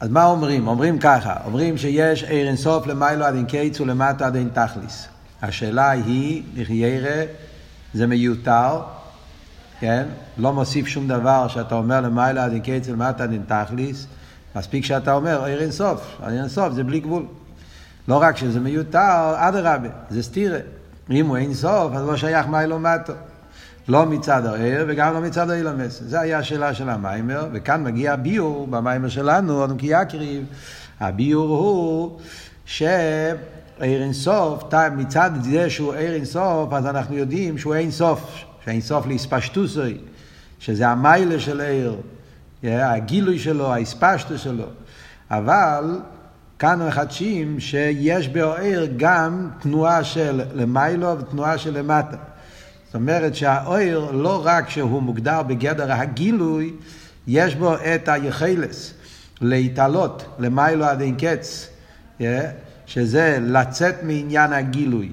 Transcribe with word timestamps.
אז 0.00 0.08
מה 0.08 0.24
אומרים? 0.24 0.68
אומרים 0.68 0.98
ככה, 0.98 1.34
אומרים 1.44 1.76
שיש 1.78 2.24
עיר 2.24 2.48
אינסוף 2.48 2.86
למיילו 2.86 3.24
עד 3.24 3.34
אין 3.34 3.46
קיץ 3.46 3.80
ולמטה 3.80 4.26
עד 4.26 4.36
אין 4.36 4.48
תכליס. 4.52 5.08
השאלה 5.42 5.90
היא, 5.90 6.42
לחיירה, 6.56 7.22
זה 7.94 8.06
מיותר, 8.06 8.80
כן? 9.80 10.06
לא 10.38 10.52
מוסיף 10.52 10.86
שום 10.86 11.08
דבר 11.08 11.48
שאתה 11.48 11.74
אומר 11.74 12.00
למיילו 12.00 12.40
עד 12.40 12.52
אין 12.52 12.60
קיץ 12.60 12.88
ולמטה 12.88 13.24
עד 13.24 13.32
אין 13.32 13.42
תכליס. 13.46 14.06
מספיק 14.56 14.84
שאתה 14.84 15.12
אומר 15.12 15.44
עיר 15.44 15.60
אינסוף, 15.60 16.16
עיר 16.26 16.40
אינסוף 16.40 16.72
זה 16.72 16.84
בלי 16.84 17.00
גבול. 17.00 17.24
לא 18.08 18.22
רק 18.22 18.36
שזה 18.36 18.60
מיותר, 18.60 19.34
אדרבה, 19.36 19.88
זה 20.10 20.22
סתירה. 20.22 20.58
אם 21.10 21.26
הוא 21.26 21.36
אין 21.36 21.54
סוף, 21.54 21.92
אז 21.94 22.06
לא 22.06 22.16
שייך 22.16 22.46
מיילו 22.46 22.78
מטו. 22.78 23.12
לא 23.90 24.06
מצד 24.06 24.46
הער 24.46 24.84
וגם 24.88 25.14
לא 25.14 25.20
מצד 25.20 25.50
האילמס. 25.50 26.02
זו 26.06 26.18
היה 26.18 26.38
השאלה 26.38 26.74
של 26.74 26.88
המיימר, 26.88 27.48
וכאן 27.52 27.84
מגיע 27.84 28.12
הביור 28.12 28.66
במיימר 28.66 29.08
שלנו, 29.08 29.64
אדם 29.64 29.76
כי 29.76 29.86
יקריב. 29.86 30.44
הביור 31.00 31.56
הוא 31.56 32.20
שער 32.64 33.36
אינסוף, 33.80 34.64
מצד 34.96 35.30
זה 35.40 35.70
שהוא 35.70 35.94
ער 35.94 36.12
אינסוף, 36.14 36.72
אז 36.72 36.86
אנחנו 36.86 37.16
יודעים 37.16 37.58
שהוא 37.58 37.74
אין 37.74 37.90
סוף, 37.90 38.44
שאין 38.64 38.80
סוף 38.80 39.06
להספשטוסוי, 39.06 39.98
שזה 40.58 40.88
המיילה 40.88 41.40
של 41.40 41.60
ער, 41.60 41.94
הגילוי 42.62 43.38
שלו, 43.38 43.72
ההספשטוס 43.72 44.40
שלו. 44.40 44.66
אבל 45.30 45.98
כאן 46.58 46.86
מחדשים 46.88 47.60
שיש 47.60 48.28
בעיר 48.28 48.88
גם 48.96 49.50
תנועה 49.60 50.04
של 50.04 50.42
למיילו 50.54 51.18
ותנועה 51.18 51.58
של 51.58 51.78
למטה. 51.78 52.16
זאת 52.90 52.94
אומרת 52.94 53.34
שהאויר 53.34 54.10
לא 54.10 54.42
רק 54.44 54.70
שהוא 54.70 55.02
מוגדר 55.02 55.42
בגדר 55.42 55.92
הגילוי, 55.92 56.72
יש 57.26 57.54
בו 57.54 57.74
את 57.74 58.08
היחלס, 58.08 58.94
להתעלות 59.40 60.24
למיילו 60.38 60.84
עד 60.84 61.00
אין 61.00 61.16
קץ, 61.18 61.68
שזה 62.86 63.38
לצאת 63.40 64.02
מעניין 64.02 64.52
הגילוי. 64.52 65.12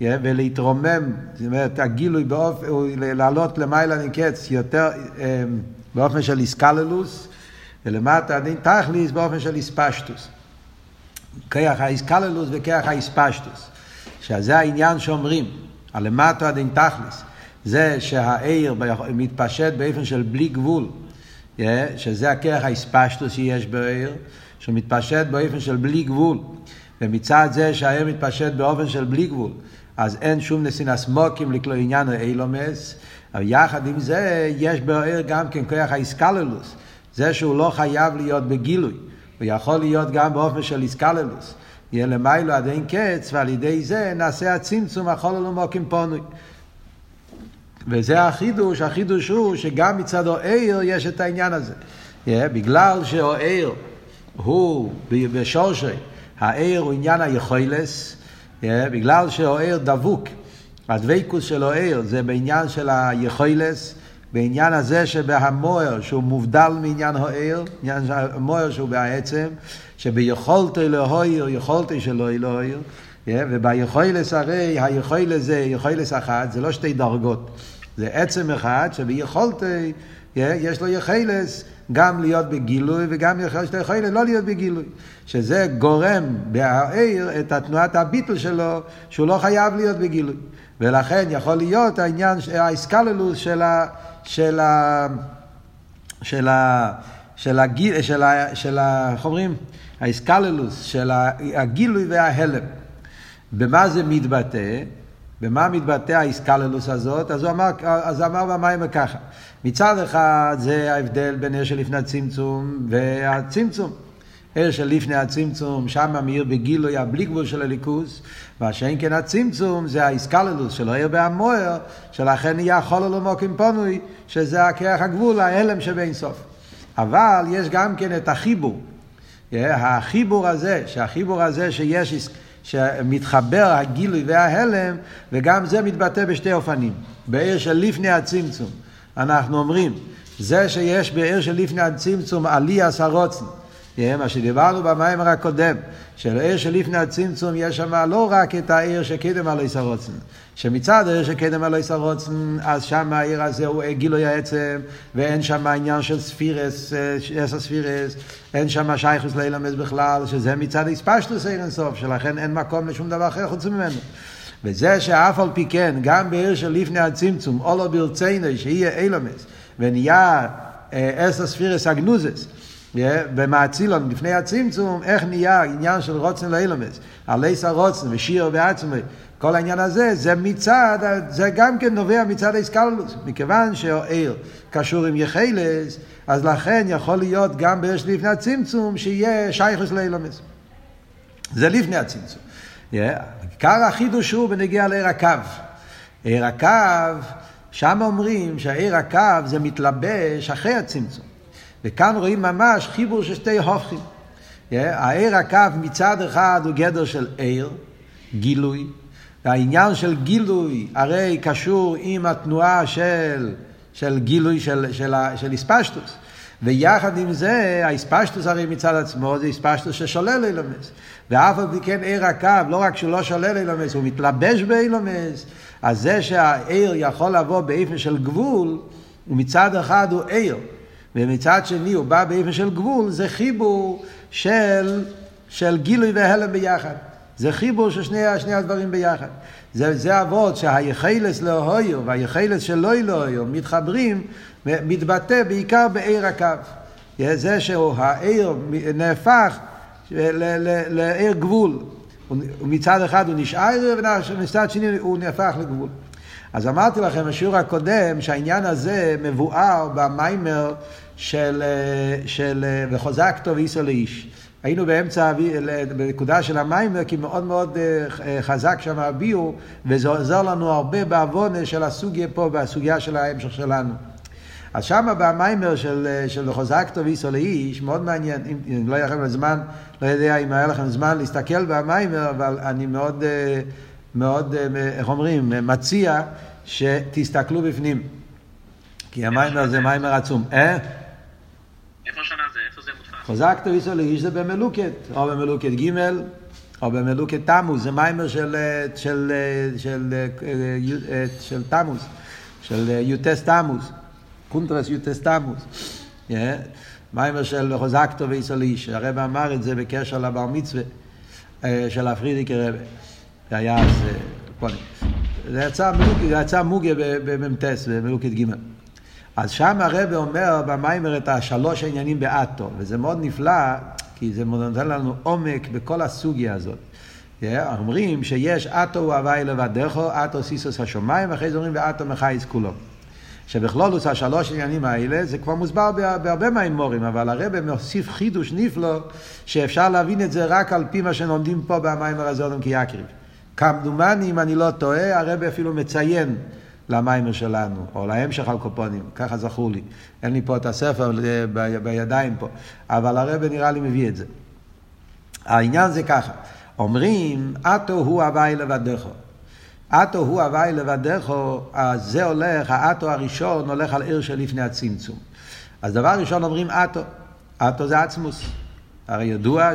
ולהתרומם, 0.00 1.12
זאת 1.34 1.46
אומרת, 1.46 1.78
הגילוי 1.78 2.24
באופן, 2.24 2.66
לעלות 2.98 3.58
למיילו 3.58 3.92
עד 3.94 4.00
אין 4.00 4.10
קץ 4.12 4.50
יותר 4.50 4.88
אמ, 5.18 5.58
באופן 5.94 6.22
של 6.22 6.38
איסקללוס, 6.38 7.28
ולמטה 7.86 8.36
עד 8.36 8.46
אין 8.46 8.56
תכליס 8.62 9.10
באופן 9.10 9.40
של 9.40 9.54
איספשטוס. 9.54 10.28
כיח 11.50 11.80
האיסקללוס 11.80 12.48
וכיח 12.52 12.86
האיספשטוס. 12.86 13.66
שזה 14.22 14.58
העניין 14.58 14.98
שאומרים, 14.98 15.65
הלמטו 15.96 16.46
עד 16.46 16.58
אין 16.58 16.68
תכלס, 16.74 17.22
זה 17.64 18.00
שהעיר 18.00 18.74
מתפשט 19.14 19.72
באופן 19.72 20.04
של 20.04 20.22
בלי 20.22 20.48
גבול, 20.48 20.88
שזה 21.96 22.30
הכיח 22.30 22.64
האיספשטוס 22.64 23.32
שיש 23.32 23.66
בעיר, 23.66 24.12
שהוא 24.58 24.74
מתפשט 24.74 25.26
באופן 25.26 25.60
של 25.60 25.76
בלי 25.76 26.02
גבול, 26.02 26.38
ומצד 27.00 27.48
זה 27.52 27.74
שהעיר 27.74 28.06
מתפשט 28.06 28.52
באופן 28.52 28.88
של 28.88 29.04
בלי 29.04 29.26
גבול, 29.26 29.50
אז 29.96 30.18
אין 30.20 30.40
שום 30.40 30.62
נסינס 30.62 31.08
מוקים 31.08 31.52
לעניין 31.66 32.08
האילומס, 32.08 32.94
אבל 33.34 33.42
יחד 33.46 33.86
עם 33.86 34.00
זה 34.00 34.52
יש 34.58 34.80
בעיר 34.80 35.20
גם 35.20 35.48
כן 35.48 35.64
כוח 35.68 35.92
האיסקללוס, 35.92 36.74
זה 37.14 37.34
שהוא 37.34 37.56
לא 37.56 37.70
חייב 37.70 38.16
להיות 38.16 38.48
בגילוי. 38.48 38.92
הוא 39.38 39.46
יכול 39.46 39.76
להיות 39.76 40.10
גם 40.10 40.32
באופן 40.32 40.62
של 40.62 40.82
איסקללוס. 40.82 41.54
יהיה 41.92 42.06
למיילו 42.06 42.52
עד 42.52 42.66
אין 42.66 42.84
קץ, 42.88 43.30
ועל 43.32 43.48
ידי 43.48 43.84
זה 43.84 44.12
נעשה 44.16 44.54
הצמצום 44.54 45.08
החול 45.08 45.34
ולמוקים 45.34 45.84
פונוי. 45.88 46.20
וזה 47.88 48.22
החידוש, 48.22 48.80
החידוש 48.80 49.28
הוא 49.28 49.56
שגם 49.56 49.98
מצד 49.98 50.28
העיר 50.28 50.80
יש 50.82 51.06
את 51.06 51.20
העניין 51.20 51.52
הזה. 51.52 51.72
Yeah, 52.26 52.28
בגלל 52.52 53.04
שהעיר 53.04 53.72
הוא 54.36 54.92
בשורשי, 55.10 55.86
העיר 56.38 56.80
הוא 56.80 56.92
עניין 56.92 57.20
היכולס, 57.20 58.16
yeah, 58.62 58.66
בגלל 58.92 59.30
שהעיר 59.30 59.78
דבוק, 59.78 60.28
הדבקוס 60.88 61.44
של 61.44 61.62
העיר 61.62 62.02
זה 62.02 62.22
בעניין 62.22 62.68
של 62.68 62.88
היכולס, 62.90 63.94
בעניין 64.32 64.72
הזה 64.72 65.06
שבהמוער 65.06 66.00
שהוא 66.00 66.22
מובדל 66.22 66.72
מעניין 66.82 67.16
העיר, 67.16 67.64
עניין 67.82 68.02
המוער 68.08 68.70
שהוא 68.70 68.88
בעצם, 68.88 69.46
שביכולתו 69.96 70.88
להויר, 70.88 71.48
יכולתו 71.48 72.00
שלא 72.00 72.30
להויר, 72.30 72.78
וביכולס 73.28 74.32
הרי 74.32 74.80
היכולס 74.80 75.42
זה 75.42 75.58
יכולס 75.58 76.12
אחת, 76.12 76.52
זה 76.52 76.60
לא 76.60 76.72
שתי 76.72 76.92
דרגות, 76.92 77.50
זה 77.96 78.08
עצם 78.12 78.50
אחד 78.50 78.88
שביכולתו 78.92 79.66
יש 80.36 80.80
לו 80.80 80.88
יכולס 80.88 81.64
גם 81.92 82.20
להיות 82.20 82.50
בגילוי 82.50 83.06
וגם 83.08 83.40
יש 83.40 83.74
לו 83.74 83.80
יכולת 83.80 84.12
לא 84.12 84.24
להיות 84.24 84.44
בגילוי, 84.44 84.84
שזה 85.26 85.66
גורם 85.78 86.24
בהעיר 86.52 87.40
את 87.40 87.52
התנועת 87.52 87.96
הביטל 87.96 88.38
שלו 88.38 88.80
שהוא 89.10 89.26
לא 89.26 89.38
חייב 89.38 89.74
להיות 89.74 89.96
בגילוי. 89.96 90.36
ולכן 90.80 91.24
יכול 91.30 91.54
להיות 91.54 91.98
העניין, 91.98 92.38
האיסקללוס 92.54 93.38
של 93.38 93.62
ה... 93.62 93.86
של 94.26 94.60
ה... 94.60 95.06
של 96.22 96.48
ה... 96.48 96.92
של 97.36 97.58
הגיל, 97.58 98.02
של 98.02 98.22
ה... 98.22 98.56
של 98.56 98.78
ה... 98.78 99.12
איך 99.12 99.24
אומרים? 99.24 99.56
האיסקללוס, 100.00 100.82
של 100.82 101.10
הגילוי 101.54 102.06
וההלם. 102.08 102.64
במה 103.52 103.88
זה 103.88 104.02
מתבטא? 104.02 104.82
במה 105.40 105.68
מתבטא 105.68 106.12
האיסקללוס 106.12 106.88
הזאת? 106.88 107.30
אז 107.30 107.42
הוא 107.42 107.50
אמר, 107.50 107.70
אז 107.82 108.22
אמר 108.22 108.44
במים 108.44 108.88
ככה. 108.88 109.18
מצד 109.64 109.98
אחד 109.98 110.56
זה 110.58 110.94
ההבדל 110.94 111.36
בין 111.40 111.54
עיר 111.54 111.64
שלפני 111.64 111.96
הצמצום 111.96 112.86
והצמצום. 112.88 113.92
עיר 114.56 114.70
שלפני 114.70 115.14
הצמצום, 115.14 115.88
שם 115.88 116.16
מאיר 116.24 116.44
בגילוי 116.44 116.96
הבלי 116.96 117.24
גבול 117.24 117.46
של 117.46 117.62
הליכוס, 117.62 118.22
מה 118.60 118.72
שאין 118.72 118.96
כן 119.00 119.12
הצמצום 119.12 119.88
זה 119.88 120.06
האיסקללוס 120.06 120.72
של 120.72 120.88
העיר 120.88 121.08
בהמוער, 121.08 121.78
שלכן 122.12 122.56
נהיה 122.56 122.80
חול 122.80 123.18
מוקים 123.18 123.54
פונוי, 123.56 124.00
שזה 124.28 124.66
הכרח 124.66 125.00
הגבול, 125.00 125.40
ההלם 125.40 125.80
שבין 125.80 126.12
סוף. 126.12 126.42
אבל 126.98 127.44
יש 127.50 127.68
גם 127.68 127.96
כן 127.96 128.16
את 128.16 128.28
החיבור. 128.28 128.80
החיבור 129.52 130.48
הזה, 130.48 130.82
שהחיבור 130.86 131.42
הזה 131.42 131.72
שיש, 131.72 132.28
שמתחבר 132.62 133.66
הגילוי 133.66 134.24
וההלם, 134.26 134.96
וגם 135.32 135.66
זה 135.66 135.82
מתבטא 135.82 136.24
בשתי 136.24 136.52
אופנים. 136.52 136.92
בעיר 137.26 137.58
של 137.58 137.72
לפני 137.72 138.08
הצמצום, 138.08 138.70
אנחנו 139.16 139.58
אומרים, 139.58 139.94
זה 140.38 140.68
שיש 140.68 141.12
בעיר 141.12 141.40
של 141.40 141.52
לפני 141.52 141.80
הצמצום 141.80 142.46
עלי 142.46 142.82
עשרוצן, 142.82 143.44
מה 143.98 144.28
שדיברנו 144.28 144.82
במיימר 144.82 145.28
הקודם, 145.28 145.76
שלעיר 146.16 146.56
שלפני 146.56 146.98
הצמצום 146.98 147.52
יש 147.54 147.76
שם 147.76 147.94
לא 148.10 148.28
רק 148.30 148.54
את 148.54 148.70
העיר 148.70 149.02
שקדם 149.02 149.48
על 149.48 149.60
איסרוצן, 149.60 150.12
שמצד 150.54 151.08
העיר 151.08 151.24
שקדם 151.24 151.62
על 151.62 151.74
איסרוצן, 151.74 152.56
אז 152.62 152.82
שם 152.82 153.12
העיר 153.12 153.42
הזה 153.42 153.66
הוא 153.66 153.82
גילוי 153.90 154.26
העצם, 154.26 154.80
ואין 155.14 155.42
שם 155.42 155.66
עניין 155.66 156.02
של 156.02 156.20
ספירס, 156.20 156.92
עשר 157.36 157.60
ספירס, 157.60 158.16
אין 158.54 158.68
שם 158.68 158.96
שייכוס 158.96 159.36
לאילמס 159.36 159.74
בכלל, 159.74 160.26
שזה 160.26 160.56
מצד 160.56 160.86
איספשטוס 160.86 161.46
עיר 161.46 161.60
אינסוף, 161.60 161.96
שלכן 161.96 162.38
אין 162.38 162.54
מקום 162.54 162.88
לשום 162.88 163.10
דבר 163.10 163.28
אחר 163.28 163.48
חוץ 163.48 163.64
ממנו. 163.64 163.98
וזה 164.64 165.00
שאף 165.00 165.38
על 165.38 165.48
פי 165.54 165.66
כן, 165.68 165.94
גם 166.02 166.30
בעיר 166.30 166.54
של 166.54 166.72
לפני 166.72 167.00
הצמצום, 167.00 167.60
אולו 167.60 167.90
ברצינו, 167.90 168.46
שיהיה 168.56 168.98
אילמס, 168.98 169.46
ונהיה 169.78 170.48
עשר 170.92 171.46
ספירס 171.46 171.86
אגנוזס, 171.86 172.46
במאצילון, 173.34 174.08
לפני 174.10 174.32
הצמצום, 174.32 175.02
איך 175.02 175.24
נהיה 175.24 175.62
עניין 175.62 176.02
של 176.02 176.16
רוצן 176.16 176.50
לאילומס, 176.50 177.00
עלי 177.26 177.56
סרוצן 177.56 178.06
ושיר 178.10 178.50
ועצמי, 178.52 179.00
כל 179.38 179.54
העניין 179.54 179.78
הזה, 179.78 180.14
זה 180.14 180.34
מצד, 180.34 180.98
זה 181.28 181.50
גם 181.50 181.78
כן 181.78 181.94
נובע 181.94 182.24
מצד 182.24 182.54
האיסקללוס, 182.54 183.14
מכיוון 183.26 183.74
שהעיר 183.74 184.36
קשור 184.70 185.06
עם 185.06 185.16
יחלס, 185.16 185.98
אז 186.26 186.44
לכן 186.44 186.86
יכול 186.88 187.18
להיות 187.18 187.56
גם 187.56 187.80
באש 187.80 188.04
לפני 188.06 188.28
הצמצום, 188.28 188.96
שיהיה 188.96 189.52
שייכוס 189.52 189.92
לאילומס. 189.92 190.40
זה 191.54 191.68
לפני 191.68 191.96
הצמצום. 191.96 192.40
עיקר 192.92 193.82
החידוש 193.88 194.32
הוא 194.32 194.48
בנגיע 194.48 194.88
לעיר 194.88 195.06
הקו. 195.06 195.28
עיר 196.24 196.44
הקו, 196.44 197.20
שם 197.70 197.98
אומרים 198.02 198.58
שהעיר 198.58 198.96
הקו 198.96 199.46
זה 199.46 199.58
מתלבש 199.58 200.50
אחרי 200.50 200.74
הצמצום. 200.74 201.35
וכאן 201.84 202.16
רואים 202.16 202.42
ממש 202.42 202.88
חיבור 202.88 203.22
של 203.22 203.34
שתי 203.34 203.58
הופכים. 203.58 203.98
העיר 204.72 205.36
הקו 205.36 205.58
מצד 205.80 206.22
אחד 206.22 206.60
הוא 206.64 206.72
גדר 206.72 207.04
של 207.04 207.26
עיר, 207.36 207.70
גילוי, 208.40 208.86
והעניין 209.44 209.94
של 209.94 210.16
גילוי 210.22 210.86
הרי 210.94 211.38
קשור 211.42 211.96
עם 212.00 212.26
התנועה 212.26 212.86
של, 212.86 213.54
של 213.92 214.18
גילוי 214.18 214.60
של, 214.60 214.92
של, 214.92 215.14
של 215.36 215.52
איספשטוס. 215.52 216.16
ויחד 216.62 217.18
עם 217.18 217.32
זה, 217.32 217.82
האיספשטוס 217.84 218.46
הרי 218.46 218.66
מצד 218.66 218.94
עצמו 218.94 219.38
זה 219.38 219.46
איספשטוס 219.46 219.94
ששולל 219.94 220.44
אילומס. 220.44 220.90
ואף 221.30 221.58
על 221.58 221.66
פי 221.72 221.80
כן 221.82 222.00
עיר 222.02 222.24
הקו, 222.24 222.70
לא 222.70 222.76
רק 222.76 222.96
שהוא 222.96 223.10
לא 223.10 223.22
שולל 223.22 223.56
אילומס, 223.56 223.94
הוא 223.94 224.02
מתלבש 224.02 224.62
באילומס, 224.62 225.46
אז 225.82 226.00
זה 226.00 226.22
שהעיר 226.22 226.92
יכול 226.96 227.36
לבוא 227.36 227.60
באופן 227.60 227.98
של 227.98 228.18
גבול, 228.18 228.78
ומצד 229.28 229.74
אחד 229.74 230.08
הוא 230.12 230.22
עיר. 230.28 230.56
ומצד 231.16 231.66
שני 231.66 231.92
הוא 231.92 232.04
בא 232.04 232.24
באופן 232.24 232.52
של 232.52 232.70
גבול, 232.70 233.10
זה 233.10 233.28
חיבור 233.28 234.04
של, 234.30 235.04
של 235.48 235.78
גילוי 235.82 236.12
והלם 236.14 236.52
ביחד. 236.52 236.94
זה 237.36 237.52
חיבור 237.52 237.90
של 237.90 238.02
שני, 238.02 238.40
שני 238.40 238.54
הדברים 238.54 238.90
ביחד. 238.90 239.26
זה, 239.74 239.96
זה 239.96 240.20
אבות 240.22 240.56
שהיחלס 240.56 241.42
לאוהיו 241.42 242.06
והיחלס 242.06 242.62
של 242.62 242.74
לא 242.74 242.94
אלוהיו 242.94 243.44
מתחברים, 243.44 244.26
מתבטא 244.66 245.42
בעיקר 245.42 245.86
בעיר 245.92 246.26
הקו. 246.26 246.46
זה 247.18 247.60
שהעיר 247.60 248.54
נהפך 248.94 249.58
לעיר 250.90 251.32
גבול. 251.32 251.78
מצד 252.60 253.02
אחד 253.02 253.28
הוא 253.28 253.34
נשאר 253.38 253.94
ומצד 254.30 254.70
שני 254.70 254.98
הוא 254.98 255.18
נהפך 255.18 255.54
לגבול. 255.60 255.88
אז 256.52 256.66
אמרתי 256.66 257.00
לכם 257.00 257.24
בשיעור 257.24 257.56
הקודם 257.56 258.20
שהעניין 258.20 258.64
הזה 258.64 259.16
מבואר 259.22 259.88
במיימר 259.94 260.74
של, 261.16 261.62
של 262.26 262.64
וחוזק 262.90 263.36
טוב 263.42 263.58
איסו 263.58 263.82
לאיש. 263.82 264.28
היינו 264.62 264.86
באמצע, 264.86 265.32
בנקודה 265.96 266.42
של 266.42 266.58
המיימר, 266.58 267.04
כי 267.04 267.16
מאוד 267.16 267.44
מאוד 267.44 267.78
אה, 267.78 268.42
חזק 268.42 268.78
שם 268.80 268.98
הביאו, 268.98 269.54
וזה 269.86 270.08
עוזר 270.08 270.42
לנו 270.42 270.70
הרבה 270.70 271.04
בעוונה 271.04 271.66
של 271.66 271.82
הסוגיה 271.82 272.28
פה, 272.34 272.48
בסוגיה 272.48 273.00
של 273.00 273.16
ההמשך 273.16 273.52
שלנו. 273.52 273.94
אז 274.74 274.84
שמה 274.84 275.14
במיימר 275.14 275.76
של, 275.76 276.24
של 276.28 276.52
חוזק 276.52 276.88
טוב 276.92 277.06
איסו 277.06 277.30
לאיש, 277.30 277.82
מאוד 277.82 278.02
מעניין, 278.02 278.42
אם, 278.46 278.56
אם 278.68 278.88
לא 278.88 278.96
יהיה 278.96 279.06
לכם 279.06 279.26
זמן, 279.26 279.60
לא 280.02 280.06
יודע 280.06 280.36
אם 280.36 280.52
היה 280.52 280.66
לכם 280.66 280.86
זמן 280.86 281.18
להסתכל 281.18 281.64
במיימר, 281.64 282.30
אבל 282.30 282.58
אני 282.62 282.86
מאוד, 282.86 283.22
אה, 283.22 283.60
מאוד, 284.14 284.54
אה, 284.54 284.88
איך 284.98 285.08
אומרים, 285.08 285.52
מציע 285.62 286.20
שתסתכלו 286.64 287.62
בפנים. 287.62 288.02
כי 289.10 289.26
המיימר 289.26 289.66
זה 289.66 289.80
מיימר 289.80 290.14
עצום. 290.14 290.44
אה? 290.52 290.78
טוב 293.64 293.72
איסו 293.72 293.94
לאיש 293.94 294.22
זה 294.22 294.30
במלוקת, 294.30 294.92
או 295.14 295.26
במלוקת 295.26 295.68
ג' 295.68 295.90
או 296.82 296.90
במלוקת 296.90 297.40
תמוז, 297.44 297.82
זה 297.82 297.90
מיימר 297.90 298.28
של, 298.28 298.56
של, 298.96 299.32
של, 299.76 300.26
של, 300.86 301.26
של 301.40 301.62
תמוז, 301.68 302.06
של 302.62 302.88
יוטס 302.88 303.42
תמוז. 303.42 303.92
קונטרס 304.48 304.88
יוטס 304.88 305.20
תמוס. 305.20 305.62
מיימר 307.14 307.42
של 307.42 307.78
חוזקטו 307.78 308.28
ואיסוליש, 308.28 308.88
הרב 308.88 309.18
אמר 309.18 309.54
את 309.54 309.62
זה 309.62 309.74
בקשר 309.74 310.18
לבר 310.18 310.46
מצווה 310.46 310.82
של 311.88 312.06
הפרידיקי 312.06 312.54
רבה. 312.54 312.78
זה 313.50 313.56
היה 313.56 313.78
אז, 313.78 313.92
זה 315.50 315.62
יצא 315.62 315.92
מוגה, 315.92 316.28
זה 316.28 316.34
יצא 316.42 316.62
מוגה 316.62 316.90
במ"טס, 317.24 317.88
במלוקת 317.88 318.30
ג'. 318.30 318.75
אז 319.36 319.50
שם 319.50 319.78
הרב 319.80 320.14
אומר 320.14 320.62
במיימר 320.66 321.16
את 321.16 321.28
השלוש 321.28 321.84
העניינים 321.84 322.20
באטו, 322.20 322.70
וזה 322.78 322.98
מאוד 322.98 323.18
נפלא, 323.20 323.74
כי 324.14 324.32
זה 324.32 324.44
נותן 324.44 324.88
לנו 324.88 325.14
עומק 325.22 325.68
בכל 325.72 326.02
הסוגיה 326.02 326.54
הזאת. 326.54 326.78
אומרים 327.78 328.24
שיש 328.24 328.66
אטו 328.66 328.98
הוא 328.98 329.14
הוואי 329.14 329.44
לבדךו, 329.44 330.08
אטו 330.12 330.42
סיסוס 330.42 330.80
השמיים, 330.80 331.30
ואחרי 331.30 331.50
זה 331.50 331.56
אומרים 331.56 331.74
ואטו 331.76 332.04
מחייס 332.04 332.44
כולו. 332.44 332.72
שבכלולוס 333.46 334.06
השלוש 334.06 334.52
עניינים 334.52 334.84
האלה 334.84 335.24
זה 335.24 335.38
כבר 335.38 335.54
מוסבר 335.54 335.90
בהרבה 336.22 336.50
מהאמורים, 336.50 337.02
אבל 337.02 337.28
הרב 337.28 337.60
מוסיף 337.60 338.10
חידוש 338.10 338.52
נפלא 338.52 339.00
שאפשר 339.46 339.88
להבין 339.88 340.20
את 340.20 340.32
זה 340.32 340.44
רק 340.44 340.72
על 340.72 340.84
פי 340.90 341.00
מה 341.00 341.14
שלומדים 341.14 341.62
פה 341.66 341.78
במים 341.78 342.20
הרזונים 342.20 342.60
כיקיריב. 342.60 343.06
כמדומני, 343.56 344.30
אם 344.30 344.38
אני 344.38 344.54
לא 344.54 344.70
טועה, 344.70 345.20
הרב 345.20 345.42
אפילו 345.42 345.74
מציין 345.74 346.36
למיימר 346.88 347.32
שלנו, 347.32 347.86
או 347.94 348.06
להמשך 348.06 348.48
על 348.48 348.58
קופונים, 348.58 349.02
ככה 349.14 349.36
זכור 349.36 349.70
לי. 349.70 349.82
אין 350.22 350.32
לי 350.32 350.42
פה 350.42 350.56
את 350.56 350.66
הספר 350.66 351.12
בידיים 351.82 352.36
פה, 352.38 352.48
אבל 352.90 353.16
הרב 353.16 353.44
נראה 353.44 353.70
לי 353.70 353.80
מביא 353.80 354.08
את 354.08 354.16
זה. 354.16 354.24
העניין 355.44 355.90
זה 355.90 356.02
ככה, 356.02 356.32
אומרים, 356.78 357.54
אתו 357.66 357.92
הוא 357.92 358.22
הווי 358.22 358.56
לבדךו. 358.56 359.10
אטו 359.90 360.18
הוא 360.18 360.42
הוואי 360.42 360.72
לבדךו, 360.72 361.60
אז 361.72 362.04
זה 362.04 362.24
הולך, 362.24 362.70
האטו 362.70 363.10
הראשון 363.10 363.68
הולך 363.68 363.94
על 363.94 364.02
עיר 364.02 364.20
שלפני 364.20 364.62
הצמצום. 364.62 365.16
אז 365.82 365.92
דבר 365.92 366.14
ראשון 366.18 366.44
אומרים 366.44 366.70
אטו, 366.70 367.00
אטו 367.58 367.88
זה 367.88 368.00
עצמוס. 368.00 368.42
הרי 369.08 369.24
ידוע 369.24 369.70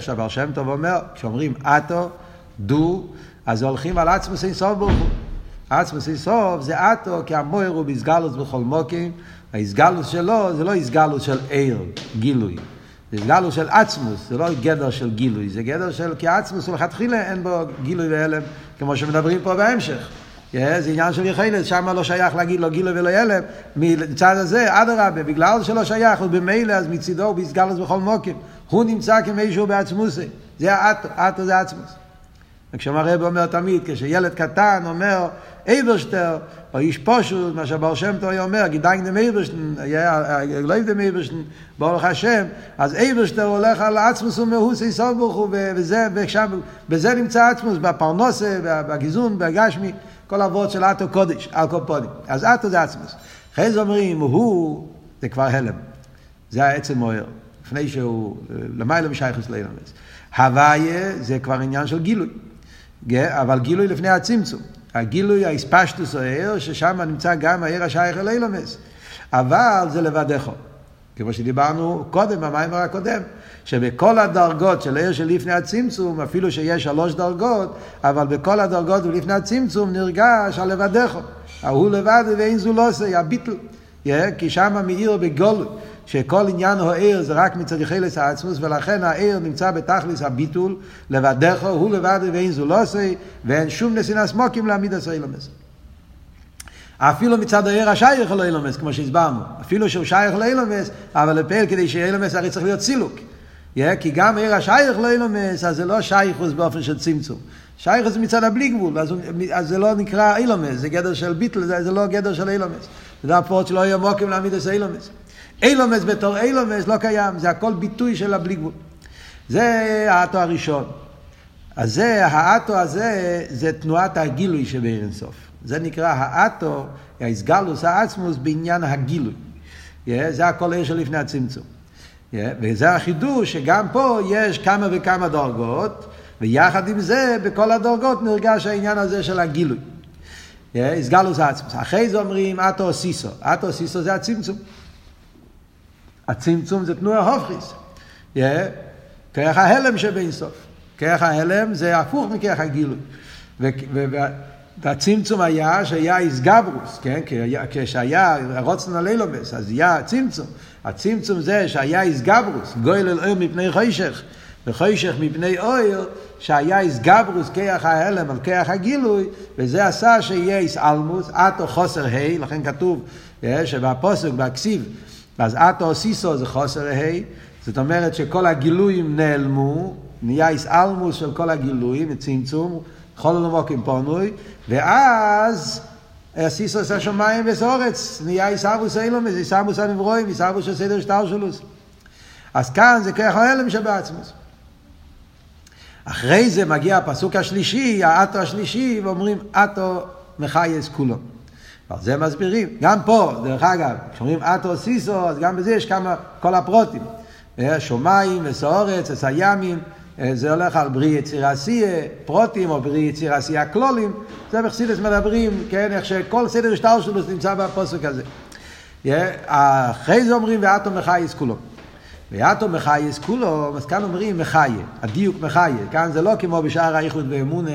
שהבר 0.00 0.28
שם 0.28 0.50
טוב 0.54 0.68
אומר, 0.68 0.98
כשאומרים 1.14 1.54
אטו, 1.62 2.10
דו, 2.60 3.06
אז 3.46 3.62
הולכים 3.62 3.98
על 3.98 4.08
עצמוס 4.08 4.44
אינסוף 4.44 4.78
ברוך 4.78 4.98
הוא. 4.98 5.08
עצמוס 5.70 6.08
אינסוף 6.08 6.62
זה 6.62 6.92
אטו, 6.92 7.22
כי 7.26 7.34
המויר 7.34 7.68
הוא 7.68 7.84
בסגלוס 7.84 8.36
בכל 8.36 8.60
מוקים, 8.60 9.12
ההסגלוס 9.52 10.06
שלו 10.06 10.56
זה 10.56 10.64
לא 10.64 10.74
הסגלוס 10.74 11.22
של 11.22 11.38
עיר, 11.50 11.78
גילוי. 12.18 12.56
זה 13.12 13.18
גלוס 13.26 13.54
של 13.54 13.68
עצמוס, 13.68 14.28
זה 14.28 14.38
לא 14.38 14.46
גדר 14.62 14.90
של 14.90 15.10
גילוי, 15.10 15.48
זה 15.48 15.62
גדר 15.62 15.90
של, 15.90 16.14
כי 16.18 16.28
עצמוס 16.28 16.66
הוא 16.66 16.74
לכתחילה 16.74 17.30
אין 17.30 17.42
בו 17.42 17.62
גילוי 17.82 18.08
והלם, 18.08 18.42
כמו 18.78 18.96
שמדברים 18.96 19.38
פה 19.42 19.54
בהמשך. 19.54 20.08
זה 20.52 20.90
עניין 20.90 21.12
של 21.12 21.26
יחלת, 21.26 21.66
שם 21.66 21.88
לא 21.88 22.04
שייך 22.04 22.36
להגיד 22.36 22.60
לו 22.60 22.70
גילוי 22.70 23.00
ולא 23.00 23.08
הלם, 23.08 23.42
מצד 23.76 24.36
הזה, 24.36 24.82
אדרבה, 24.82 25.22
בגלל 25.22 25.62
שלא 25.62 25.84
שייך, 25.84 26.20
הוא 26.20 26.30
במילא, 26.30 26.72
אז 26.72 26.88
מצידו 26.88 27.24
הוא 27.24 27.34
ביסגלוס 27.34 27.78
בכל 27.78 28.00
מוקים. 28.00 28.36
הוא 28.70 28.84
נמצא 28.84 29.22
כמישהו 29.24 29.66
בעצמוסי, 29.66 30.28
זה 30.58 30.74
האטו, 30.74 31.08
אטו 31.16 31.44
זה 31.44 31.58
עצמוס. 31.58 31.90
וכשאומר 32.74 33.08
רב 33.08 33.22
אומר 33.22 33.46
תמיד, 33.46 33.82
כשילד 33.84 34.34
קטן 34.34 34.82
אומר, 34.86 35.28
אייברשטר, 35.66 36.38
או 36.74 36.78
איש 36.78 36.98
פשוט, 36.98 37.54
מה 37.54 37.66
שהבר 37.66 37.94
שם 37.94 38.12
טוב 38.20 38.30
אומר, 38.38 38.66
גידיין 38.66 39.04
דם 39.04 39.16
אייברשטן, 39.16 39.74
לא 40.62 40.74
יבדם 40.74 41.00
אייברשטן, 41.00 41.36
ברוך 41.78 42.04
השם, 42.04 42.44
אז 42.78 42.94
אייברשטר 42.94 43.44
הולך 43.44 43.80
על 43.80 43.98
עצמוס 43.98 44.38
ומהוס 44.38 44.82
איסוף 44.82 45.16
ברוך 45.16 45.36
הוא, 45.36 45.48
וזה, 45.76 46.06
ושם, 46.14 46.60
בזה 46.88 47.14
נמצא 47.14 47.44
עצמוס, 47.44 47.78
בפרנוסה, 47.78 48.58
בגיזון, 48.62 49.38
בגשמי, 49.38 49.92
כל 50.26 50.42
אבות 50.42 50.70
של 50.70 50.84
אטו 50.84 51.08
קודש, 51.08 51.48
על 51.52 51.68
קופונים. 51.68 52.10
אז 52.28 52.44
אטו 52.44 52.70
זה 52.70 52.82
עצמוס. 52.82 53.14
אחרי 53.54 53.72
זה 53.72 53.80
אומרים, 53.80 54.20
הוא, 54.20 54.88
זה 55.22 55.28
כבר 55.28 55.42
הלם. 55.42 55.74
זה 56.50 56.64
העצם 56.64 56.98
מוער. 56.98 57.24
לפני 57.66 57.88
שהוא, 57.88 58.36
למעלה 58.76 59.08
משייכוס 59.08 59.50
לאילמס. 59.50 59.92
הוויה 60.38 61.12
זה 61.20 61.38
כבר 61.38 61.54
עניין 61.54 61.86
של 61.86 61.98
גילוי. 61.98 62.28
אבל 63.16 63.58
גילוי 63.58 63.86
לפני 63.86 64.08
הצמצום. 64.08 64.60
הגילוי, 64.94 65.46
האספשטוס 65.46 66.14
או 66.14 66.20
העיר, 66.20 66.58
ששם 66.58 67.00
נמצא 67.00 67.34
גם 67.34 67.62
העיר 67.62 67.84
השייך 67.84 68.18
אל 68.18 68.28
אילומס. 68.28 68.76
אבל 69.32 69.86
זה 69.90 70.00
לבדך. 70.00 70.50
כמו 71.16 71.32
שדיברנו 71.32 72.04
קודם, 72.10 72.40
במיימר 72.40 72.76
הקודם, 72.76 73.20
שבכל 73.64 74.18
הדרגות 74.18 74.82
של 74.82 74.96
העיר 74.96 75.12
שלפני 75.12 75.52
הצמצום, 75.52 76.20
אפילו 76.20 76.52
שיש 76.52 76.82
שלוש 76.84 77.14
דרגות, 77.14 77.76
אבל 78.04 78.26
בכל 78.26 78.60
הדרגות 78.60 79.04
ולפני 79.04 79.32
הצמצום 79.32 79.92
נרגש 79.92 80.58
על 80.58 80.72
לבדך. 80.72 81.18
ההוא 81.62 81.90
לבד 81.90 82.24
ואין 82.38 82.58
זו 82.58 82.72
לא 82.72 82.88
עושה, 82.88 83.18
הביטל. 83.20 83.54
כי 84.38 84.50
שם 84.50 84.82
מאיר 84.86 85.16
בגולו. 85.16 85.78
שכל 86.10 86.48
עניין 86.48 86.78
העיר 86.78 87.22
זה 87.22 87.32
רק 87.32 87.56
מצד 87.56 87.80
יחלס 87.80 88.18
העצמוס, 88.18 88.58
ולכן 88.60 89.04
העיר 89.04 89.38
נמצא 89.38 89.70
בתכלס 89.70 90.22
הביטול, 90.22 90.76
לבדך 91.10 91.64
הוא 91.64 91.90
לבד 91.90 92.20
ואין 92.32 92.52
זו 92.52 92.66
לא 92.66 92.82
עושה, 92.82 93.12
ואין 93.44 93.70
שום 93.70 93.94
נסינס 93.94 94.32
מוקים 94.32 94.66
להעמיד 94.66 94.94
עשה 94.94 95.12
אילומס. 95.12 95.48
אפילו 96.98 97.36
מצד 97.36 97.66
העיר 97.66 97.90
השייך 97.90 98.30
לא 98.30 98.44
אילומס, 98.44 98.76
כמו 98.76 98.92
שהסברנו. 98.92 99.40
אפילו 99.60 99.88
שהוא 99.88 100.04
שייך 100.04 100.34
לאילומס, 100.34 100.90
אבל 101.14 101.32
לפעיל 101.32 101.66
כדי 101.66 101.88
שיהיה 101.88 102.06
אילומס 102.06 102.34
הרי 102.34 102.50
צריך 102.50 102.64
להיות 102.64 102.80
סילוק. 102.80 103.12
Yeah, 103.76 103.80
כי 104.00 104.10
גם 104.10 104.38
עיר 104.38 104.54
השייך 104.54 104.98
לא 104.98 105.10
אילומס, 105.10 105.64
אז 105.64 105.76
זה 105.76 105.84
לא 105.84 106.00
שייכוס 106.00 106.52
באופן 106.52 106.82
של 106.82 106.98
צמצום. 106.98 107.38
שייכוס 107.76 108.16
מצד 108.16 108.44
הבלי 108.44 108.68
גבול, 108.68 108.98
אז, 108.98 109.14
אז 109.52 109.68
זה 109.68 109.78
לא 109.78 109.94
נקרא 109.94 110.36
אילומס, 110.36 110.78
זה 110.80 110.88
גדר 110.88 111.14
של 111.14 111.32
ביטל, 111.32 111.64
זה, 111.64 111.84
זה 111.84 111.90
לא 111.90 112.06
גדר 112.06 112.34
של 112.34 112.48
אילומס. 112.48 112.88
זה 113.24 113.38
הפורט 113.38 113.66
שלא 113.66 113.80
יהיה 113.80 113.96
מוקים 113.96 114.30
להעמיד 114.30 114.54
עשה 114.54 114.70
אילומס. 114.70 115.10
אילומס 115.62 116.04
בתור 116.04 116.38
אילומס 116.38 116.86
לא 116.86 116.96
קיים, 116.96 117.38
זה 117.38 117.50
הכל 117.50 117.72
ביטוי 117.72 118.16
של 118.16 118.34
הבלי 118.34 118.54
גבול. 118.54 118.72
זה 119.48 120.06
האטו 120.10 120.38
הראשון. 120.38 120.84
אז 121.76 121.94
זה, 121.94 122.26
האטו 122.26 122.76
הזה, 122.76 123.44
זה 123.50 123.72
תנועת 123.72 124.16
הגילוי 124.16 124.66
שבעיר 124.66 125.02
אינסוף. 125.02 125.34
זה 125.64 125.78
נקרא 125.78 126.14
האטו, 126.16 126.86
האיסגלוס 127.20 127.84
העצמוס 127.84 128.36
בעניין 128.36 128.84
הגילוי. 128.84 129.32
Yeah, 130.06 130.10
זה 130.30 130.48
הכל 130.48 130.72
עיר 130.72 130.84
שלפני 130.84 131.16
הצמצום. 131.16 131.62
Yeah, 132.32 132.36
וזה 132.60 132.94
החידוש 132.94 133.52
שגם 133.52 133.86
פה 133.92 134.20
יש 134.30 134.58
כמה 134.58 134.88
וכמה 134.90 135.28
דרגות, 135.28 136.06
ויחד 136.40 136.88
עם 136.88 137.00
זה, 137.00 137.36
בכל 137.42 137.70
הדרגות 137.70 138.22
נרגש 138.22 138.66
העניין 138.66 138.98
הזה 138.98 139.22
של 139.22 139.40
הגילוי. 139.40 139.78
איסגלוס 140.74 141.38
העצמוס. 141.38 141.72
אחרי 141.74 142.08
זה 142.08 142.18
אומרים 142.20 142.60
אטו 142.60 142.92
סיסו. 142.92 143.28
אטו 143.40 143.72
סיסו 143.72 144.02
זה 144.02 144.14
הצמצום. 144.14 144.56
הצמצום 146.30 146.84
זה 146.84 146.94
תנועה 146.94 147.34
הופכיס. 147.34 147.72
כרך 149.34 149.58
ההלם 149.58 149.98
שבאינסוף. 149.98 150.52
כרך 150.98 151.22
ההלם 151.22 151.74
זה 151.74 151.98
הפוך 151.98 152.32
מכרך 152.32 152.60
הגילוי. 152.60 152.96
הצמצום 154.84 155.40
היה 155.40 155.84
שהיה 155.84 156.18
איסגברוס, 156.18 156.98
כן? 157.02 157.20
כשהיה 157.70 158.36
רוצן 158.60 158.96
על 158.96 159.08
אילומס, 159.08 159.54
אז 159.54 159.68
היה 159.68 160.02
צמצום. 160.02 160.46
הצמצום 160.84 161.40
זה 161.40 161.68
שהיה 161.68 162.02
איסגברוס, 162.02 162.74
גויל 162.82 163.08
אל 163.08 163.18
אור 163.18 163.34
מפני 163.34 163.72
חוישך, 163.72 164.22
וחוישך 164.66 165.14
מפני 165.20 165.58
אויר, 165.58 166.08
שהיה 166.38 166.80
איסגברוס 166.80 167.50
כיח 167.54 167.84
ההלם 167.84 168.30
על 168.30 168.38
כיח 168.44 168.70
הגילוי, 168.70 169.28
וזה 169.58 169.86
עשה 169.86 170.22
שיהיה 170.22 170.58
איסאלמוס, 170.58 171.30
אטו 171.30 171.66
חוסר 171.66 172.06
ה', 172.06 172.38
לכן 172.38 172.62
כתוב 172.62 173.04
שבפוסק, 173.64 174.30
בכסיב, 174.30 174.84
אז 175.38 175.54
אטו 175.54 175.94
סיסו 175.94 176.36
זה 176.36 176.46
חוסר 176.46 176.86
ה', 176.86 177.20
זאת 177.66 177.78
אומרת 177.78 178.14
שכל 178.14 178.46
הגילויים 178.46 179.16
נעלמו, 179.16 179.94
נהיה 180.22 180.48
איסאלמוס 180.48 181.16
של 181.16 181.34
כל 181.34 181.50
הגילויים, 181.50 182.16
צמצום, 182.16 182.82
חול 183.16 183.36
למוקים 183.36 183.82
פונוי, 183.82 184.32
ואז 184.68 185.80
סיסוס 186.48 186.90
השמיים 186.90 187.44
וסורץ, 187.48 188.22
נהיה 188.24 188.48
עיסאוווס 188.48 188.96
אילומס, 188.96 189.34
עיסאוווס 189.34 189.78
הנברואים, 189.78 190.26
עיסאוווס 190.26 190.64
של 190.64 190.74
סדר 190.74 191.00
שטר 191.00 191.26
שלוס. 191.26 191.60
אז 192.54 192.70
כאן 192.70 193.00
זה 193.04 193.12
כרך 193.12 193.36
ההלם 193.36 193.70
שבעצמוס. 193.70 194.32
אחרי 196.04 196.50
זה 196.50 196.64
מגיע 196.64 196.96
הפסוק 196.96 197.36
השלישי, 197.36 198.04
האטו 198.04 198.38
השלישי, 198.38 199.00
ואומרים 199.04 199.38
אטו 199.52 200.06
מחייס 200.38 200.88
כולו. 200.88 201.16
ועל 201.90 201.98
זה 202.02 202.16
מסבירים. 202.16 202.68
גם 202.80 202.98
פה, 203.04 203.32
דרך 203.44 203.62
אגב, 203.62 203.96
כשאומרים 204.14 204.42
אטו 204.42 204.76
סיסו, 204.76 205.28
אז 205.28 205.38
גם 205.38 205.56
בזה 205.56 205.74
יש 205.74 205.86
כמה, 205.86 206.14
כל 206.40 206.54
הפרוטים. 206.54 207.02
שמיים 207.78 208.42
וסורץ, 208.44 209.10
וסיימים. 209.10 209.78
אה, 210.20 210.30
זה 210.34 210.50
הולך 210.50 210.76
על 210.76 210.88
בריא 210.88 211.18
יציר 211.18 211.46
עשייה, 211.46 212.02
פרוטים, 212.24 212.70
או 212.70 212.80
בריא 212.80 213.10
יציר 213.10 213.34
עשייה 213.34 213.66
כלולים, 213.66 214.12
זה 214.52 214.62
בחסידס 214.62 214.98
מדברים, 214.98 215.64
כן, 215.70 215.92
איך 215.92 216.04
שכל 216.04 216.48
סדר 216.48 216.74
שטר 216.74 217.00
שלו 217.00 217.20
נמצא 217.28 217.54
בפוסק 217.54 217.98
הזה. 218.04 218.22
אחרי 219.46 220.24
זה 220.24 220.32
אומרים 220.32 220.60
ואטום 220.62 220.98
מחייס 220.98 221.34
כולו. 221.34 221.56
ואטום 222.32 222.72
מחייס 222.72 223.18
כולו, 223.18 223.76
אז 223.76 223.86
כאן 223.86 224.02
אומרים 224.02 224.38
מחיה, 224.38 224.84
הדיוק 225.02 225.36
מחיה. 225.40 225.86
כאן 225.90 226.12
זה 226.12 226.22
לא 226.22 226.32
כמו 226.38 226.62
בשאר 226.62 226.96
האיחוד 226.96 227.26
ואמונה, 227.30 227.70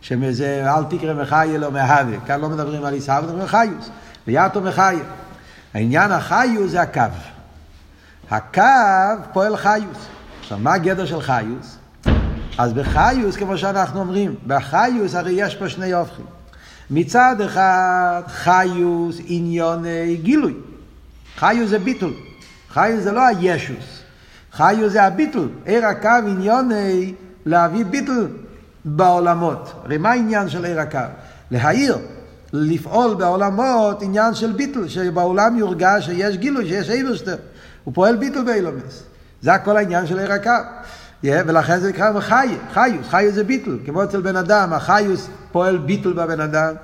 שזה 0.00 0.64
אל 0.66 0.84
תקרא 0.84 1.14
מחיה 1.14 1.58
לא 1.58 1.70
מהווה. 1.70 2.20
כאן 2.26 2.40
לא 2.40 2.48
מדברים 2.48 2.84
על 2.84 2.94
עיסאוו, 2.94 3.22
מדברים 3.22 3.40
על 3.40 3.46
חיוס. 3.46 3.90
ואטום 4.26 4.66
מחיה. 4.66 5.04
העניין 5.74 6.12
החיוס 6.12 6.70
זה 6.70 6.82
הקו. 6.82 7.00
הקו 8.30 9.22
פועל 9.32 9.56
חיוס. 9.56 10.06
עכשיו, 10.40 10.58
מה 10.58 10.74
הגדר 10.74 11.06
של 11.06 11.20
חיוס? 11.20 11.78
אז 12.58 12.72
בחיוס, 12.72 13.36
כמו 13.36 13.58
שאנחנו 13.58 14.00
אומרים, 14.00 14.34
בחיוס 14.46 15.14
הרי 15.14 15.32
יש 15.32 15.56
פה 15.56 15.68
שני 15.68 15.92
הופכים. 15.92 16.26
מצד 16.90 17.40
אחד, 17.40 18.22
חיוס 18.28 19.16
עניוני 19.26 20.16
גילוי. 20.22 20.54
חיוס 21.36 21.70
זה 21.70 21.78
ביטול. 21.78 22.12
חיוס 22.72 23.02
זה 23.02 23.12
לא 23.12 23.26
הישוס. 23.26 24.02
חיוס 24.52 24.92
זה 24.92 25.02
הביטול. 25.02 25.48
עיר 25.64 25.86
הקו 25.86 26.08
עניוני 26.08 27.14
להביא 27.46 27.84
ביטול 27.84 28.28
בעולמות. 28.84 29.72
הרי 29.84 29.98
מה 29.98 30.10
העניין 30.10 30.48
של 30.48 30.64
עיר 30.64 30.80
הקו? 30.80 30.98
להעיר, 31.50 31.98
לפעול 32.52 33.14
בעולמות 33.14 34.02
עניין 34.02 34.34
של 34.34 34.52
ביטול, 34.52 34.88
שבעולם 34.88 35.58
יורגש 35.58 36.06
שיש 36.06 36.36
גילוי, 36.36 36.68
שיש 36.68 36.90
אייברשטר. 36.90 37.36
הוא 37.84 37.94
פועל 37.94 38.16
ביטול 38.16 38.44
באילומס. 38.44 39.02
זה 39.42 39.52
הכל 39.52 39.76
העניין 39.76 40.06
של 40.06 40.18
עיר 40.18 40.32
הקו. 40.32 40.50
ולכן 41.24 41.78
זה 41.78 41.88
נקרא 41.88 42.20
חי, 42.20 42.56
חיוס, 42.72 43.08
חיוס 43.08 43.34
זה 43.34 43.44
ביטל, 43.44 43.78
כמו 43.84 44.04
אצל 44.04 44.20
בן 44.20 44.36
אדם, 44.36 44.72
החיוס 44.72 45.28
פועל 45.52 45.76
ביטל 45.78 46.12
בבן 46.12 46.40
אדם, 46.40 46.74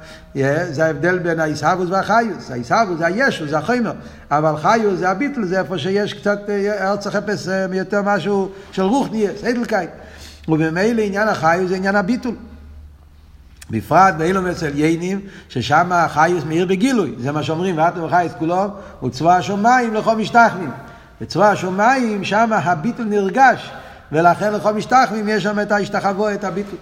זה 0.70 0.84
ההבדל 0.84 1.18
בין 1.18 1.40
העיסאוווס 1.40 1.90
והחיוס, 1.90 2.50
העיסאוווס 2.50 2.98
זה 2.98 3.06
הישו, 3.06 3.46
זה 3.46 3.58
החומר, 3.58 3.92
אבל 4.30 4.56
חיוס 4.56 4.98
זה 4.98 5.10
הביטל, 5.10 5.44
זה 5.44 5.58
איפה 5.58 5.78
שיש 5.78 6.14
קצת, 6.14 6.38
ארץ 6.80 7.06
לחפש 7.06 7.48
יותר 7.72 8.02
משהו 8.02 8.50
של 8.72 8.82
רוח 8.82 9.08
נהייס, 9.10 9.44
אדלקאי, 9.44 9.86
ובמילא 10.48 11.02
עניין 11.02 11.28
החיוס 11.28 11.68
זה 11.68 11.76
עניין 11.76 11.96
הביטול. 11.96 12.34
בפרט 13.70 14.14
באילום 14.18 14.46
אצל 14.46 14.70
יינים, 14.74 15.20
ששם 15.48 15.92
החיוס 15.92 16.44
מאיר 16.44 16.66
בגילוי, 16.66 17.14
זה 17.18 17.32
מה 17.32 17.42
שאומרים, 17.42 17.78
ואתם 17.78 18.04
וחייס 18.04 18.32
כולו, 18.38 18.64
וצבא 19.04 19.36
השמיים 19.36 19.94
לכל 19.94 20.16
משתחווים. 20.16 20.70
בצבא 21.20 21.50
השמיים, 21.50 22.24
שם 22.24 22.50
הביטול 22.52 23.06
נרגש. 23.06 23.70
ולכן 24.12 24.52
לכל 24.52 24.74
משתחווים 24.74 25.28
יש 25.28 25.42
שם 25.42 25.60
את 25.60 25.72
ההשתחוו, 25.72 26.30
את 26.34 26.44
הביטול. 26.44 26.78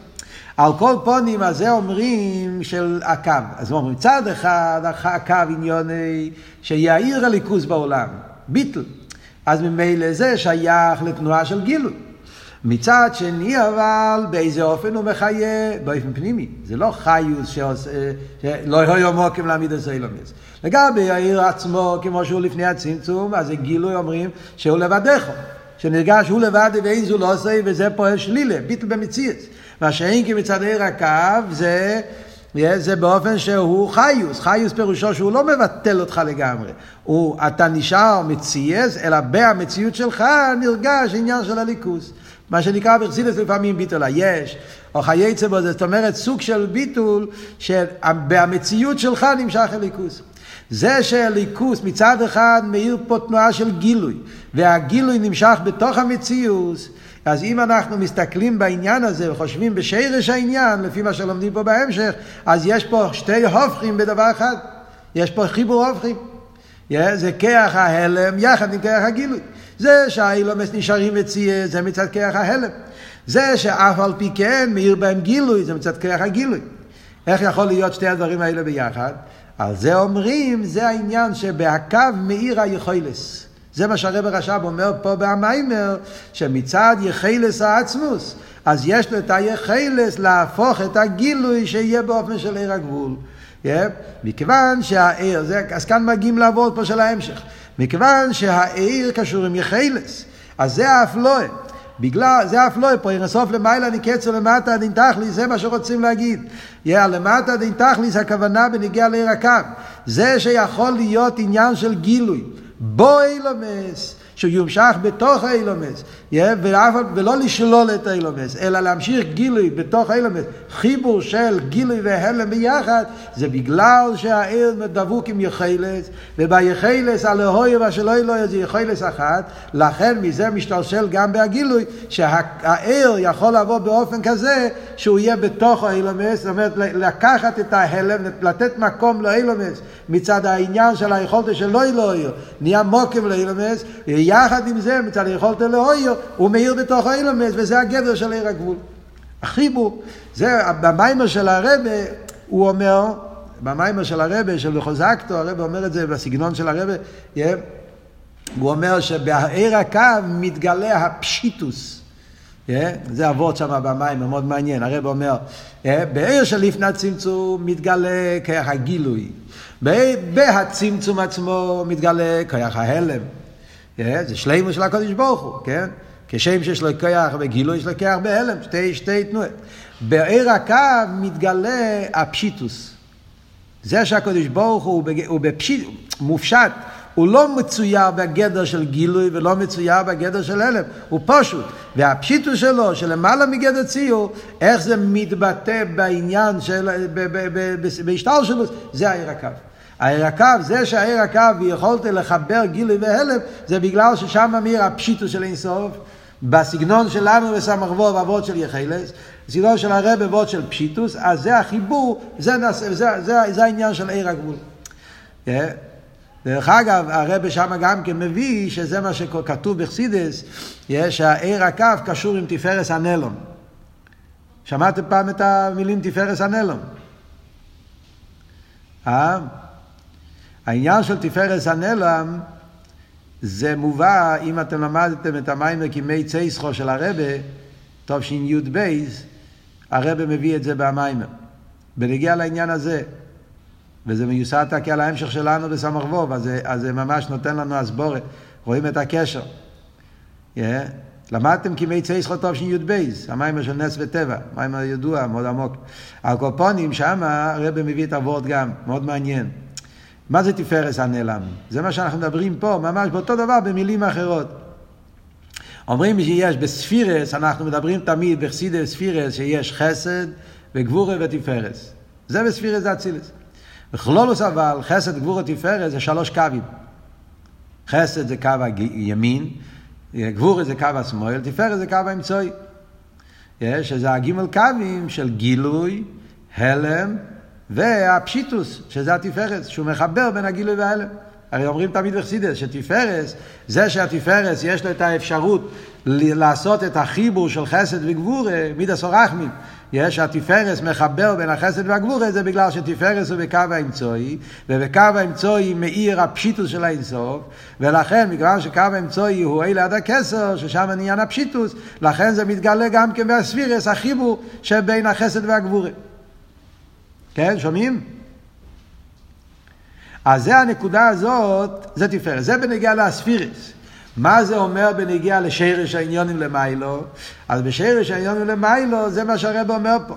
על 0.56 0.72
כל 0.78 0.94
פונים, 1.04 1.42
אז 1.42 1.56
זה 1.56 1.70
אומרים 1.70 2.62
של 2.62 3.00
הקו. 3.04 3.30
אז 3.56 3.72
אומרים, 3.72 3.92
מצד 3.92 4.28
אחד, 4.28 4.80
הקו 4.84 5.34
עניוני 5.48 6.30
שיאיר 6.62 7.26
הליכוז 7.26 7.66
בעולם, 7.66 8.08
ביטל. 8.48 8.84
אז 9.46 9.62
ממילא 9.62 10.12
זה 10.12 10.38
שייך 10.38 11.02
לתנועה 11.02 11.44
של 11.44 11.64
גילוי. 11.64 11.92
מצד 12.64 13.10
שני 13.12 13.68
אבל 13.68 14.26
באיזה 14.30 14.62
אופן 14.62 14.94
הוא 14.94 15.04
מחיה? 15.04 15.78
באופן 15.84 16.12
פנימי. 16.14 16.48
זה 16.64 16.76
לא 16.76 16.90
חיוס 16.90 17.48
שעושה, 17.48 17.90
שלא 18.42 18.76
יהיו 18.76 19.12
מוקים 19.12 19.46
להעמיד 19.46 19.72
את 19.72 19.88
אילומס. 19.88 20.32
לגבי 20.64 21.10
העיר 21.10 21.40
עצמו, 21.40 21.98
כמו 22.02 22.24
שהוא 22.24 22.40
לפני 22.40 22.64
הצמצום, 22.64 23.34
אז 23.34 23.50
גילוי 23.50 23.94
אומרים 23.94 24.30
שהוא 24.56 24.78
לבדך. 24.78 25.30
שנרגש 25.78 26.28
הוא 26.28 26.40
לבד 26.40 26.70
ואין 26.84 27.04
זו 27.04 27.18
לא 27.18 27.34
עושה, 27.34 27.60
וזה 27.64 27.90
פועל 27.90 28.16
שלילה, 28.16 28.58
ביטל 28.66 28.86
במציאות. 28.86 29.36
מה 29.80 29.92
שאין 29.92 30.24
כי 30.24 30.34
מצד 30.34 30.62
עיר 30.62 30.82
הקו 30.82 31.52
זה, 31.52 32.00
זה 32.76 32.96
באופן 32.96 33.38
שהוא 33.38 33.90
חיוס. 33.90 34.40
חיוס 34.40 34.72
פירושו 34.72 35.14
שהוא 35.14 35.32
לא 35.32 35.44
מבטל 35.44 36.00
אותך 36.00 36.20
לגמרי. 36.26 36.70
הוא, 37.04 37.36
אתה 37.46 37.68
נשאר 37.68 38.22
מציאס, 38.22 38.96
אלא 38.96 39.20
בהמציאות 39.20 39.94
שלך 39.94 40.24
נרגש 40.60 41.14
עניין 41.14 41.44
של 41.44 41.58
הליכוס. 41.58 42.12
מה 42.50 42.62
שנקרא 42.62 42.98
ברסילס 42.98 43.36
לפעמים 43.36 43.76
ביטול 43.76 44.02
היש, 44.02 44.56
או 44.94 45.02
חייצה 45.02 45.48
בו, 45.48 45.62
זאת 45.62 45.82
אומרת 45.82 46.14
סוג 46.14 46.40
של 46.40 46.66
ביטול, 46.72 47.26
שבמציאות 47.58 48.98
שלך 48.98 49.26
נמשך 49.38 49.72
הליכוס. 49.72 50.22
זה 50.70 51.02
שהליכוס 51.02 51.84
מצד 51.84 52.22
אחד 52.22 52.62
מאיר 52.66 52.98
פה 53.06 53.18
תנועה 53.28 53.52
של 53.52 53.78
גילוי, 53.78 54.14
והגילוי 54.54 55.18
נמשך 55.18 55.58
בתוך 55.64 55.98
המציאות, 55.98 56.78
אז 57.26 57.42
אם 57.42 57.60
אנחנו 57.60 57.98
מסתכלים 57.98 58.58
בעניין 58.58 59.04
הזה 59.04 59.32
וחושבים 59.32 59.74
בשרש 59.74 60.28
העניין, 60.28 60.82
לפי 60.82 61.02
מה 61.02 61.12
שלומדים 61.12 61.52
פה 61.52 61.62
בהמשך, 61.62 62.12
אז 62.46 62.62
יש 62.66 62.84
פה 62.84 63.08
שתי 63.12 63.46
הופכים 63.46 63.96
בדבר 63.96 64.30
אחד. 64.30 64.56
יש 65.14 65.30
פה 65.30 65.46
חיבור 65.46 65.86
הופכים. 65.86 66.16
זה 67.14 67.32
כיח 67.38 67.76
ההלם 67.76 68.34
יחד 68.38 68.74
עם 68.74 68.80
כיח 68.80 69.02
הגילוי. 69.02 69.38
זה 69.78 70.04
שהאילומס 70.08 70.68
נשארים 70.74 71.14
מציע, 71.14 71.66
זה 71.66 71.82
מצד 71.82 72.06
כיח 72.12 72.34
ההלם. 72.34 72.70
זה 73.26 73.56
שאף 73.56 73.98
על 73.98 74.12
פי 74.18 74.30
כן 74.34 74.70
מאיר 74.74 74.96
בהם 74.96 75.20
גילוי, 75.20 75.64
זה 75.64 75.74
מצד 75.74 75.96
כיח 75.96 76.20
הגילוי. 76.20 76.60
איך 77.26 77.42
יכול 77.42 77.64
להיות 77.64 77.94
שתי 77.94 78.06
הדברים 78.06 78.40
האלה 78.40 78.62
ביחד? 78.62 79.12
על 79.58 79.76
זה 79.76 79.94
אומרים, 79.94 80.64
זה 80.64 80.88
העניין 80.88 81.34
שבהקו 81.34 81.98
מאיר 82.16 82.60
היכולס. 82.60 83.46
זה 83.74 83.86
מה 83.86 83.96
שהרב 83.96 84.26
הרש"ב 84.26 84.60
אומר 84.64 84.92
פה 85.02 85.16
במיימר, 85.16 85.96
שמצד 86.32 86.96
יחלס 87.00 87.62
העצמוס, 87.62 88.34
אז 88.64 88.82
יש 88.86 89.12
לו 89.12 89.18
את 89.18 89.30
היחלס 89.30 90.18
להפוך 90.18 90.80
את 90.80 90.96
הגילוי 90.96 91.66
שיהיה 91.66 92.02
באופן 92.02 92.38
של 92.38 92.56
עיר 92.56 92.72
הגבול. 92.72 93.16
Yeah? 93.64 93.68
מכיוון 94.24 94.82
שהעיר, 94.82 95.44
זה, 95.44 95.62
אז 95.70 95.84
כאן 95.84 96.06
מגיעים 96.06 96.38
לעבוד 96.38 96.74
פה 96.74 96.84
של 96.84 97.00
ההמשך. 97.00 97.42
מכיוון 97.78 98.32
שהעיר 98.32 99.10
קשור 99.10 99.44
עם 99.44 99.54
יחלס, 99.54 100.24
אז 100.58 100.74
זה 100.74 100.90
האפלואה. 100.90 101.46
בגלל, 102.00 102.46
זה 102.48 102.66
אף 102.66 102.76
לא 102.76 102.88
פה, 103.02 103.12
ירסוף 103.12 103.50
למעלה 103.50 103.90
נקצר 103.90 104.30
למטה 104.30 104.76
דין 104.76 104.92
תכליס, 104.92 105.34
זה 105.34 105.46
מה 105.46 105.58
שרוצים 105.58 106.00
להגיד. 106.00 106.42
יא, 106.84 107.00
למטה 107.00 107.56
דין 107.56 107.72
תכליס 107.72 108.16
הכוונה 108.16 108.68
בנגיע 108.68 109.08
לעיר 109.08 109.28
הקו. 109.28 109.48
זה 110.06 110.40
שיכול 110.40 110.90
להיות 110.90 111.38
עניין 111.38 111.76
של 111.76 111.94
גילוי. 111.94 112.44
בו 112.80 113.20
אילומס, 113.20 114.14
שהוא 114.34 114.50
יומשך 114.50 114.96
בתוך 115.02 115.44
האילומס, 115.44 116.04
ולא 116.32 117.36
לשלול 117.36 117.90
את 117.94 118.06
האילומס, 118.06 118.56
אלא 118.56 118.80
להמשיך 118.80 119.26
גילוי 119.34 119.70
בתוך 119.70 120.10
האילומס, 120.10 120.44
חיבור 120.70 121.20
של 121.20 121.60
גילוי 121.68 122.00
והלם 122.02 122.50
ביחד, 122.50 123.04
זה 123.36 123.48
בגלל 123.48 124.12
שהעיר 124.16 124.74
דבוק 124.92 125.28
עם 125.28 125.40
יחלס, 125.40 126.10
וביחלס 126.38 127.24
הלהוי 127.24 127.76
והשלוי 127.76 128.22
לא 128.22 128.46
זה 128.46 128.56
יחלס 128.56 129.02
אחת, 129.02 129.50
לכן 129.74 130.18
מזה 130.20 130.50
משתלשל 130.50 131.08
גם 131.08 131.32
בהגילוי, 131.32 131.84
שהעיר 132.08 133.16
יכול 133.18 133.56
לבוא 133.56 133.78
באופן 133.78 134.22
כזה, 134.22 134.68
שהוא 134.96 135.18
יהיה 135.18 135.36
בתוך 135.36 135.84
האילומס, 135.84 136.38
זאת 136.42 136.48
אומרת 136.50 136.72
לקחת 136.76 137.58
את 137.58 137.72
ההלם, 137.72 138.24
לתת 138.42 138.78
מקום 138.78 139.22
לאילומס, 139.22 139.80
מצד 140.08 140.46
העניין 140.46 140.96
של 140.96 141.12
היכולת 141.12 141.56
של 141.56 141.70
לא 141.70 141.84
אלוהיר, 141.84 142.32
נהיה 142.60 142.82
מוקם 142.82 143.26
לאילומס, 143.26 143.84
ויחד 144.08 144.68
עם 144.68 144.80
זה 144.80 145.00
מצד 145.02 145.26
היכולת 145.26 145.60
לאויר, 145.60 146.15
הוא 146.36 146.50
מאיר 146.50 146.74
בתוך 146.74 147.06
האילומס, 147.06 147.52
וזה 147.54 147.80
הגדר 147.80 148.14
של 148.14 148.32
עיר 148.32 148.48
הגבול. 148.48 148.76
החיבור, 149.42 150.02
זה 150.34 150.58
במיימר 150.80 151.26
של 151.26 151.48
הרבה, 151.48 151.90
הוא 152.48 152.68
אומר, 152.68 153.12
במיימר 153.60 154.02
של 154.02 154.20
הרבה, 154.20 154.58
של 154.58 154.80
חוזקתו, 154.80 155.34
הרבה 155.34 155.62
אומר 155.62 155.86
את 155.86 155.92
זה 155.92 156.06
בסגנון 156.06 156.54
של 156.54 156.68
הרבה, 156.68 156.94
yeah, 157.36 157.40
הוא 158.60 158.70
אומר 158.70 159.00
שבעיר 159.00 159.76
הקו 159.76 160.00
מתגלה 160.28 161.06
הפשיטוס. 161.06 162.00
Yeah, 162.68 162.72
זה 163.12 163.30
אבות 163.30 163.56
שם 163.56 163.80
במים, 163.82 164.20
מאוד 164.20 164.44
מעניין. 164.44 164.82
הרב 164.82 165.06
אומר, 165.06 165.36
yeah, 165.84 165.88
בעיר 166.12 166.44
של 166.44 166.56
לפני 166.56 166.86
הצמצום 166.86 167.66
מתגלה 167.66 168.38
כיח 168.44 168.68
הגילוי. 168.68 169.30
בהצמצום 170.34 171.18
עצמו 171.18 171.84
מתגלה 171.88 172.42
כיח 172.48 172.76
ההלם. 172.76 173.20
Yeah, 173.98 174.02
זה 174.26 174.36
שלימו 174.36 174.72
של 174.72 174.82
הקודש 174.82 175.10
ברוך 175.10 175.40
הוא, 175.40 175.64
כן? 175.64 175.86
כשם 176.28 176.64
שיש 176.64 176.82
לו 176.82 176.98
כיח 176.98 177.34
וגילוי, 177.40 177.78
יש 177.78 177.86
לו 177.86 177.92
כיח 177.98 178.18
בהלם, 178.22 178.62
שתי, 178.62 178.94
שתי 178.94 179.24
תנועות. 179.24 179.48
בעיר 180.00 180.50
הקו 180.50 180.74
מתגלה 181.20 182.02
הפשיטוס. 182.14 182.90
זה 183.82 184.06
שהקודש 184.06 184.46
ברוך 184.46 184.84
הוא, 184.84 185.04
הוא 185.26 185.40
בפשיט, 185.40 185.88
מופשט, 186.20 186.72
הוא 187.14 187.28
לא 187.28 187.56
מצויר 187.56 188.10
בגדר 188.10 188.64
של 188.64 188.84
גילוי 188.84 189.30
ולא 189.32 189.56
מצויר 189.56 190.02
בגדר 190.02 190.42
של 190.42 190.62
הלם, 190.62 190.82
הוא 191.08 191.20
פשוט. 191.26 191.64
והפשיטוס 191.96 192.58
שלו, 192.58 192.96
שלמעלה 192.96 193.46
מגדר 193.46 193.82
ציור, 193.82 194.32
איך 194.60 194.82
זה 194.82 194.96
מתבטא 194.96 195.84
בעניין 195.94 196.60
של, 196.60 197.06
בהשתל 198.04 198.44
שלו, 198.44 198.64
זה 198.92 199.10
העיר 199.10 199.30
הקו. 199.30 199.48
העיר 199.98 200.26
הקו, 200.26 200.44
זה 200.60 200.86
שהעיר 200.86 201.20
הקו 201.20 201.64
יכולת 201.66 202.04
לחבר 202.04 202.64
גילוי 202.64 202.96
והלם, 203.00 203.38
זה 203.66 203.80
בגלל 203.80 204.16
ששם 204.16 204.52
אמיר 204.58 204.82
הפשיטוס 204.82 205.30
של 205.30 205.42
אינסוף. 205.42 205.90
בסגנון 206.42 207.10
שלנו 207.10 207.52
בסמ"ך 207.52 207.90
וו 207.90 208.20
אבות 208.20 208.44
של 208.44 208.56
יחלס, 208.56 209.12
בסגנון 209.48 209.78
של 209.78 209.92
הרב 209.92 210.22
אבות 210.22 210.48
של 210.48 210.68
פשיטוס, 210.68 211.16
אז 211.18 211.40
זה 211.40 211.58
החיבור, 211.58 212.22
זה, 212.38 212.72
זה, 212.72 212.94
זה, 212.94 213.22
זה, 213.22 213.52
זה 213.52 213.64
העניין 213.64 213.94
של 213.94 214.10
עיר 214.10 214.28
הגבול. 214.28 214.56
Yeah. 215.46 215.50
דרך 216.46 216.68
אגב, 216.68 217.08
הרב 217.08 217.48
שם 217.48 217.72
גם 217.80 218.02
כן 218.02 218.18
מביא 218.18 218.70
שזה 218.70 219.00
מה 219.00 219.12
שכתוב 219.12 219.82
בחסידס, 219.82 220.44
שהעיר 221.10 221.64
הקו 221.64 221.84
קשור 222.06 222.36
עם 222.36 222.44
תפארס 222.48 222.90
הנלון. 222.90 223.34
שמעתם 224.64 225.02
פעם 225.08 225.30
את 225.30 225.40
המילים 225.40 226.00
תפארס 226.00 226.40
הנלון? 226.40 226.80
אה? 229.06 229.38
העניין 230.66 231.02
של 231.02 231.18
תפארס 231.18 231.66
הנלם 231.66 232.40
זה 233.42 233.76
מובא, 233.76 234.36
אם 234.42 234.60
אתם 234.60 234.80
למדתם 234.80 235.36
את 235.36 235.48
המים 235.48 235.80
מקימי 235.80 236.24
צייסחו 236.24 236.74
של 236.74 236.88
הרבה, 236.88 237.22
תשי"ב, 238.06 239.04
הרבה 239.90 240.26
מביא 240.26 240.56
את 240.56 240.62
זה 240.62 240.74
במיימר. 240.74 241.26
בנגיע 241.96 242.36
לעניין 242.36 242.70
הזה, 242.70 243.02
וזה 244.06 244.26
מיוסד 244.26 244.66
כי 244.84 244.92
על 244.92 245.00
ההמשך 245.00 245.32
שלנו 245.32 245.68
בסמ"ך 245.68 246.04
ווב, 246.04 246.32
אז, 246.32 246.50
אז 246.64 246.80
זה 246.80 246.92
ממש 246.92 247.28
נותן 247.28 247.56
לנו 247.56 247.74
הסבורת, 247.74 248.22
רואים 248.64 248.86
את 248.86 248.96
הקשר. 248.96 249.42
Yeah. 250.56 250.60
למדתם 251.32 251.74
כימי 251.74 252.02
צאתך 252.02 252.34
תשי"ב, 252.36 252.98
המיימר 253.28 253.62
של 253.62 253.72
נס 253.72 253.96
וטבע, 253.98 254.36
מיימר 254.56 254.82
ידוע, 254.82 255.26
מאוד 255.26 255.46
עמוק. 255.46 255.76
על 256.22 256.36
קופונים, 256.36 256.92
שם 256.92 257.22
הרבה 257.22 257.82
מביא 257.82 258.04
את 258.04 258.12
הוורד 258.12 258.46
גם, 258.46 258.70
מאוד 258.86 259.04
מעניין. 259.04 259.50
מה 260.30 260.42
זה 260.42 260.52
תפארת 260.52 260.98
הנעלם? 260.98 261.42
זה 261.70 261.82
מה 261.82 261.92
שאנחנו 261.92 262.18
מדברים 262.18 262.56
פה, 262.58 262.78
ממש 262.82 263.10
באותו 263.10 263.36
דבר 263.36 263.58
במילים 263.64 264.02
אחרות. 264.02 264.46
אומרים 265.88 266.20
שיש 266.20 266.56
בספירס, 266.56 267.34
אנחנו 267.34 267.64
מדברים 267.64 268.00
תמיד 268.00 268.40
בחסידי 268.40 268.86
ספירס, 268.86 269.34
שיש 269.34 269.72
חסד 269.72 270.26
וגבורה 270.74 271.16
ותפארת. 271.20 271.92
זה 272.28 272.44
בספירס 272.44 272.82
זה 272.82 272.92
אצילות. 272.92 273.30
בכלולוס 273.92 274.42
אבל, 274.42 274.78
חסד, 274.82 275.18
גבורה, 275.18 275.42
תפארת 275.42 275.92
זה 275.92 276.00
שלוש 276.00 276.30
קווים. 276.30 276.62
חסד 277.88 278.28
זה 278.28 278.36
קו 278.36 278.50
הימין, 278.76 279.50
גבורה 280.14 280.64
זה 280.64 280.74
קו 280.74 280.86
השמאל, 280.86 281.40
תפארס 281.40 281.78
זה 281.78 281.86
קו 281.86 281.96
האמצעי. 281.96 282.50
שזה 283.82 284.12
הגימל 284.12 284.46
קווים 284.52 285.08
של 285.08 285.28
גילוי, 285.28 286.04
הלם 286.56 287.16
והפשיטוס, 287.70 288.82
שזה 288.88 289.14
התפארס, 289.14 289.66
שהוא 289.66 289.86
מחבר 289.86 290.30
בין 290.30 290.44
הגילוי 290.44 290.74
וההלם. 290.74 291.08
הרי 291.52 291.66
אומרים 291.66 291.90
תמיד 291.92 292.14
בחסידס 292.14 292.56
שתפארס, 292.56 293.34
זה 293.68 293.90
שהתפארס 293.90 294.64
יש 294.64 294.84
לו 294.84 294.90
את 294.90 295.00
האפשרות 295.00 295.72
לעשות 296.06 296.84
את 296.84 296.96
החיבור 296.96 297.48
של 297.48 297.66
חסד 297.66 297.98
וגבורה, 298.02 298.70
מידס 298.76 299.04
אורחמים. 299.04 299.48
יש 299.92 300.18
התפארס 300.18 300.80
מחבר 300.80 301.34
בין 301.34 301.50
החסד 301.50 301.88
והגבורה, 301.88 302.32
זה 302.32 302.42
בגלל 302.42 302.70
שתפארס 302.70 303.30
הוא 303.30 303.38
בקו 303.38 303.58
האמצעי, 303.70 304.38
ובקו 304.68 305.00
האמצעי 305.00 305.74
מאיר 305.74 306.20
הפשיטוס 306.20 306.70
של 306.70 306.84
האינסוף, 306.84 307.42
ולכן, 307.80 308.28
בגלל 308.30 308.60
שקו 308.60 308.80
האמצעי 308.80 309.42
הוא 309.42 309.64
אלה 309.64 309.84
עד 309.84 309.92
הכסר, 309.92 310.56
ששם 310.56 310.88
עניין 310.92 311.20
הפשיטוס, 311.20 311.74
לכן 312.02 312.34
זה 312.34 312.44
מתגלה 312.44 312.88
גם 312.88 313.12
כן 313.12 313.28
בספירס, 313.28 313.88
החיבור 313.88 314.42
שבין 314.62 315.06
החסד 315.06 315.44
והגבורה. 315.44 315.90
כן, 317.36 317.58
שומעים? 317.58 318.00
אז 320.24 320.44
זה 320.44 320.58
הנקודה 320.58 321.08
הזאת, 321.08 321.70
זה 321.94 322.08
תפארת. 322.08 322.44
זה 322.44 322.58
בנגיעה 322.58 322.94
לאספירס. 322.94 323.72
מה 324.16 324.44
זה 324.44 324.56
אומר 324.56 324.92
בנגיעה 324.96 325.40
לשרש 325.40 325.94
העניונים 325.94 326.36
למיילו? 326.36 327.04
אז 327.48 327.62
בשרש 327.62 328.10
העניונים 328.10 328.46
למיילו 328.46 329.10
זה 329.10 329.24
מה 329.24 329.38
שהרב 329.38 329.70
אומר 329.70 329.96
פה. 330.08 330.14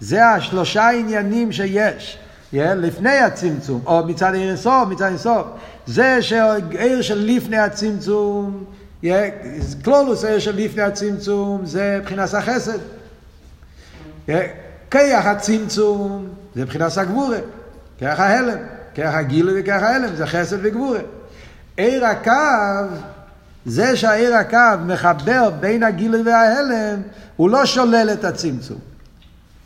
זה 0.00 0.26
השלושה 0.26 0.90
עניינים 0.90 1.52
שיש. 1.52 2.18
Yeah, 2.52 2.56
לפני 2.56 3.18
הצמצום, 3.18 3.82
או 3.86 4.06
מצד 4.06 4.34
עיר 4.34 4.48
אינסוף, 4.48 4.88
מצד 4.88 5.04
אינסוף. 5.04 5.46
זה 5.86 6.22
שעיר 6.22 7.02
של 7.02 7.18
לפני 7.18 7.58
הצמצום, 7.58 8.64
yeah, 9.04 9.06
קלולוס 9.82 10.24
עיר 10.24 10.38
של 10.38 10.56
לפני 10.56 10.82
הצמצום, 10.82 11.66
זה 11.66 11.98
מבחינת 12.00 12.34
החסד. 12.34 12.78
Yeah, 14.28 14.32
כיח 14.90 15.26
הצמצום, 15.26 16.28
זה 16.54 16.62
מבחינת 16.62 16.98
הגבורה, 16.98 17.38
כיח 17.98 18.20
ההלם. 18.20 18.58
כרך 18.94 19.14
הגילוי 19.14 19.60
וכרך 19.60 19.82
ההלם, 19.82 20.16
זה 20.16 20.26
חסד 20.26 20.56
וגבורה. 20.62 20.98
עיר 21.76 22.06
הקו, 22.06 22.32
זה 23.66 23.96
שהעיר 23.96 24.34
הקו 24.34 24.58
מחבר 24.86 25.50
בין 25.60 25.82
הגילוי 25.82 26.22
וההלם, 26.22 27.02
הוא 27.36 27.50
לא 27.50 27.66
שולל 27.66 28.10
את 28.12 28.24
הצמצום. 28.24 28.78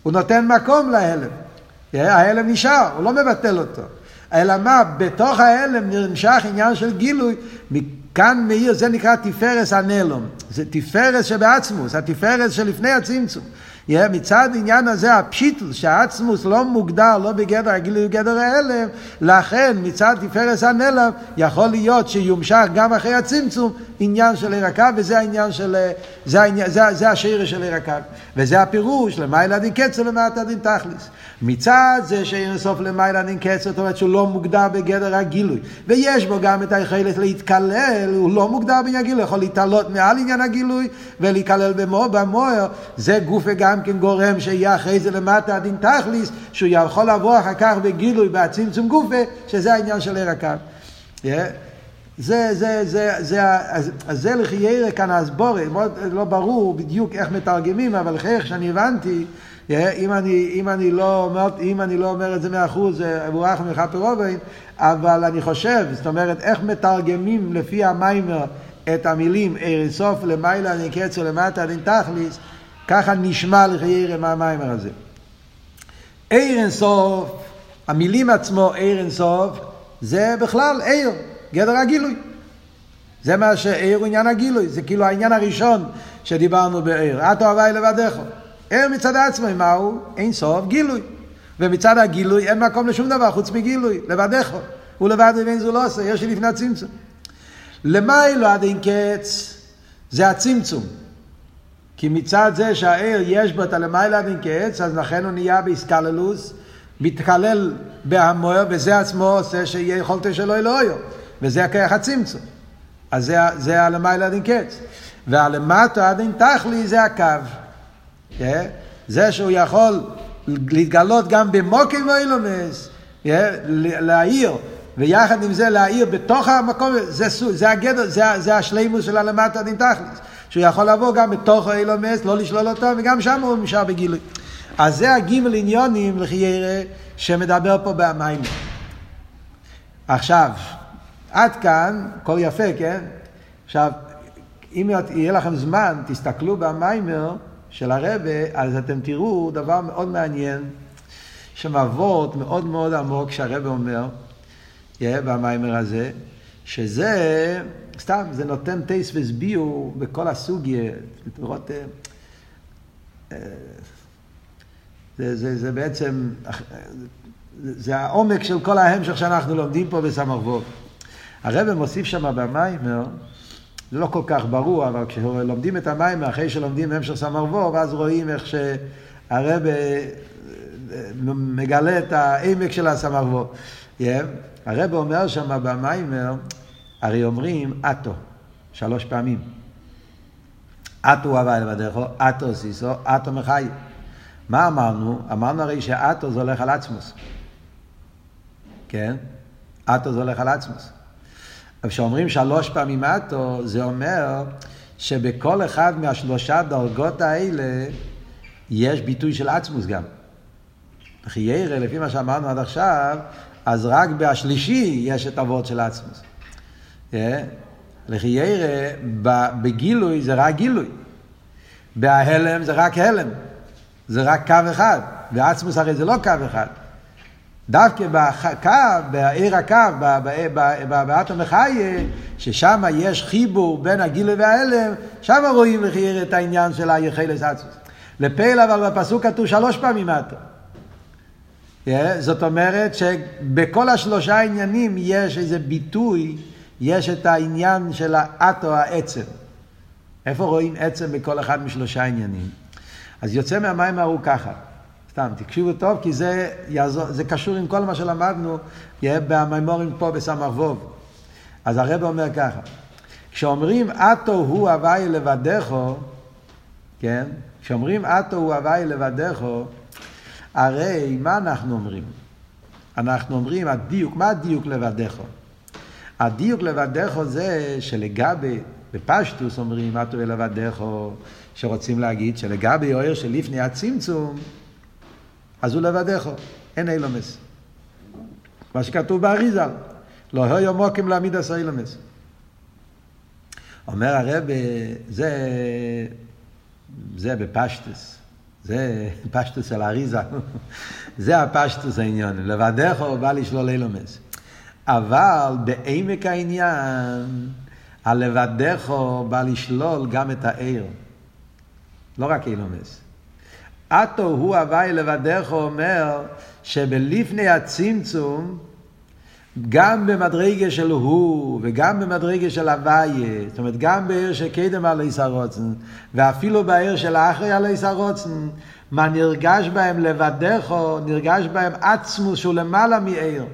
הוא 0.03 0.12
נותן 0.12 0.46
מקום 0.46 0.90
להלם. 0.90 1.29
ההלם 1.94 2.49
נשאר, 2.49 2.88
הוא 2.96 3.05
לא 3.05 3.12
מבטל 3.12 3.59
אותו. 3.59 3.83
אלא 4.33 4.57
מה, 4.57 4.83
בתוך 4.99 5.40
ההלם 5.40 5.90
נמשך 5.90 6.42
עניין 6.44 6.75
של 6.75 6.99
גילוי, 6.99 7.37
מכאן 7.70 8.44
מאיר, 8.49 8.75
זה 8.75 8.88
נקרא 8.88 9.16
תפארס 9.16 9.72
הנלום. 9.72 10.27
זה 10.51 10.64
תפארס 10.70 11.27
שבעצמוס, 11.27 11.94
התפארס 11.94 12.53
שלפני 12.53 12.90
הצמצום. 12.90 13.42
Yeah, 13.90 14.09
מצד 14.12 14.49
העניין 14.55 14.88
הזה, 14.88 15.14
הפשיטוס, 15.14 15.77
שהעצמוס 15.77 16.44
לא 16.44 16.64
מוגדר, 16.64 17.18
לא 17.18 17.33
בגדר 17.33 17.70
הגילוי 17.70 18.09
בגדר 18.09 18.38
ההלם, 18.38 18.88
לכן 19.20 19.77
מצד 19.83 20.16
תפארס 20.20 20.62
הנלם, 20.62 21.11
יכול 21.37 21.66
להיות 21.66 22.09
שיומשך 22.09 22.64
גם 22.75 22.92
אחרי 22.92 23.14
הצמצום 23.14 23.72
עניין 24.01 24.37
של 24.37 24.53
עיר 24.53 24.66
הקו, 24.66 24.83
וזה 24.96 25.18
העניין 25.18 25.53
של, 25.53 25.77
זה, 26.25 26.42
העניין, 26.42 26.70
זה, 26.70 26.83
זה 26.92 27.11
השרש 27.11 27.51
של 27.51 27.62
עיר 27.62 27.75
הקו. 27.75 27.92
וזה 28.37 28.62
הפירוש, 28.62 29.18
למעלה 29.18 29.59
דין 29.59 29.72
קצר 29.75 30.03
למטה 30.03 30.44
דין 30.44 30.59
תכליס. 30.59 31.09
מצד 31.42 32.01
זה 32.05 32.25
שאין 32.25 32.59
סוף 32.59 32.81
למעלה 32.81 33.22
דין 33.22 33.38
קצר, 33.38 33.70
זאת 33.70 33.79
אומרת 33.79 33.96
שהוא 33.96 34.11
לא 34.11 34.27
מוגדר 34.27 34.68
בגדר 34.72 35.14
הגילוי. 35.14 35.59
ויש 35.87 36.27
בו 36.27 36.38
גם 36.42 36.62
את 36.62 36.72
היכולת 36.72 37.18
להתקלל, 37.18 38.14
הוא 38.14 38.31
לא 38.31 38.49
מוגדר 38.49 38.81
בעניין 38.85 39.05
הגילוי, 39.05 39.22
יכול 39.22 39.38
להתעלות 39.38 39.90
מעל 39.90 40.18
עניין 40.18 40.40
הגילוי 40.40 40.88
ולהיכלל 41.20 41.72
במו, 41.72 42.09
במוער. 42.09 42.68
זה 42.96 43.18
גוף 43.18 43.42
וגם 43.46 43.76
כן 43.85 43.99
גורם 43.99 44.41
שיהיה 44.41 44.75
אחרי 44.75 45.01
זה 45.01 45.11
למטה 45.11 45.59
דין 45.59 45.77
תכליס, 45.81 46.31
שהוא 46.53 46.69
יכול 46.73 47.11
לבוא 47.11 47.39
אחר 47.39 47.55
כך 47.55 47.77
בגילוי, 47.83 48.29
בצמצום 48.29 48.89
גופה, 48.89 49.23
שזה 49.49 49.75
העניין 49.75 50.01
של 50.01 50.17
עיר 50.17 50.31
הקו. 50.31 50.49
זה, 52.19 52.55
זה, 52.55 52.85
זה, 52.85 53.15
זה, 53.19 53.43
אז, 53.71 53.91
אז 54.09 54.23
זה 54.23 54.35
לחיירה 54.35 54.91
כאן 54.91 55.11
הסבורת, 55.11 55.69
מאוד 55.73 55.93
לא 56.12 56.25
ברור 56.25 56.75
בדיוק 56.75 57.15
איך 57.15 57.33
מתרגמים, 57.33 57.95
אבל 57.95 58.17
איך 58.25 58.47
שאני 58.47 58.71
הבנתי, 58.71 59.25
אם 59.71 60.12
אני, 60.12 60.51
אם 60.55 60.69
אני, 60.69 60.91
לא, 60.91 61.25
אומר, 61.25 61.49
אם 61.61 61.81
אני 61.81 61.97
לא 61.97 62.11
אומר 62.11 62.37
את 62.37 62.43
זה 62.43 62.49
מאה 62.49 62.65
אחוז, 62.65 62.97
זה 62.97 63.27
מבורך 63.29 63.61
ממך 63.61 63.83
פירובין, 63.91 64.39
אבל 64.79 65.25
אני 65.25 65.43
חושב, 65.43 65.87
זאת 65.93 66.07
אומרת, 66.07 66.41
איך 66.41 66.62
מתרגמים 66.62 67.53
לפי 67.53 67.85
המיימר 67.85 68.45
את 68.95 69.07
המילים 69.07 69.57
ערן 69.61 69.91
סוף 69.91 70.25
למעלה 70.25 70.73
אני 70.73 70.91
קצר 70.91 71.23
למטה 71.23 71.65
אני 71.65 71.77
תכליס, 71.85 72.39
ככה 72.88 73.14
נשמע 73.14 73.66
לחיירה 73.66 74.16
מהמיימר 74.16 74.70
הזה. 74.70 74.90
ערן 76.31 76.70
סוף, 76.70 77.31
המילים 77.88 78.31
עצמו 78.31 78.72
ערן 78.77 79.11
סוף, 79.11 79.59
זה 80.01 80.35
בכלל 80.40 80.83
עיר. 80.85 81.11
גדר 81.55 81.77
הגילוי. 81.77 82.16
זה 83.25 83.37
מה 83.37 83.57
שעיר 83.57 83.99
הוא 83.99 84.07
עניין 84.07 84.27
הגילוי, 84.27 84.68
זה 84.68 84.83
כאילו 84.83 85.05
העניין 85.05 85.33
הראשון 85.33 85.85
שדיברנו 86.25 86.83
בעיר. 86.83 87.33
את 87.33 87.42
אוהבי 87.42 87.72
לבדך. 87.72 88.12
עיר 88.70 88.88
מצד 88.88 89.16
עצמו, 89.16 89.46
מהו? 89.57 89.99
אין 90.16 90.33
סוף 90.33 90.66
גילוי. 90.66 91.01
ומצד 91.61 91.99
הגילוי 91.99 92.49
אין 92.49 92.59
מקום 92.59 92.88
לשום 92.88 93.09
דבר 93.09 93.31
חוץ 93.31 93.51
מגילוי, 93.51 94.01
לבדך. 94.09 94.51
הוא 94.99 95.09
לבד 95.09 95.33
ואין 95.46 95.61
זו 95.61 95.72
לא 95.72 95.87
עושה, 95.87 96.03
יש 96.03 96.22
לי 96.22 96.35
לפני 96.35 96.46
הצמצום. 96.46 96.88
למה 97.85 98.27
אלו 98.27 98.46
עד 98.46 98.62
אין 98.62 98.79
קץ? 98.79 99.55
זה 100.11 100.31
הצמצום. 100.31 100.87
כי 101.97 102.09
מצד 102.09 102.53
זה 102.55 102.75
שהעיר 102.75 103.21
יש 103.27 103.53
בו 103.53 103.63
את 103.63 103.73
הלמעלה 103.73 104.19
עד 104.19 104.27
אין 104.27 104.39
קץ, 104.43 104.81
אז 104.81 104.97
לכן 104.97 105.25
הוא 105.25 105.33
נהיה 105.33 105.63
באיסקללוס, 105.63 106.53
מתקלל 107.01 107.73
בהמויר, 108.05 108.65
וזה 108.71 108.99
עצמו 108.99 109.29
עושה 109.29 109.67
שיהיה 109.67 109.97
יכולתו 109.97 110.35
שלו 110.35 110.55
אלוהיו. 110.55 110.95
וזה 111.43 111.65
הכוח 111.65 111.93
הצמצום. 111.93 112.41
אז 113.11 113.27
זה, 113.27 113.37
זה 113.59 113.83
הלמעלה 113.83 114.27
עד 114.27 114.33
אין 114.33 114.43
קץ. 114.43 114.79
והלמטו 115.27 116.01
עד 116.01 116.21
אין 116.21 116.33
תכלי 116.39 116.87
זה 116.87 117.03
הקו. 117.03 117.25
Yeah? 118.39 118.43
זה 119.09 119.33
שהוא 119.33 119.51
יכול 119.51 120.01
להתגלות 120.47 121.29
גם 121.29 121.53
במוקים 121.53 122.09
ואילומס, 122.09 122.89
yeah? 123.25 123.29
להעיר, 124.01 124.53
ויחד 124.99 125.43
עם 125.43 125.53
זה 125.53 125.71
להעיר 125.71 126.07
בתוך 126.07 126.49
המקום, 126.49 126.95
זה, 127.09 127.29
זה 127.51 127.71
הגדר, 127.71 128.07
זה, 128.07 128.23
זה 128.39 128.57
השלימוס 128.57 129.05
של 129.05 129.17
הלמטו 129.17 129.59
עד 129.59 129.67
אין 129.67 129.77
תכלי. 129.77 130.07
שהוא 130.57 130.66
יכול 130.66 130.90
לבוא 130.90 131.14
גם 131.14 131.31
בתוך 131.31 131.69
האילומס, 131.69 132.25
לא 132.25 132.38
לשלול 132.38 132.69
אותו, 132.69 132.87
וגם 132.99 133.21
שם 133.21 133.40
הוא 133.42 133.59
נשאר 133.59 133.85
בגילוי. 133.85 134.19
אז 134.79 134.97
זה 134.97 135.14
הגימל 135.14 135.55
עניונים 135.55 136.19
לחיירה 136.19 136.83
שמדבר 137.16 137.77
פה 137.85 137.92
במים. 137.97 138.40
עכשיו, 140.09 140.51
עד 141.31 141.57
כאן, 141.57 142.09
הכל 142.23 142.38
יפה, 142.40 142.64
כן? 142.79 143.01
עכשיו, 143.64 143.92
אם 144.73 144.90
יהיה 145.14 145.33
לכם 145.33 145.57
זמן, 145.57 146.03
תסתכלו 146.07 146.57
במיימר 146.57 147.37
של 147.71 147.92
הרבה, 147.92 148.45
אז 148.55 148.77
אתם 148.77 149.01
תראו 149.01 149.51
דבר 149.55 149.81
מאוד 149.81 150.09
מעניין, 150.09 150.62
שם 151.55 151.77
אבות 151.77 152.37
מאוד 152.37 152.64
מאוד 152.64 152.95
עמוק 152.95 153.31
שהרבה 153.31 153.69
אומר, 153.69 154.07
יהיה 155.01 155.21
במיימר 155.21 155.77
הזה, 155.77 156.11
שזה, 156.66 157.62
סתם, 157.98 158.24
זה 158.33 158.44
נותן 158.44 158.83
טייס 158.83 159.11
וסביעו 159.14 159.94
בכל 159.98 160.29
הסוגיה, 160.29 160.92
לראות, 161.38 161.70
אה, 161.70 161.76
אה, 163.33 163.38
זה, 165.18 165.37
זה, 165.37 165.59
זה 165.59 165.72
בעצם, 165.72 166.31
זה 167.62 167.96
העומק 167.96 168.42
של 168.42 168.61
כל 168.61 168.79
ההמשך 168.79 169.18
שאנחנו 169.18 169.55
לומדים 169.55 169.88
פה 169.90 170.00
בסמ"ך 170.00 170.46
ווב. 170.46 170.64
הרב 171.42 171.74
מוסיף 171.74 172.07
שם 172.07 172.33
במיימר, 172.37 173.05
זה 173.92 173.98
לא 173.98 174.07
כל 174.07 174.22
כך 174.26 174.44
ברור, 174.50 174.88
אבל 174.88 175.05
כשלומדים 175.09 175.76
את 175.76 175.87
המיימר, 175.87 176.29
אחרי 176.29 176.50
שלומדים 176.50 176.92
המשך 176.92 177.14
סמ"ך 177.14 177.52
ווב, 177.52 177.76
אז 177.76 177.94
רואים 177.94 178.29
איך 178.29 178.44
שהרב 178.46 179.62
מגלה 181.35 181.98
את 181.98 182.12
העמק 182.12 182.72
של 182.72 182.87
הסמ"ך 182.87 183.24
ווב. 183.33 183.52
Yeah. 184.01 184.05
הרב 184.67 184.95
אומר 184.95 185.27
שם 185.27 185.59
במיימר, 185.63 186.35
הרי 187.03 187.25
אומרים 187.25 187.81
אטו, 187.91 188.15
שלוש 188.73 189.05
פעמים. 189.05 189.43
אטו 191.01 191.39
הווה 191.39 191.59
לבדךו, 191.61 192.05
אטו 192.19 192.55
סיסו, 192.55 192.93
אטו 193.05 193.33
מחי. 193.33 193.65
מה 194.49 194.67
אמרנו? 194.67 195.21
אמרנו 195.33 195.63
הרי 195.63 195.83
שאטו 195.83 196.31
זה 196.31 196.41
הולך 196.41 196.61
על 196.61 196.71
עצמוס. 196.71 197.13
כן? 198.89 199.17
אטו 199.85 200.13
זה 200.13 200.19
הולך 200.19 200.41
על 200.41 200.49
עצמוס. 200.49 200.93
כשאומרים 201.89 202.29
שלוש 202.29 202.71
פעמים 202.71 203.05
אטו, 203.05 203.61
זה 203.65 203.85
אומר 203.85 204.45
שבכל 204.99 205.65
אחד 205.65 205.99
מהשלושה 206.01 206.63
דרגות 206.63 207.21
האלה 207.21 207.87
יש 208.71 209.01
ביטוי 209.01 209.33
של 209.33 209.49
עצמוס 209.49 209.87
גם. 209.87 210.03
וכי 211.27 211.41
ירא, 211.41 211.79
לפי 211.79 211.99
מה 211.99 212.11
שאמרנו 212.11 212.49
עד 212.49 212.59
עכשיו, 212.59 213.19
אז 213.66 213.87
רק 213.87 214.09
בשלישי 214.18 215.02
יש 215.07 215.26
את 215.26 215.38
אבות 215.38 215.66
של 215.66 215.81
עצמוס. 215.81 216.22
אה? 217.14 217.42
לכי 218.09 218.29
ירא, 218.29 218.92
בגילוי 219.62 220.22
זה 220.22 220.35
רק 220.35 220.55
גילוי. 220.55 220.87
בהלם 221.96 222.62
זה 222.64 222.72
רק 222.72 222.98
הלם. 222.98 223.29
זה 224.09 224.22
רק 224.22 224.46
קו 224.46 224.70
אחד. 224.70 225.00
בעצמוס 225.31 225.79
הרי 225.79 225.94
זה 225.94 226.05
לא 226.05 226.14
קו 226.22 226.31
אחד. 226.46 226.66
דווקא 227.70 228.07
בקו, 228.11 228.70
בעיר 229.11 229.57
הקו, 229.57 230.07
באטום 230.88 231.40
החיה, 231.40 232.02
ששם 232.38 232.85
יש 232.94 233.22
חיבור 233.22 233.83
בין 233.83 234.00
הגילוי 234.00 234.35
וההלם, 234.35 234.94
שם 235.22 235.42
רואים 235.55 235.85
לכי 235.85 236.22
את 236.22 236.33
העניין 236.33 236.72
של 236.72 236.90
היחלס 236.90 237.42
עצמוס. 237.42 237.74
לפעיל 238.20 238.61
אבל 238.61 238.90
בפסוק 238.90 239.22
כתוב 239.22 239.46
שלוש 239.46 239.76
פעמים 239.76 240.11
אטום. 240.11 240.56
Yeah, 241.87 241.90
זאת 242.20 242.42
אומרת 242.42 242.94
שבכל 242.94 243.88
השלושה 243.88 244.40
עניינים 244.40 244.94
יש 244.99 245.38
איזה 245.38 245.59
ביטוי, 245.59 246.37
יש 246.81 247.09
את 247.09 247.27
העניין 247.27 247.92
של 247.92 248.14
האטו, 248.18 248.75
העצם. 248.75 249.22
איפה 250.27 250.44
רואים 250.44 250.75
עצם 250.79 251.12
בכל 251.12 251.40
אחד 251.40 251.62
משלושה 251.62 252.05
עניינים? 252.05 252.51
אז 253.22 253.35
יוצא 253.35 253.59
מהמים 253.59 253.99
ההוא 253.99 254.18
ככה, 254.22 254.53
סתם, 255.11 255.29
תקשיבו 255.37 255.72
טוב, 255.72 255.99
כי 256.03 256.12
זה, 256.12 256.51
יעזור, 256.68 257.12
זה 257.12 257.25
קשור 257.25 257.57
עם 257.57 257.66
כל 257.66 257.81
מה 257.81 257.94
שלמדנו 257.94 258.59
במימורים 259.03 259.92
פה 259.99 260.11
בסמ"ך 260.11 260.57
ווב. 260.57 260.92
אז 261.64 261.77
הרב 261.77 262.03
אומר 262.03 262.35
ככה, 262.35 262.61
כשאומרים 263.33 263.90
אטו 263.90 264.33
הוא 264.33 264.70
הוואי 264.70 265.09
לבדךו, 265.09 265.96
כן? 267.01 267.25
כשאומרים 267.62 268.05
אטו 268.05 268.37
הוא 268.37 268.55
הוואי 268.55 268.87
לבדךו, 268.87 269.64
הרי 270.57 271.19
מה 271.21 271.37
אנחנו 271.37 271.75
אומרים? 271.75 272.05
אנחנו 272.99 273.37
אומרים 273.37 273.69
הדיוק, 273.69 274.16
מה 274.16 274.29
הדיוק 274.29 274.66
לבדך? 274.66 275.14
הדיוק 276.19 276.62
לבדך 276.62 277.23
זה 277.23 277.77
שלגבי, 277.81 278.61
בפשטוס 278.92 279.59
אומרים, 279.59 279.95
מה 279.95 280.07
טועה 280.07 280.25
לבדך, 280.25 280.85
שרוצים 281.55 281.99
להגיד 281.99 282.38
שלגבי 282.38 282.95
אוהר 282.95 283.14
שלפני 283.14 283.61
הצמצום, 283.61 284.38
אז 285.62 285.75
הוא 285.75 285.83
לבדך, 285.83 286.31
אין 286.77 286.88
אילומס. 286.88 287.37
מה 288.75 288.83
שכתוב 288.83 289.21
באריזל, 289.23 289.71
לא 290.33 290.45
היו 290.45 290.75
מוקים 290.75 291.09
להעמיד 291.09 291.37
עשר 291.37 291.57
אילומס. 291.57 291.97
אומר 293.88 294.14
הרב, 294.14 294.45
זה, 295.09 295.31
זה 297.16 297.37
בפשטוס. 297.37 298.15
זה 298.66 299.09
פשטוס 299.31 299.68
של 299.68 299.83
אריזה, 299.83 300.18
זה 301.18 301.42
הפשטוס 301.42 301.98
העניין, 301.98 302.46
לבדך 302.46 303.00
הוא 303.00 303.18
בא 303.18 303.33
לשלול 303.33 303.68
אילומס. 303.68 304.18
אבל 304.87 305.52
בעמק 305.64 306.26
העניין, 306.26 307.50
הלבדך 308.05 308.92
בא 309.29 309.42
לשלול 309.42 310.11
גם 310.11 310.31
את 310.31 310.44
העיר, 310.44 310.85
לא 312.18 312.26
רק 312.26 312.46
אילומס. 312.46 313.00
עטו 313.90 314.22
הוא 314.22 314.57
הוואי 314.57 314.92
לבדך 314.92 315.46
אומר 315.50 316.22
שבלפני 316.62 317.48
הצמצום 317.48 318.59
גם 319.69 320.07
במדרגה 320.07 320.71
של 320.71 320.90
הוא 320.90 321.61
וגם 321.62 322.01
במדרגה 322.01 322.51
של 322.51 322.69
הוויה, 322.69 323.49
זאת 323.49 323.59
אומרת 323.59 323.77
גם 323.77 324.09
בעיר 324.09 324.33
שקדם 324.33 324.87
על 324.87 325.01
איסרוצן 325.01 325.73
ואפילו 326.14 326.64
בעיר 326.64 326.97
של 326.97 327.16
אחרי 327.16 327.53
על 327.53 327.66
איסרוצן, 327.66 328.49
מה 328.90 329.09
נרגש 329.09 329.69
בהם 329.69 330.01
לבדךו, 330.01 330.99
נרגש 331.07 331.47
בהם 331.53 331.73
עצמוס 331.81 332.38
שהוא 332.38 332.55
למעלה 332.55 333.01
מעיר. 333.01 333.45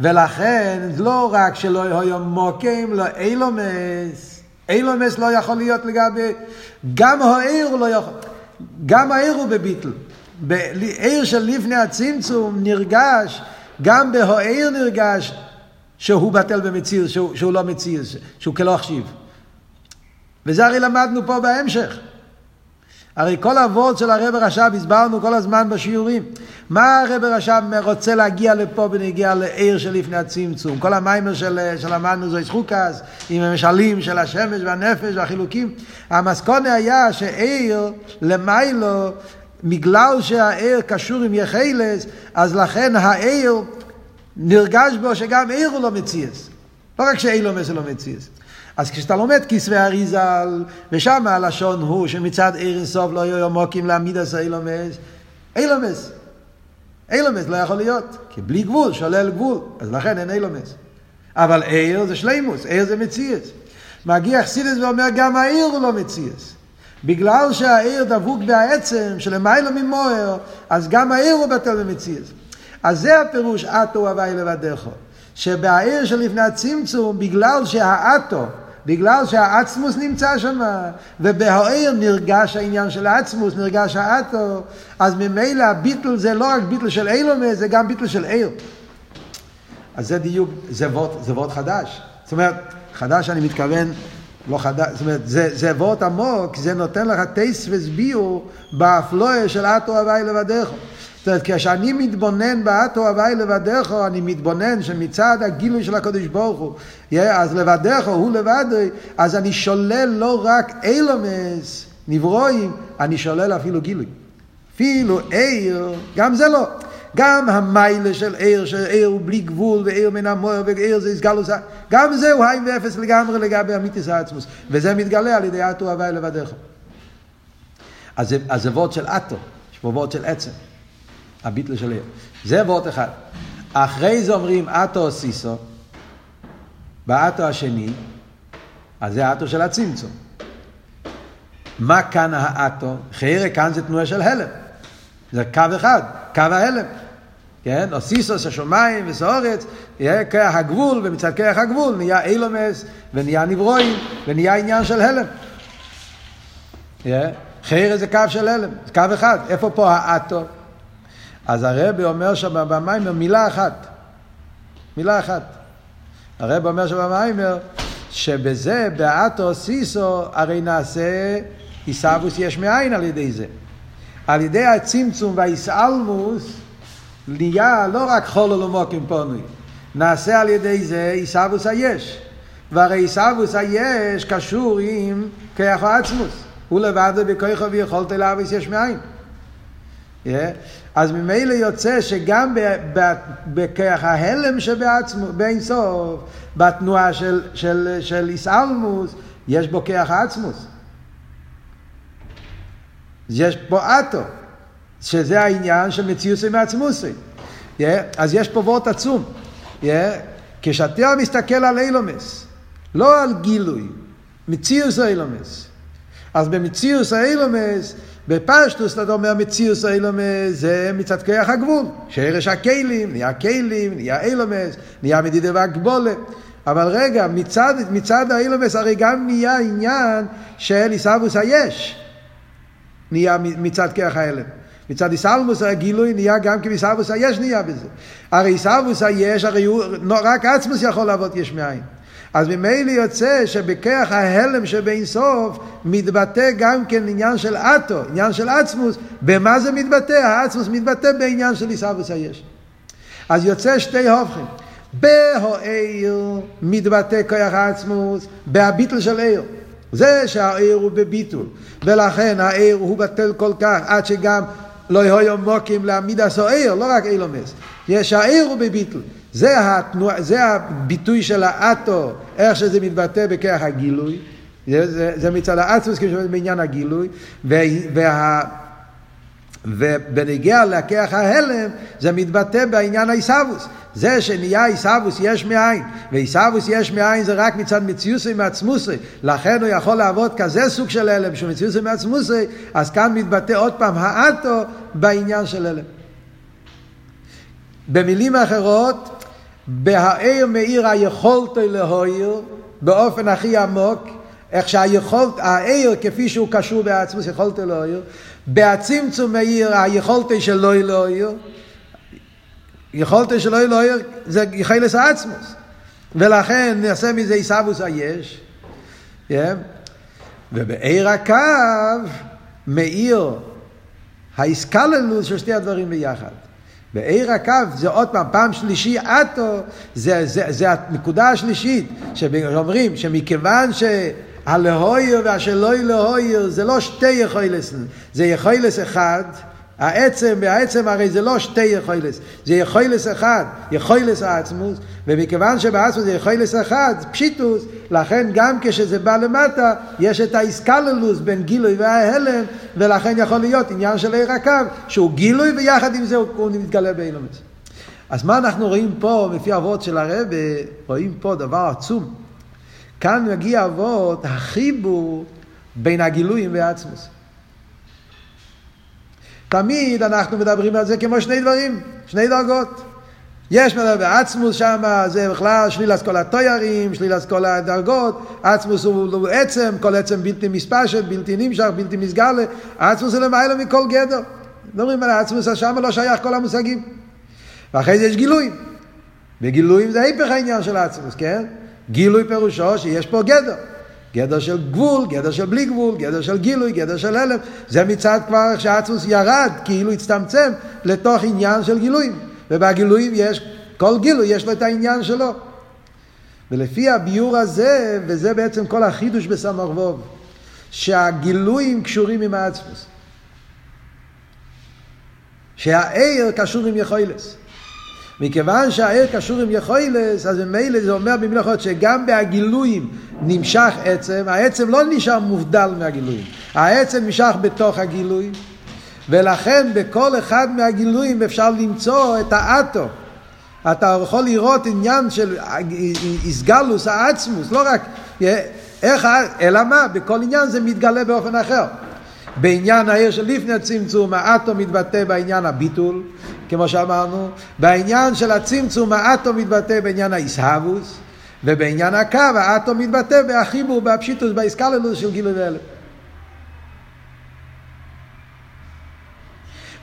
ולכן 0.00 0.78
לא 0.96 1.30
רק 1.32 1.54
שלא 1.54 2.00
היו 2.00 2.18
מוקים, 2.18 2.92
לא 2.94 3.04
אילומס, 3.18 4.42
אילומס 4.68 5.18
לא 5.18 5.32
יכול 5.32 5.56
להיות 5.56 5.80
לגבי, 5.84 6.32
גם 6.94 7.22
העיר 7.22 7.76
לא 7.76 7.88
יכול, 7.88 8.12
גם 8.86 9.12
העיר 9.12 9.34
הוא 9.34 9.48
בביטל. 9.48 9.92
בעיר 10.40 11.24
של 11.24 11.44
לפני 11.44 11.74
הצמצום 11.74 12.58
נרגש 12.62 13.42
גם 13.82 14.12
בהוער 14.12 14.70
נרגש 14.72 15.34
שהוא 15.98 16.32
בטל 16.32 16.60
במציאות, 16.60 17.10
שהוא, 17.10 17.36
שהוא 17.36 17.52
לא 17.52 17.62
מציאות, 17.62 18.06
שהוא 18.38 18.54
כלא 18.54 18.74
החשיב. 18.74 19.12
וזה 20.46 20.66
הרי 20.66 20.80
למדנו 20.80 21.26
פה 21.26 21.40
בהמשך. 21.40 21.98
הרי 23.16 23.36
כל 23.40 23.58
הוורד 23.58 23.98
של 23.98 24.10
הרב 24.10 24.34
רש"ב 24.34 24.70
הסברנו 24.74 25.20
כל 25.20 25.34
הזמן 25.34 25.68
בשיעורים. 25.68 26.22
מה 26.70 27.00
הרב 27.00 27.24
רש"ב 27.24 27.62
רוצה 27.84 28.14
להגיע 28.14 28.54
לפה 28.54 28.88
בנגיע 28.88 29.34
לעיר 29.34 29.78
של 29.78 29.92
לפני 29.92 30.16
הצמצום? 30.16 30.78
כל 30.78 30.92
המיימר 30.92 31.34
של, 31.34 31.58
שלמדנו 31.78 32.30
זו 32.30 32.38
יצחוקס, 32.38 33.00
עם 33.30 33.42
המשלים 33.42 34.02
של 34.02 34.18
השמש 34.18 34.60
והנפש 34.64 35.14
והחילוקים. 35.14 35.74
המסקונה 36.10 36.74
היה 36.74 37.12
שעיר 37.12 37.92
למיילו 38.22 39.10
בגלל 39.64 40.16
שהעיר 40.20 40.80
קשור 40.80 41.22
עם 41.22 41.34
יחלס, 41.34 42.06
אז 42.34 42.54
לכן 42.54 42.96
העיר 42.96 43.54
נרגש 44.36 44.92
בו 45.02 45.16
שגם 45.16 45.50
עיר 45.50 45.68
הוא 45.68 45.80
לא 45.80 45.90
מציאס. 45.90 46.48
לא 46.98 47.04
רק 47.04 47.18
שאילומס 47.18 47.68
הוא 47.68 47.76
לא 47.76 47.82
מציאס. 47.82 48.28
אז 48.76 48.90
כשאתה 48.90 49.16
לומד 49.16 49.42
כסבי 49.48 49.76
אריזל, 49.76 50.64
ושם 50.92 51.26
הלשון 51.26 51.82
הוא 51.82 52.06
שמצד 52.06 52.52
עיר 52.54 52.76
אינסוף 52.78 53.12
לא 53.12 53.26
יהיו 53.26 53.50
מוקים 53.50 53.86
להעמיד 53.86 54.16
עשה 54.16 54.38
אילומס, 54.38 54.96
אילומס. 55.56 56.10
אילומס 57.12 57.48
לא 57.48 57.56
יכול 57.56 57.76
להיות, 57.76 58.16
כי 58.30 58.40
בלי 58.40 58.62
גבול 58.62 58.92
שולל 58.92 59.30
גבול, 59.30 59.58
אז 59.80 59.92
לכן 59.92 60.18
אין 60.18 60.30
אילומס. 60.30 60.74
אבל 61.36 61.62
עיר 61.62 62.04
זה 62.06 62.16
שלימוס, 62.16 62.66
עיר 62.66 62.86
זה 62.86 62.96
מציאס. 62.96 63.42
מגיע 64.06 64.42
חסידס 64.42 64.78
ואומר 64.82 65.06
גם 65.16 65.36
העיר 65.36 65.64
הוא 65.64 65.82
לא 65.82 65.92
מציאס. 65.92 66.55
בגלל 67.04 67.52
שהעיר 67.52 68.04
דבוק 68.04 68.40
בעצם 68.46 69.14
שלמיילו 69.18 69.70
ממוער, 69.70 70.38
אז 70.70 70.88
גם 70.88 71.12
העיר 71.12 71.34
הוא 71.34 71.46
בטל 71.46 71.82
במציאס. 71.84 72.26
אז 72.82 73.00
זה 73.00 73.20
הפירוש 73.20 73.64
אטו 73.64 74.08
הווי 74.08 74.34
לבדך. 74.34 74.88
שבעיר 75.34 76.04
שלפני 76.04 76.40
הצמצום, 76.40 77.18
בגלל 77.18 77.64
שהאטו, 77.64 78.46
בגלל 78.86 79.26
שהעצמוס 79.26 79.96
נמצא 79.96 80.38
שם, 80.38 80.60
ובהעיר 81.20 81.92
נרגש 81.92 82.56
העניין 82.56 82.90
של 82.90 83.06
העצמוס, 83.06 83.54
נרגש 83.54 83.96
האטו, 83.96 84.62
אז 84.98 85.14
ממילא 85.14 85.64
הביטל 85.64 86.16
זה 86.16 86.34
לא 86.34 86.44
רק 86.44 86.62
ביטל 86.62 86.88
של 86.88 87.08
אילומס, 87.08 87.58
זה 87.58 87.68
גם 87.68 87.88
ביטל 87.88 88.06
של 88.06 88.24
עיר. 88.24 88.50
אז 89.96 90.08
זה 90.08 90.18
דיוק, 90.18 90.50
זה 90.70 90.88
וורט 91.32 91.50
חדש. 91.50 92.02
זאת 92.24 92.32
אומרת, 92.32 92.54
חדש 92.94 93.30
אני 93.30 93.40
מתכוון, 93.40 93.92
לא 94.48 94.58
חדש, 94.58 94.88
זאת 94.92 95.00
אומרת, 95.00 95.20
זה, 95.24 95.50
זה 95.52 95.72
וורט 95.76 96.02
עמוק, 96.02 96.56
זה 96.56 96.74
נותן 96.74 97.08
לך 97.08 97.20
טייס 97.34 97.66
וסביור 97.70 98.46
באפלואה 98.72 99.48
של 99.48 99.66
אטו 99.66 99.98
הווי 99.98 100.22
לבדך. 100.22 100.68
זאת 101.18 101.28
אומרת, 101.28 101.42
כשאני 101.44 101.92
מתבונן 101.92 102.64
באטו 102.64 103.08
הווי 103.08 103.34
לבדך, 103.34 103.94
אני 104.06 104.20
מתבונן 104.20 104.82
שמצד 104.82 105.38
הגילוי 105.40 105.84
של 105.84 105.94
הקדוש 105.94 106.26
ברוך 106.26 106.58
הוא, 106.58 106.74
אז 107.20 107.54
לבדך 107.54 108.08
הוא 108.08 108.32
לבד, 108.32 108.64
אז 109.18 109.36
אני 109.36 109.52
שולל 109.52 110.08
לא 110.08 110.42
רק 110.44 110.72
אילומס, 110.84 111.86
נברואים, 112.08 112.72
אני 113.00 113.18
שולל 113.18 113.52
אפילו 113.52 113.80
גילוי. 113.80 114.06
אפילו 114.74 115.20
עיר, 115.30 115.94
גם 116.16 116.34
זה 116.34 116.48
לא. 116.48 116.66
גם 117.16 117.48
המיילה 117.48 118.14
של 118.14 118.34
עיר, 118.34 118.64
שעיר 118.64 119.06
הוא 119.06 119.20
בלי 119.24 119.40
גבול, 119.40 119.82
ועיר 119.84 120.10
מן 120.10 120.26
המוער, 120.26 120.62
ועיר 120.66 121.00
זה 121.00 121.10
הסגלוס, 121.10 121.48
גם 121.90 122.16
זה 122.16 122.32
הוא 122.32 122.44
היי 122.44 122.60
ואפס 122.66 122.96
לגמרי 122.96 123.38
לגבי 123.38 123.76
אמיתיס 123.76 124.08
העצמוס. 124.08 124.46
וזה 124.70 124.94
מתגלה 124.94 125.36
על 125.36 125.44
ידי 125.44 125.62
אטו 125.62 125.90
הווי 125.90 126.12
לבדך. 126.12 126.50
אז 128.16 128.36
זה 128.56 128.70
וורד 128.70 128.92
של 128.92 129.06
אטו, 129.06 129.36
יש 129.72 129.78
פה 129.78 129.88
וורד 129.88 130.12
של 130.12 130.24
עצם. 130.24 130.50
הביטל 131.44 131.76
של 131.76 131.92
עיר. 131.92 132.02
זה 132.44 132.62
וורד 132.62 132.86
אחד. 132.86 133.08
אחרי 133.72 134.22
זה 134.22 134.34
אומרים 134.34 134.68
אטו 134.68 135.10
סיסו, 135.10 135.56
באטו 137.06 137.42
השני, 137.42 137.92
אז 139.00 139.14
זה 139.14 139.26
האטו 139.26 139.48
של 139.48 139.62
הצמצום. 139.62 140.10
מה 141.78 142.02
כאן 142.02 142.34
האטו? 142.34 142.96
חיירה 143.12 143.48
כאן 143.48 143.72
זה 143.74 143.82
תנועה 143.82 144.06
של 144.06 144.22
הלם. 144.22 144.48
זה 145.32 145.44
קו 145.54 145.62
אחד, 145.76 146.02
קו 146.34 146.40
ההלם. 146.40 146.84
כן? 147.66 147.92
או 147.92 148.00
סיסוס 148.00 148.46
השמיים 148.46 149.10
יהיה 150.00 150.24
כח 150.24 150.50
הגבול, 150.54 151.00
ומצד 151.04 151.32
כח 151.36 151.54
הגבול 151.56 151.96
נהיה 151.96 152.24
אילומס, 152.24 152.84
ונהיה 153.14 153.44
נברואים, 153.44 153.96
ונהיה 154.26 154.56
עניין 154.56 154.84
של 154.84 155.00
הלם. 155.00 155.26
חייר 157.64 157.96
זה 157.96 158.06
קו 158.06 158.18
של 158.28 158.48
הלם, 158.48 158.70
זה 158.86 158.92
קו 158.92 159.14
אחד. 159.14 159.38
איפה 159.48 159.70
פה 159.70 159.90
האטו? 159.90 160.44
אז 161.46 161.62
הרבי 161.62 162.04
אומר 162.04 162.34
שם 162.34 162.64
במיימר 162.68 163.12
מילה 163.12 163.46
אחת. 163.46 163.86
מילה 164.96 165.18
אחת. 165.18 165.42
הרבי 166.38 166.68
אומר 166.68 166.86
שם 166.86 166.96
במיימר, 166.96 167.58
שבזה, 168.10 168.88
באטו 168.96 169.54
סיסו, 169.54 170.24
הרי 170.32 170.60
נעשה 170.60 171.38
עיסאוווס 171.86 172.38
יש 172.38 172.58
מאין 172.58 172.92
על 172.92 173.02
ידי 173.02 173.32
זה. 173.32 173.46
על 174.26 174.40
ידי 174.40 174.66
הצמצום 174.66 175.32
והאיסאלמוס, 175.36 176.65
נהיה 177.28 177.88
לא 177.92 178.04
רק 178.08 178.26
חולו 178.26 178.68
למוקים 178.68 179.06
פונוי, 179.08 179.40
נעשה 179.94 180.40
על 180.40 180.48
ידי 180.48 180.84
זה 180.84 181.10
עיסאוווס 181.14 181.66
היש. 181.66 182.22
והרי 182.72 182.98
עיסאוווס 182.98 183.54
היש 183.54 184.24
קשור 184.24 184.78
עם 184.78 185.28
כיח 185.56 185.82
העצמוס. 185.82 186.44
הוא 186.68 186.80
לבד 186.80 187.12
בכוחו 187.26 187.70
ויכולת 187.70 188.12
להביס 188.12 188.52
יש 188.52 188.68
מאין. 188.68 188.98
Yeah. 190.26 190.28
אז 190.94 191.12
ממילא 191.12 191.52
יוצא 191.52 192.00
שגם 192.00 192.56
בכיח 193.46 194.04
ההלם 194.04 194.60
שבעצמו, 194.60 195.26
בין 195.32 195.60
סוף, 195.60 196.20
בתנועה 196.56 197.12
של, 197.12 197.42
של, 197.54 197.98
של 198.00 198.28
איסאלמוס, 198.28 199.14
יש 199.48 199.68
בו 199.68 199.84
כיח 199.84 200.10
העצמוס. 200.10 200.66
יש 203.30 203.56
פה 203.56 204.00
אטו, 204.00 204.20
שזה 205.02 205.40
העניין 205.40 205.90
של 205.90 206.06
מציוסי 206.06 206.48
מעצמוסי. 206.48 207.12
Yeah, 207.80 207.82
אז 208.16 208.34
יש 208.34 208.48
פה 208.48 208.60
וורט 208.60 208.88
עצום. 208.88 209.24
Yeah, 209.82 209.86
כשאתה 210.62 211.14
מסתכל 211.18 211.64
על 211.64 211.78
אילומס, 211.78 212.46
לא 212.94 213.22
על 213.22 213.34
גילוי, 213.40 213.88
מציוס 214.48 214.98
אילומס. 214.98 215.66
אז 216.34 216.48
במציוס 216.48 217.12
האילומס, 217.12 217.94
בפשטוס 218.28 218.98
אתה 218.98 219.12
אומר 219.12 219.34
מציוס 219.34 219.84
האילומס 219.84 220.50
זה 220.50 220.90
מצד 220.94 221.22
כוח 221.22 221.48
הגבול. 221.48 221.86
שרש 222.08 222.48
הכלים, 222.48 223.12
נהיה 223.12 223.32
כלים, 223.32 223.94
נהיה 223.94 224.20
אילומס, 224.20 224.76
נהיה 225.02 225.22
מדידה 225.22 225.50
והגבולה. 225.54 226.12
אבל 226.66 226.86
רגע, 226.86 227.26
מצד, 227.26 227.74
מצד 227.90 228.32
האילומס 228.32 228.76
הרי 228.76 228.94
גם 228.94 229.26
נהיה 229.26 229.58
עניין 229.58 230.26
של 230.58 230.90
עיסאוווס 230.90 231.36
היש. 231.36 231.96
נהיה 233.10 233.38
מצד 233.38 233.88
כרך 233.94 234.16
ההלם. 234.16 234.44
מצד 234.90 235.12
איסלמוס 235.12 235.62
הגילוי 235.62 236.14
נהיה 236.14 236.38
גם 236.38 236.60
כמסלמוס 236.60 237.10
היש 237.10 237.38
נהיה 237.38 237.62
בזה. 237.62 237.86
הרי 238.30 238.50
איסלמוס 238.50 239.02
היש, 239.02 239.44
הרי 239.44 239.64
הוא, 239.64 239.84
רק 240.10 240.44
עצמוס 240.44 240.82
יכול 240.82 241.04
לעבוד 241.04 241.36
יש 241.36 241.52
מאין. 241.52 241.80
אז 242.34 242.48
ממילא 242.48 242.90
יוצא 242.90 243.46
שבכרך 243.46 244.12
ההלם 244.12 244.66
שבין 244.66 245.04
סוף 245.04 245.58
מתבטא 245.84 246.50
גם 246.58 246.84
כן 246.86 247.08
עניין 247.08 247.38
של 247.38 247.56
אטו, 247.56 248.00
עניין 248.10 248.32
של 248.32 248.48
עצמוס. 248.48 248.96
במה 249.22 249.60
זה 249.60 249.72
מתבטא? 249.72 250.12
העצמוס 250.12 250.68
מתבטא 250.68 251.12
בעניין 251.18 251.54
של 251.54 251.70
איסלמוס 251.70 252.10
היש. 252.10 252.42
אז 253.28 253.44
יוצא 253.44 253.78
שתי 253.78 254.08
הופכים. 254.08 254.44
בהועיר 254.92 256.40
מתבטא 256.62 257.22
כוח 257.28 257.52
העצמוס, 257.52 258.26
בהביטל 258.46 259.00
של 259.00 259.20
עיר. 259.20 259.42
זה 259.92 260.28
שהעיר 260.28 260.76
הוא 260.76 260.90
בביטול, 260.90 261.46
ולכן 261.84 262.40
העיר 262.40 262.76
הוא 262.76 262.98
בטל 262.98 263.32
כל 263.36 263.52
כך, 263.60 263.80
עד 263.86 264.06
שגם 264.06 264.42
לא 264.90 265.04
יהיו 265.04 265.38
מוקים 265.38 265.84
להעמיד 265.84 266.20
עשו 266.20 266.48
עיר, 266.48 266.74
לא 266.74 266.84
רק 266.84 267.06
אילומס. 267.06 267.54
יש 267.88 268.12
העיר 268.12 268.44
הוא 268.44 268.58
בביטול. 268.58 269.02
זה, 269.32 269.54
התנוע, 269.58 270.20
זה 270.20 270.44
הביטוי 270.44 271.22
של 271.22 271.42
האטו, 271.42 272.12
איך 272.38 272.56
שזה 272.56 272.80
מתבטא 272.80 273.26
בכרך 273.26 273.62
הגילוי. 273.62 274.18
זה, 274.66 274.92
זה, 274.92 275.12
זה 275.16 275.30
מצד 275.30 275.58
האצמוס 275.58 275.98
כשאומרים 275.98 276.30
בעניין 276.30 276.60
הגילוי, 276.60 277.08
וה, 277.44 278.40
ובנגיע 279.66 280.64
לכרך 280.64 281.14
ההלם 281.14 281.70
זה 282.00 282.12
מתבטא 282.12 282.66
בעניין 282.66 283.10
העיסאוווס. 283.10 283.68
זה 283.94 284.20
שנהיה 284.20 284.66
עיסאוווס 284.66 285.16
יש 285.20 285.44
מאין, 285.44 285.82
ועיסאוווס 286.12 286.68
יש 286.68 286.92
מאין 286.92 287.24
זה 287.24 287.34
רק 287.34 287.56
מצד 287.56 287.84
מציוסי 287.86 288.34
מעצמוסי, 288.34 288.96
לכן 289.22 289.58
הוא 289.60 289.68
יכול 289.68 289.94
לעבוד 289.94 290.32
כזה 290.36 290.70
סוג 290.70 290.90
של 290.90 291.08
הלם 291.08 291.36
שהוא 291.36 291.50
מציוסי 291.50 291.80
מעצמוסי, 291.80 292.44
אז 292.74 292.90
כאן 292.90 293.12
מתבטא 293.14 293.52
עוד 293.52 293.72
פעם 293.72 293.94
האטו 293.96 294.62
בעניין 294.94 295.46
של 295.46 295.66
הלם. 295.66 295.84
במילים 297.88 298.36
אחרות, 298.36 299.24
בהעיר 299.66 300.46
מאיר 300.46 300.86
היכולת 300.86 301.56
להויר 301.56 302.40
באופן 302.82 303.28
הכי 303.28 303.56
עמוק, 303.56 304.08
איך 304.52 304.68
שהיכולת, 304.68 305.34
העיר 305.38 305.96
כפי 306.00 306.28
שהוא 306.28 306.48
קשור 306.50 306.82
בעצמוס, 306.82 307.26
יכולת 307.26 307.58
להויר, 307.58 308.02
בהצמצום 308.46 309.32
מאיר 309.32 309.76
היכולת 309.76 310.26
שלו 310.40 310.72
להויר, 310.72 311.32
יכולת 312.94 313.40
שלא 313.40 313.62
לא 313.62 313.84
יהיה, 313.84 313.96
זה 314.26 314.44
יחלס 314.52 314.94
העצמוס. 314.94 315.54
ולכן 316.14 316.78
נעשה 316.82 317.12
מזה 317.12 317.34
עיסאוווס 317.34 317.80
היש. 317.80 318.40
Yeah. 319.30 319.34
ובעיר 320.52 321.08
הקו 321.08 321.34
מאיר 322.66 323.38
האיסקללוס 324.36 325.26
של 325.26 325.38
שתי 325.38 325.52
הדברים 325.52 325.90
ביחד. 325.90 326.30
בעיר 326.94 327.32
הקו 327.32 327.52
זה 327.74 327.88
עוד 327.88 328.08
פעם, 328.08 328.26
פעם 328.32 328.52
שלישי 328.52 328.98
אטו, 328.98 329.60
זה, 329.94 330.26
זה, 330.26 330.44
זה 330.48 330.72
הנקודה 330.72 331.30
השלישית, 331.30 331.88
שאומרים 332.14 332.96
שמכיוון 332.96 333.72
שהלהויר 334.46 335.20
והשלוי 335.24 335.82
להויר 335.82 336.50
זה 336.50 336.64
לא 336.64 336.80
שתי 336.80 337.10
יכולס, 337.10 337.74
זה 338.14 338.24
יכולס 338.24 338.78
אחד, 338.78 339.24
העצם, 339.78 340.34
והעצם 340.40 340.88
הרי 340.88 341.10
זה 341.10 341.20
לא 341.22 341.38
שתי 341.38 341.64
יכולס, 341.64 342.20
זה 342.44 342.54
יכולס 342.54 343.08
אחד, 343.08 343.44
יכולס 343.72 344.22
העצמוס, 344.22 344.78
ומכיוון 345.06 345.58
שבעצמוס 345.58 346.04
זה 346.04 346.12
יכולס 346.12 346.54
אחד, 346.54 346.94
פשיטוס, 347.12 347.62
לכן 347.90 348.26
גם 348.34 348.58
כשזה 348.60 348.98
בא 348.98 349.16
למטה, 349.16 349.74
יש 349.98 350.20
את 350.20 350.34
האיסקללוס 350.34 351.18
בין 351.18 351.42
גילוי 351.42 351.74
וההלם, 351.74 352.44
ולכן 352.76 353.14
יכול 353.18 353.38
להיות 353.38 353.70
עניין 353.70 353.98
של 353.98 354.14
עיר 354.14 354.32
הקו, 354.32 354.50
שהוא 354.88 355.12
גילוי 355.14 355.50
ויחד 355.50 355.94
עם 355.94 356.04
זה 356.04 356.16
הוא, 356.16 356.50
מתגלה 356.50 356.92
באילומץ. 356.92 357.38
אז 358.10 358.24
מה 358.24 358.38
אנחנו 358.38 358.68
רואים 358.68 358.94
פה, 359.00 359.30
לפי 359.34 359.54
אבות 359.54 359.82
של 359.82 359.98
הרב, 359.98 360.26
רואים 360.86 361.14
פה 361.20 361.34
דבר 361.34 361.72
עצום. 361.78 362.25
כאן 363.00 363.26
מגיע 363.30 363.64
אבות 363.64 364.24
החיבור 364.24 365.24
בין 365.76 366.00
הגילויים 366.00 366.50
והעצמוס. 366.54 367.08
תמיד 369.48 370.02
אנחנו 370.02 370.38
מדברים 370.38 370.76
על 370.76 370.84
זה 370.84 370.96
כמו 370.96 371.20
שני 371.20 371.40
דברים, 371.40 371.80
שני 372.06 372.28
דרגות. 372.28 372.82
יש 373.50 373.76
מדבר 373.76 373.96
בעצמוס 373.96 374.56
שם, 374.56 374.82
זה 375.06 375.30
בכלל 375.30 375.70
שלילת 375.70 376.02
כל 376.02 376.16
התוירים, 376.16 376.94
שלילת 376.94 377.28
כל 377.28 377.44
הדרגות, 377.44 378.40
עצמוס 378.42 378.84
הוא, 378.84 379.28
עצם, 379.28 379.74
כל 379.80 379.94
עצם 379.94 380.22
בלתי 380.22 380.48
מספשת, 380.48 381.04
בלתי 381.04 381.36
נמשך, 381.36 381.66
בלתי 381.76 381.96
מסגלה, 381.96 382.42
עצמוס 382.78 383.12
זה 383.12 383.20
למעלה 383.20 383.54
מכל 383.54 383.86
גדר. 383.88 384.20
מדברים 384.74 385.02
על 385.02 385.10
עצמוס, 385.10 385.48
שם 385.54 385.76
לא 385.82 385.90
שייך 385.90 386.22
כל 386.22 386.34
המושגים. 386.34 386.82
ואחרי 387.74 387.98
זה 387.98 388.06
יש 388.06 388.16
גילויים. 388.16 388.56
וגילויים 389.42 389.90
זה 389.90 390.02
ההפך 390.02 390.30
העניין 390.30 390.62
של 390.62 390.76
עצמוס, 390.76 391.14
כן? 391.14 391.46
גילוי 391.90 392.24
פירושו 392.28 392.78
שיש 392.78 393.06
פה 393.06 393.22
גדר. 393.22 393.56
גדר 394.14 394.38
של 394.38 394.70
גבול, 394.70 395.06
גדר 395.08 395.30
של 395.30 395.46
בלי 395.46 395.64
גבול, 395.64 395.96
גדר 395.96 396.20
של 396.20 396.38
גילוי, 396.38 396.72
גדר 396.72 396.96
של 396.96 397.16
הלם. 397.16 397.38
זה 397.68 397.84
מצד 397.84 398.20
כבר 398.26 398.52
איך 398.52 398.60
שהעצמוס 398.60 399.04
ירד, 399.08 399.50
כאילו 399.64 399.92
הצטמצם 399.92 400.52
לתוך 400.84 401.24
עניין 401.24 401.64
של 401.64 401.78
גילויים. 401.78 402.18
ובגילויים 402.50 403.12
יש, 403.14 403.40
כל 403.76 403.98
גילוי 404.00 404.26
יש 404.26 404.44
לו 404.46 404.52
את 404.52 404.62
העניין 404.62 405.02
שלו. 405.02 405.34
ולפי 406.50 406.88
הביור 406.88 407.36
הזה, 407.36 408.00
וזה 408.06 408.34
בעצם 408.34 408.66
כל 408.66 408.82
החידוש 408.82 409.26
בסמ"ך 409.26 409.70
ווב, 409.70 410.02
שהגילויים 410.70 411.82
קשורים 411.82 412.20
עם 412.20 412.34
העצמוס. 412.34 412.86
שהעיר 415.56 416.30
קשור 416.36 416.66
עם 416.66 416.76
יכולס. 416.76 417.36
מכיוון 418.20 418.70
שהעיר 418.70 419.06
קשור 419.12 419.40
עם 419.40 419.50
יכולס, 419.50 420.26
אז 420.26 420.38
ממילא 420.38 420.80
זה 420.80 420.92
אומר 420.92 421.16
במילים 421.16 421.38
אחרות 421.38 421.60
שגם 421.60 422.06
בהגילויים 422.06 422.88
נמשך 423.22 423.74
עצם, 423.84 424.24
העצם 424.26 424.70
לא 424.70 424.82
נשאר 424.90 425.18
מובדל 425.18 425.70
מהגילויים, 425.78 426.24
העצם 426.54 427.04
נמשך 427.04 427.34
בתוך 427.40 427.78
הגילוי, 427.78 428.30
ולכן 429.08 429.66
בכל 429.74 430.18
אחד 430.18 430.48
מהגילויים 430.56 431.22
אפשר 431.22 431.50
למצוא 431.50 432.20
את 432.20 432.32
האטו. 432.32 432.86
אתה 433.70 433.98
יכול 434.02 434.24
לראות 434.24 434.66
עניין 434.66 435.10
של 435.10 435.36
איסגלוס, 436.24 436.86
העצמוס, 436.86 437.52
לא 437.52 437.62
רק 437.66 437.80
איך, 438.82 439.06
אלא 439.40 439.64
מה, 439.64 439.88
בכל 439.92 440.22
עניין 440.22 440.48
זה 440.48 440.60
מתגלה 440.60 441.04
באופן 441.04 441.36
אחר. 441.36 441.64
בעניין 442.40 442.88
העיר 442.88 443.10
של 443.10 443.24
לפני 443.26 443.52
הצמצום, 443.52 444.14
האטו 444.14 444.54
מתבטא 444.54 445.04
בעניין 445.04 445.46
הביטול, 445.46 446.02
כמו 446.48 446.68
שאמרנו, 446.68 447.30
בעניין 447.58 448.14
של 448.14 448.30
הצמצום 448.30 448.92
האטו 448.92 449.32
מתבטא 449.32 449.80
בעניין 449.80 450.12
האיסהבוס, 450.12 450.98
ובעניין 451.44 451.94
הקו 451.94 452.18
האטו 452.18 452.74
מתבטא 452.74 453.22
בהחיבור, 453.22 453.80
בהפשיטוס, 453.80 454.32
באיסקללוס 454.32 454.98
של 454.98 455.10
גילוי 455.10 455.32
ואלה. 455.32 455.58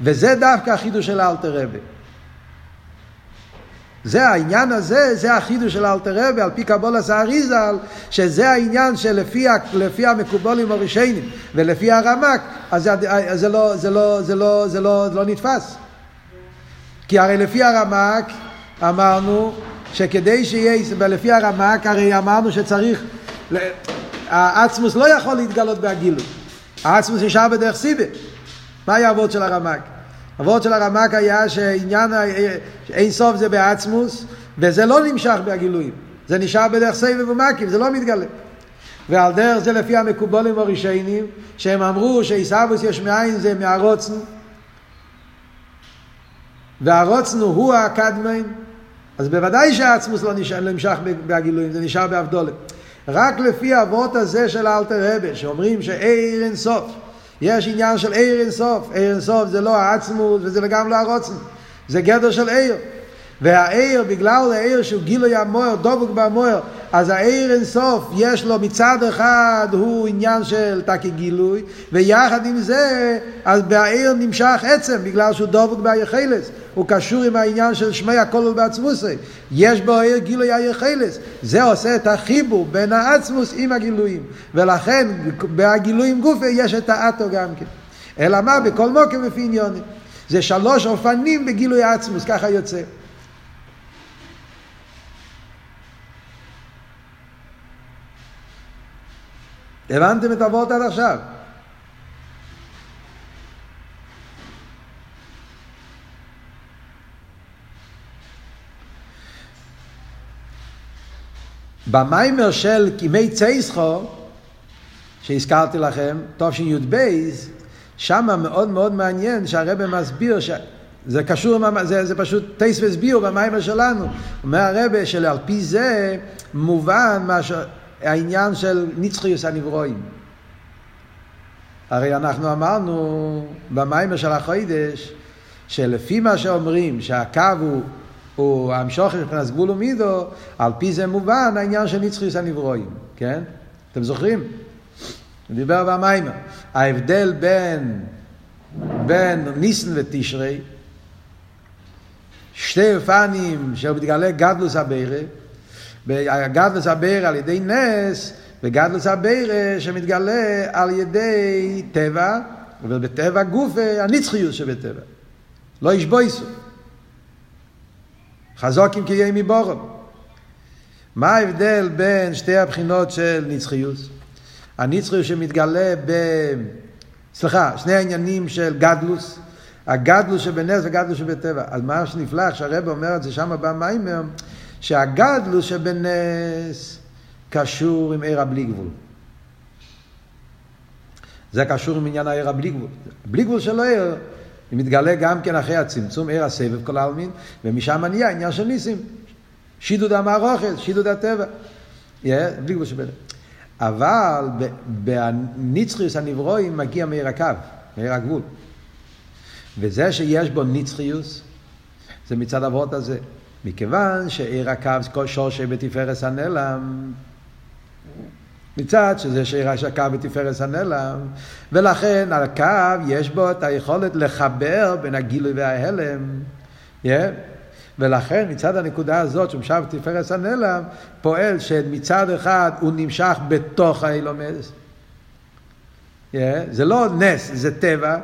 וזה 0.02 0.36
דווקא 0.36 0.72
החידוש 0.72 1.06
של 1.06 1.22
אלתר 1.22 1.64
רבי. 1.64 1.93
זה 4.04 4.28
העניין 4.28 4.72
הזה, 4.72 5.16
זה 5.16 5.36
החידוש 5.36 5.74
של 5.74 5.86
אלתר 5.86 6.30
רבי, 6.30 6.42
על 6.42 6.52
פי 6.56 6.64
קבולת 6.64 7.10
האריזל, 7.10 7.76
שזה 8.10 8.50
העניין 8.50 8.98
שלפי 8.98 10.06
המקובולים 10.08 10.72
הראשונים 10.72 11.30
ולפי 11.56 11.92
הרמק, 11.92 12.42
אז 12.72 12.90
זה, 13.34 13.50
לא, 13.50 13.76
זה, 13.76 13.90
לא, 13.90 14.22
זה, 14.22 14.36
לא, 14.36 14.68
זה, 14.68 14.82
לא, 14.82 15.08
זה 15.10 15.16
לא 15.16 15.26
נתפס. 15.26 15.76
כי 17.08 17.20
הרי 17.20 17.38
לפי 17.38 17.64
הרמק 17.64 18.26
אמרנו 18.84 19.54
שכדי 19.94 20.46
שיהיה, 20.46 20.84
ולפי 20.98 21.32
הרמק 21.32 21.86
הרי 21.88 22.18
אמרנו 22.18 22.52
שצריך, 22.52 23.04
העצמוס 24.30 24.96
לא 24.96 25.10
יכול 25.18 25.36
להתגלות 25.36 25.80
בהגילוי. 25.80 26.24
העצמוס 26.84 27.22
נשאר 27.22 27.48
בדרך 27.50 27.76
סיבה. 27.76 28.04
מה 28.88 28.98
הוורד 28.98 29.32
של 29.32 29.42
הרמק? 29.42 29.93
הוורד 30.38 30.64
של 30.64 30.74
הרמק 30.74 31.14
היה 31.14 31.50
שעניין 31.50 32.12
אין 32.90 33.12
סוף 33.12 33.36
זה 33.36 33.50
בעצמוס, 33.50 34.26
וזה 34.58 34.86
לא 34.86 35.06
נמשך 35.06 35.38
בהגילויים. 35.46 35.92
זה 36.28 36.38
נשאר 36.38 36.68
בדרך 36.68 36.96
סבב 36.96 37.30
ומקים, 37.30 37.70
זה 37.70 37.78
לא 37.78 37.92
מתגלה. 37.92 38.26
ועל 39.10 39.34
דרך 39.34 39.64
זה 39.64 39.72
לפי 39.72 39.98
המקובולים 39.98 40.60
הראשונים, 40.60 41.26
שהם 41.58 41.82
אמרו 41.82 42.24
שעיסאוווס 42.24 42.84
יש 42.84 43.02
מאין 43.02 43.40
זה 43.40 43.54
מהרוצן, 43.54 44.14
והרוצנו 46.82 47.46
הוא 47.46 47.74
הקדמיין, 47.74 48.44
אז 49.18 49.30
בוודאי 49.30 49.74
שהעצמוס 49.74 50.24
לא 50.24 50.34
נמשך 50.62 50.98
בהגילויים, 51.28 51.72
זה 51.72 51.80
נשאר 51.80 52.08
באבדולת. 52.08 52.54
רק 53.08 53.40
לפי 53.40 53.82
אבות 53.82 54.16
הזה 54.16 54.50
של 54.50 54.68
אלתר 54.68 55.16
רבה, 55.16 55.36
שאומרים 55.36 55.82
שאיר 55.82 56.44
אין 56.44 56.56
סוף, 56.56 56.92
יש 57.42 57.68
עניין 57.68 57.98
של 57.98 58.14
עיר 58.14 58.40
אין 58.42 58.52
סוף, 58.52 58.90
עיר 58.94 59.12
אין 59.12 59.22
סוף 59.22 59.50
זה 59.50 59.62
לא 59.62 59.76
העצמוס 59.76 60.42
וזה 60.44 60.68
גם 60.68 60.90
לא 60.90 60.96
הרוצן, 60.96 61.34
זה 61.88 62.02
גדר 62.02 62.32
של 62.32 62.50
עיר. 62.50 62.76
והעיר, 63.42 64.04
בגלל 64.04 64.52
העיר 64.54 64.82
שהוא 64.82 65.02
גילוי 65.02 65.36
המוער, 65.36 65.76
דבוק 65.76 66.10
במוער, 66.14 66.60
אז 66.94 67.10
העיר 67.10 67.54
אינסוף, 67.54 68.10
יש 68.18 68.46
לו 68.46 68.60
מצד 68.60 69.04
אחד, 69.10 69.68
הוא 69.72 70.08
עניין 70.08 70.44
של 70.44 70.82
תקי 70.86 71.10
גילוי, 71.10 71.64
ויחד 71.92 72.46
עם 72.46 72.58
זה, 72.58 73.20
אז 73.46 73.62
בעיר 73.62 74.14
נמשך 74.14 74.64
עצם, 74.64 74.98
בגלל 75.04 75.34
שהוא 75.34 75.48
דבוק 75.48 75.80
ביחלס. 75.80 76.50
הוא 76.74 76.86
קשור 76.88 77.24
עם 77.24 77.36
העניין 77.36 77.76
של 77.76 77.92
שמי 77.92 78.18
הכל 78.18 78.54
בעצמוסי. 78.56 79.16
יש 79.52 79.82
בו 79.82 79.92
העיר 79.92 80.18
גילוי 80.18 80.54
היחלס. 80.54 81.20
זה 81.44 81.64
עושה 81.64 81.96
את 81.96 82.08
החיבור 82.08 82.68
בין 82.72 82.94
העצמוס 82.94 83.54
עם 83.58 83.72
הגילויים. 83.72 84.24
ולכן, 84.56 85.08
בגילויים 85.56 86.22
גופי 86.22 86.50
יש 86.50 86.74
את 86.74 86.90
האטו 86.90 87.26
גם 87.32 87.48
כן. 87.60 87.66
אלא 88.20 88.42
מה? 88.42 88.60
בכל 88.60 88.90
מוקם 88.90 89.24
לפי 89.24 89.42
עניונים. 89.42 89.84
זה 90.30 90.42
שלוש 90.42 90.86
אופנים 90.86 91.46
בגילוי 91.46 91.84
העצמוס, 91.84 92.24
ככה 92.26 92.50
יוצא. 92.50 92.82
הבנתם 99.90 100.32
את 100.32 100.42
הוורט 100.42 100.72
עד 100.72 100.82
עכשיו? 100.82 101.18
במיימר 111.88 112.52
של 112.52 112.92
קימי 112.98 113.30
צייסחו, 113.30 114.02
שהזכרתי 115.22 115.78
לכם, 115.78 116.18
תשי"ב, 116.38 116.98
שם 117.98 118.30
מאוד 118.44 118.70
מאוד 118.70 118.94
מעניין 118.94 119.48
שהרבא 119.48 119.88
מסביר 119.88 120.40
ש... 120.40 120.52
זה 121.08 121.24
קשור, 121.24 121.60
זה, 121.84 122.06
זה 122.06 122.16
פשוט 122.16 122.44
טייס 122.58 122.80
והסביר 122.80 123.20
במיימר 123.20 123.62
שלנו. 123.62 124.08
אומר 124.44 124.60
הרבה 124.60 125.06
שעל 125.06 125.38
פי 125.46 125.62
זה 125.62 126.18
מובן 126.54 127.24
מה 127.28 127.44
ש... 127.44 127.52
העניין 128.04 128.56
של 128.56 128.88
נצחיוס 128.98 129.46
הנברואים. 129.46 130.02
הרי 131.90 132.16
אנחנו 132.16 132.52
אמרנו 132.52 133.48
במיימר 133.72 134.16
של 134.16 134.32
החוידש, 134.32 135.14
שלפי 135.68 136.20
מה 136.20 136.38
שאומרים 136.38 137.02
שהקו 137.02 137.42
הוא, 137.60 137.82
הוא 138.36 138.74
המשוכר 138.74 139.22
מבחינת 139.22 139.50
גבול 139.50 139.70
ומידו, 139.70 140.28
על 140.58 140.72
פי 140.78 140.94
זה 140.94 141.08
מובן 141.08 141.54
העניין 141.58 141.88
של 141.88 142.00
נצחיוס 142.00 142.36
הנברואים, 142.36 142.90
כן? 143.16 143.44
אתם 143.92 144.04
זוכרים? 144.04 144.40
הוא 145.48 145.56
דיבר 145.56 145.84
במיימר. 145.84 146.32
ההבדל 146.74 147.34
בין, 147.40 148.02
בין 149.06 149.48
ניסן 149.56 149.92
ותשרי, 149.96 150.62
שתי 152.54 152.96
אופנים 152.96 153.72
שמתגלה 153.76 154.32
גדלוס 154.32 154.76
הבירה, 154.76 155.20
גדלוס 156.54 156.88
הבירה 156.88 157.30
על 157.30 157.36
ידי 157.36 157.60
נס, 157.60 158.34
וגדלוס 158.64 159.08
הבירה 159.08 159.80
שמתגלה 159.80 160.66
על 160.72 160.90
ידי 160.90 161.84
טבע, 161.92 162.40
ובטבע 162.88 163.44
גוף 163.44 163.74
הנצחיות 164.00 164.54
שבטבע. 164.54 165.02
לא 165.82 165.94
ישבויסו. 165.94 166.46
חזוקים 168.58 169.06
כי 169.06 169.14
יהיה 169.14 169.32
מבורם. 169.32 169.80
מה 171.16 171.36
ההבדל 171.36 171.90
בין 171.96 172.34
שתי 172.34 172.58
הבחינות 172.58 173.12
של 173.12 173.46
נצחיות? 173.48 173.96
הנצחיות 174.78 175.26
שמתגלה 175.26 175.94
ב... 176.06 176.12
סליחה, 177.36 177.78
שני 177.78 177.94
העניינים 177.94 178.50
של 178.50 178.76
גדלוס. 178.80 179.40
הגדלו 179.88 180.40
שבנס 180.40 180.82
וגדלו 180.86 181.16
שבטבע. 181.16 181.64
אז 181.68 181.82
מה 181.82 182.06
שנפלא, 182.06 182.54
שהרב 182.54 182.88
אומר 182.90 183.16
את 183.16 183.24
זה 183.24 183.32
שם 183.32 183.56
במיימר, 183.62 184.22
שהגדלו 184.84 185.62
שבנס 185.62 187.00
קשור 187.50 188.14
עם 188.14 188.24
עיר 188.24 188.42
הבלי 188.42 188.64
גבול. 188.64 188.88
זה 191.54 191.66
קשור 191.66 191.98
עם 191.98 192.06
עניין 192.06 192.28
העיר 192.28 192.50
הבלי 192.50 192.70
גבול. 192.70 192.88
בלי 193.26 193.44
גבול 193.44 193.60
של 193.60 193.80
העיר, 193.80 194.16
היא 194.72 194.80
מתגלה 194.80 195.16
גם 195.16 195.42
כן 195.42 195.56
אחרי 195.56 195.76
הצמצום, 195.76 196.30
עיר 196.30 196.44
הסבב 196.44 196.86
כל 196.86 196.98
העלמין, 196.98 197.30
ומשם 197.66 198.06
נהיה 198.06 198.30
עניין 198.30 198.52
של 198.52 198.64
ניסים. 198.64 198.98
שידוד 199.80 200.14
המערוכת, 200.14 200.74
שידוד 200.78 201.08
הטבע. 201.08 201.46
Yeah, 202.24 202.28
בלי 202.66 202.74
גבול 202.74 202.86
שבנס. 202.86 203.10
אבל 203.80 204.46
בנצחיוס 204.86 206.16
הנברואים 206.16 206.78
מגיע 206.78 207.06
מעיר 207.06 207.28
הקו, 207.28 207.46
מעיר 207.98 208.14
הגבול. 208.14 208.42
וזה 209.80 210.12
שיש 210.12 210.50
בו 210.50 210.64
נצחיוס, 210.64 211.42
זה 212.28 212.36
מצד 212.36 212.64
אבות 212.64 212.94
הזה. 212.94 213.18
מכיוון 213.66 214.30
שעיר 214.30 214.70
הקו, 214.70 215.28
שורשי 215.28 215.66
בתפארס 215.66 216.24
הנעלם, 216.24 217.12
מצד 218.78 219.16
שזה 219.18 219.46
שעיר 219.46 219.70
הקו 219.70 220.04
בתפארס 220.12 220.62
הנעלם, 220.62 221.20
ולכן 221.72 222.28
על 222.32 222.44
הקו 222.44 223.08
יש 223.08 223.30
בו 223.30 223.52
את 223.52 223.64
היכולת 223.64 224.16
לחבר 224.16 224.96
בין 225.02 225.16
הגילוי 225.16 225.52
וההלם. 225.56 226.40
Yeah. 227.06 227.08
ולכן 228.00 228.46
מצד 228.50 228.78
הנקודה 228.78 229.20
הזאת 229.20 229.50
שמשם 229.50 229.84
תפארס 229.90 230.32
הנעלם, 230.32 230.84
פועל 231.22 231.60
שמצד 231.60 232.30
אחד 232.30 232.72
הוא 232.80 232.94
נמשך 232.96 233.38
בתוך 233.48 234.04
האילומס. 234.04 234.72
Yeah, 236.34 236.38
זה 236.72 236.86
לא 236.86 237.08
נס, 237.20 237.52
זה 237.54 237.80
טבע, 237.80 238.18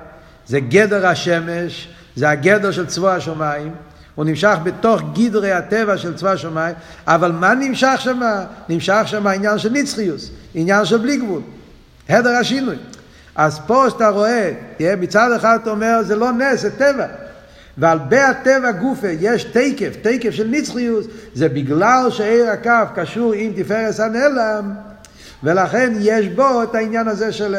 זה 0.48 0.60
גדר 0.60 1.08
השמש, 1.08 1.90
זה 2.16 2.30
הגדר 2.30 2.72
של 2.72 2.86
צבוע 2.86 3.14
השמיים. 3.14 3.72
הוא 4.20 4.26
נמשך 4.26 4.56
בתוך 4.64 5.02
גדרי 5.14 5.52
הטבע 5.52 5.98
של 5.98 6.16
צבא 6.16 6.32
השמיים, 6.32 6.76
אבל 7.08 7.32
מה 7.32 7.54
נמשך 7.54 7.96
שם? 8.00 8.22
נמשך 8.70 9.02
שם 9.06 9.28
העניין 9.28 9.58
של 9.58 9.72
נצחיוס, 9.72 10.30
עניין 10.54 10.86
של 10.86 10.98
בלי 10.98 11.18
גבול, 11.18 11.42
הדר 12.10 12.30
השינוי. 12.30 12.76
אז 13.36 13.60
פה 13.68 13.86
שאתה 13.90 14.10
רואה, 14.10 14.52
מצד 14.98 15.32
אחד 15.32 15.58
אתה 15.62 15.70
אומר 15.70 16.04
זה 16.04 16.16
לא 16.16 16.32
נס, 16.32 16.62
זה 16.62 16.72
טבע. 16.72 17.06
ועל 17.78 18.00
בי 18.00 18.20
הטבע 18.20 18.72
גופה 18.72 19.08
יש 19.20 19.44
תקף, 19.44 19.96
תקף 20.02 20.32
של 20.32 20.48
נצחיוס, 20.48 21.06
זה 21.34 21.50
בגלל 21.50 22.08
שעיר 22.10 22.50
הקו 22.50 22.94
קשור 22.96 23.34
עם 23.34 23.52
תפארס 23.56 24.00
הנעלם, 24.00 24.74
ולכן 25.44 25.94
יש 26.00 26.28
בו 26.28 26.64
את 26.64 26.76
העניין 26.76 27.08
הזה 27.08 27.32
של, 27.32 27.56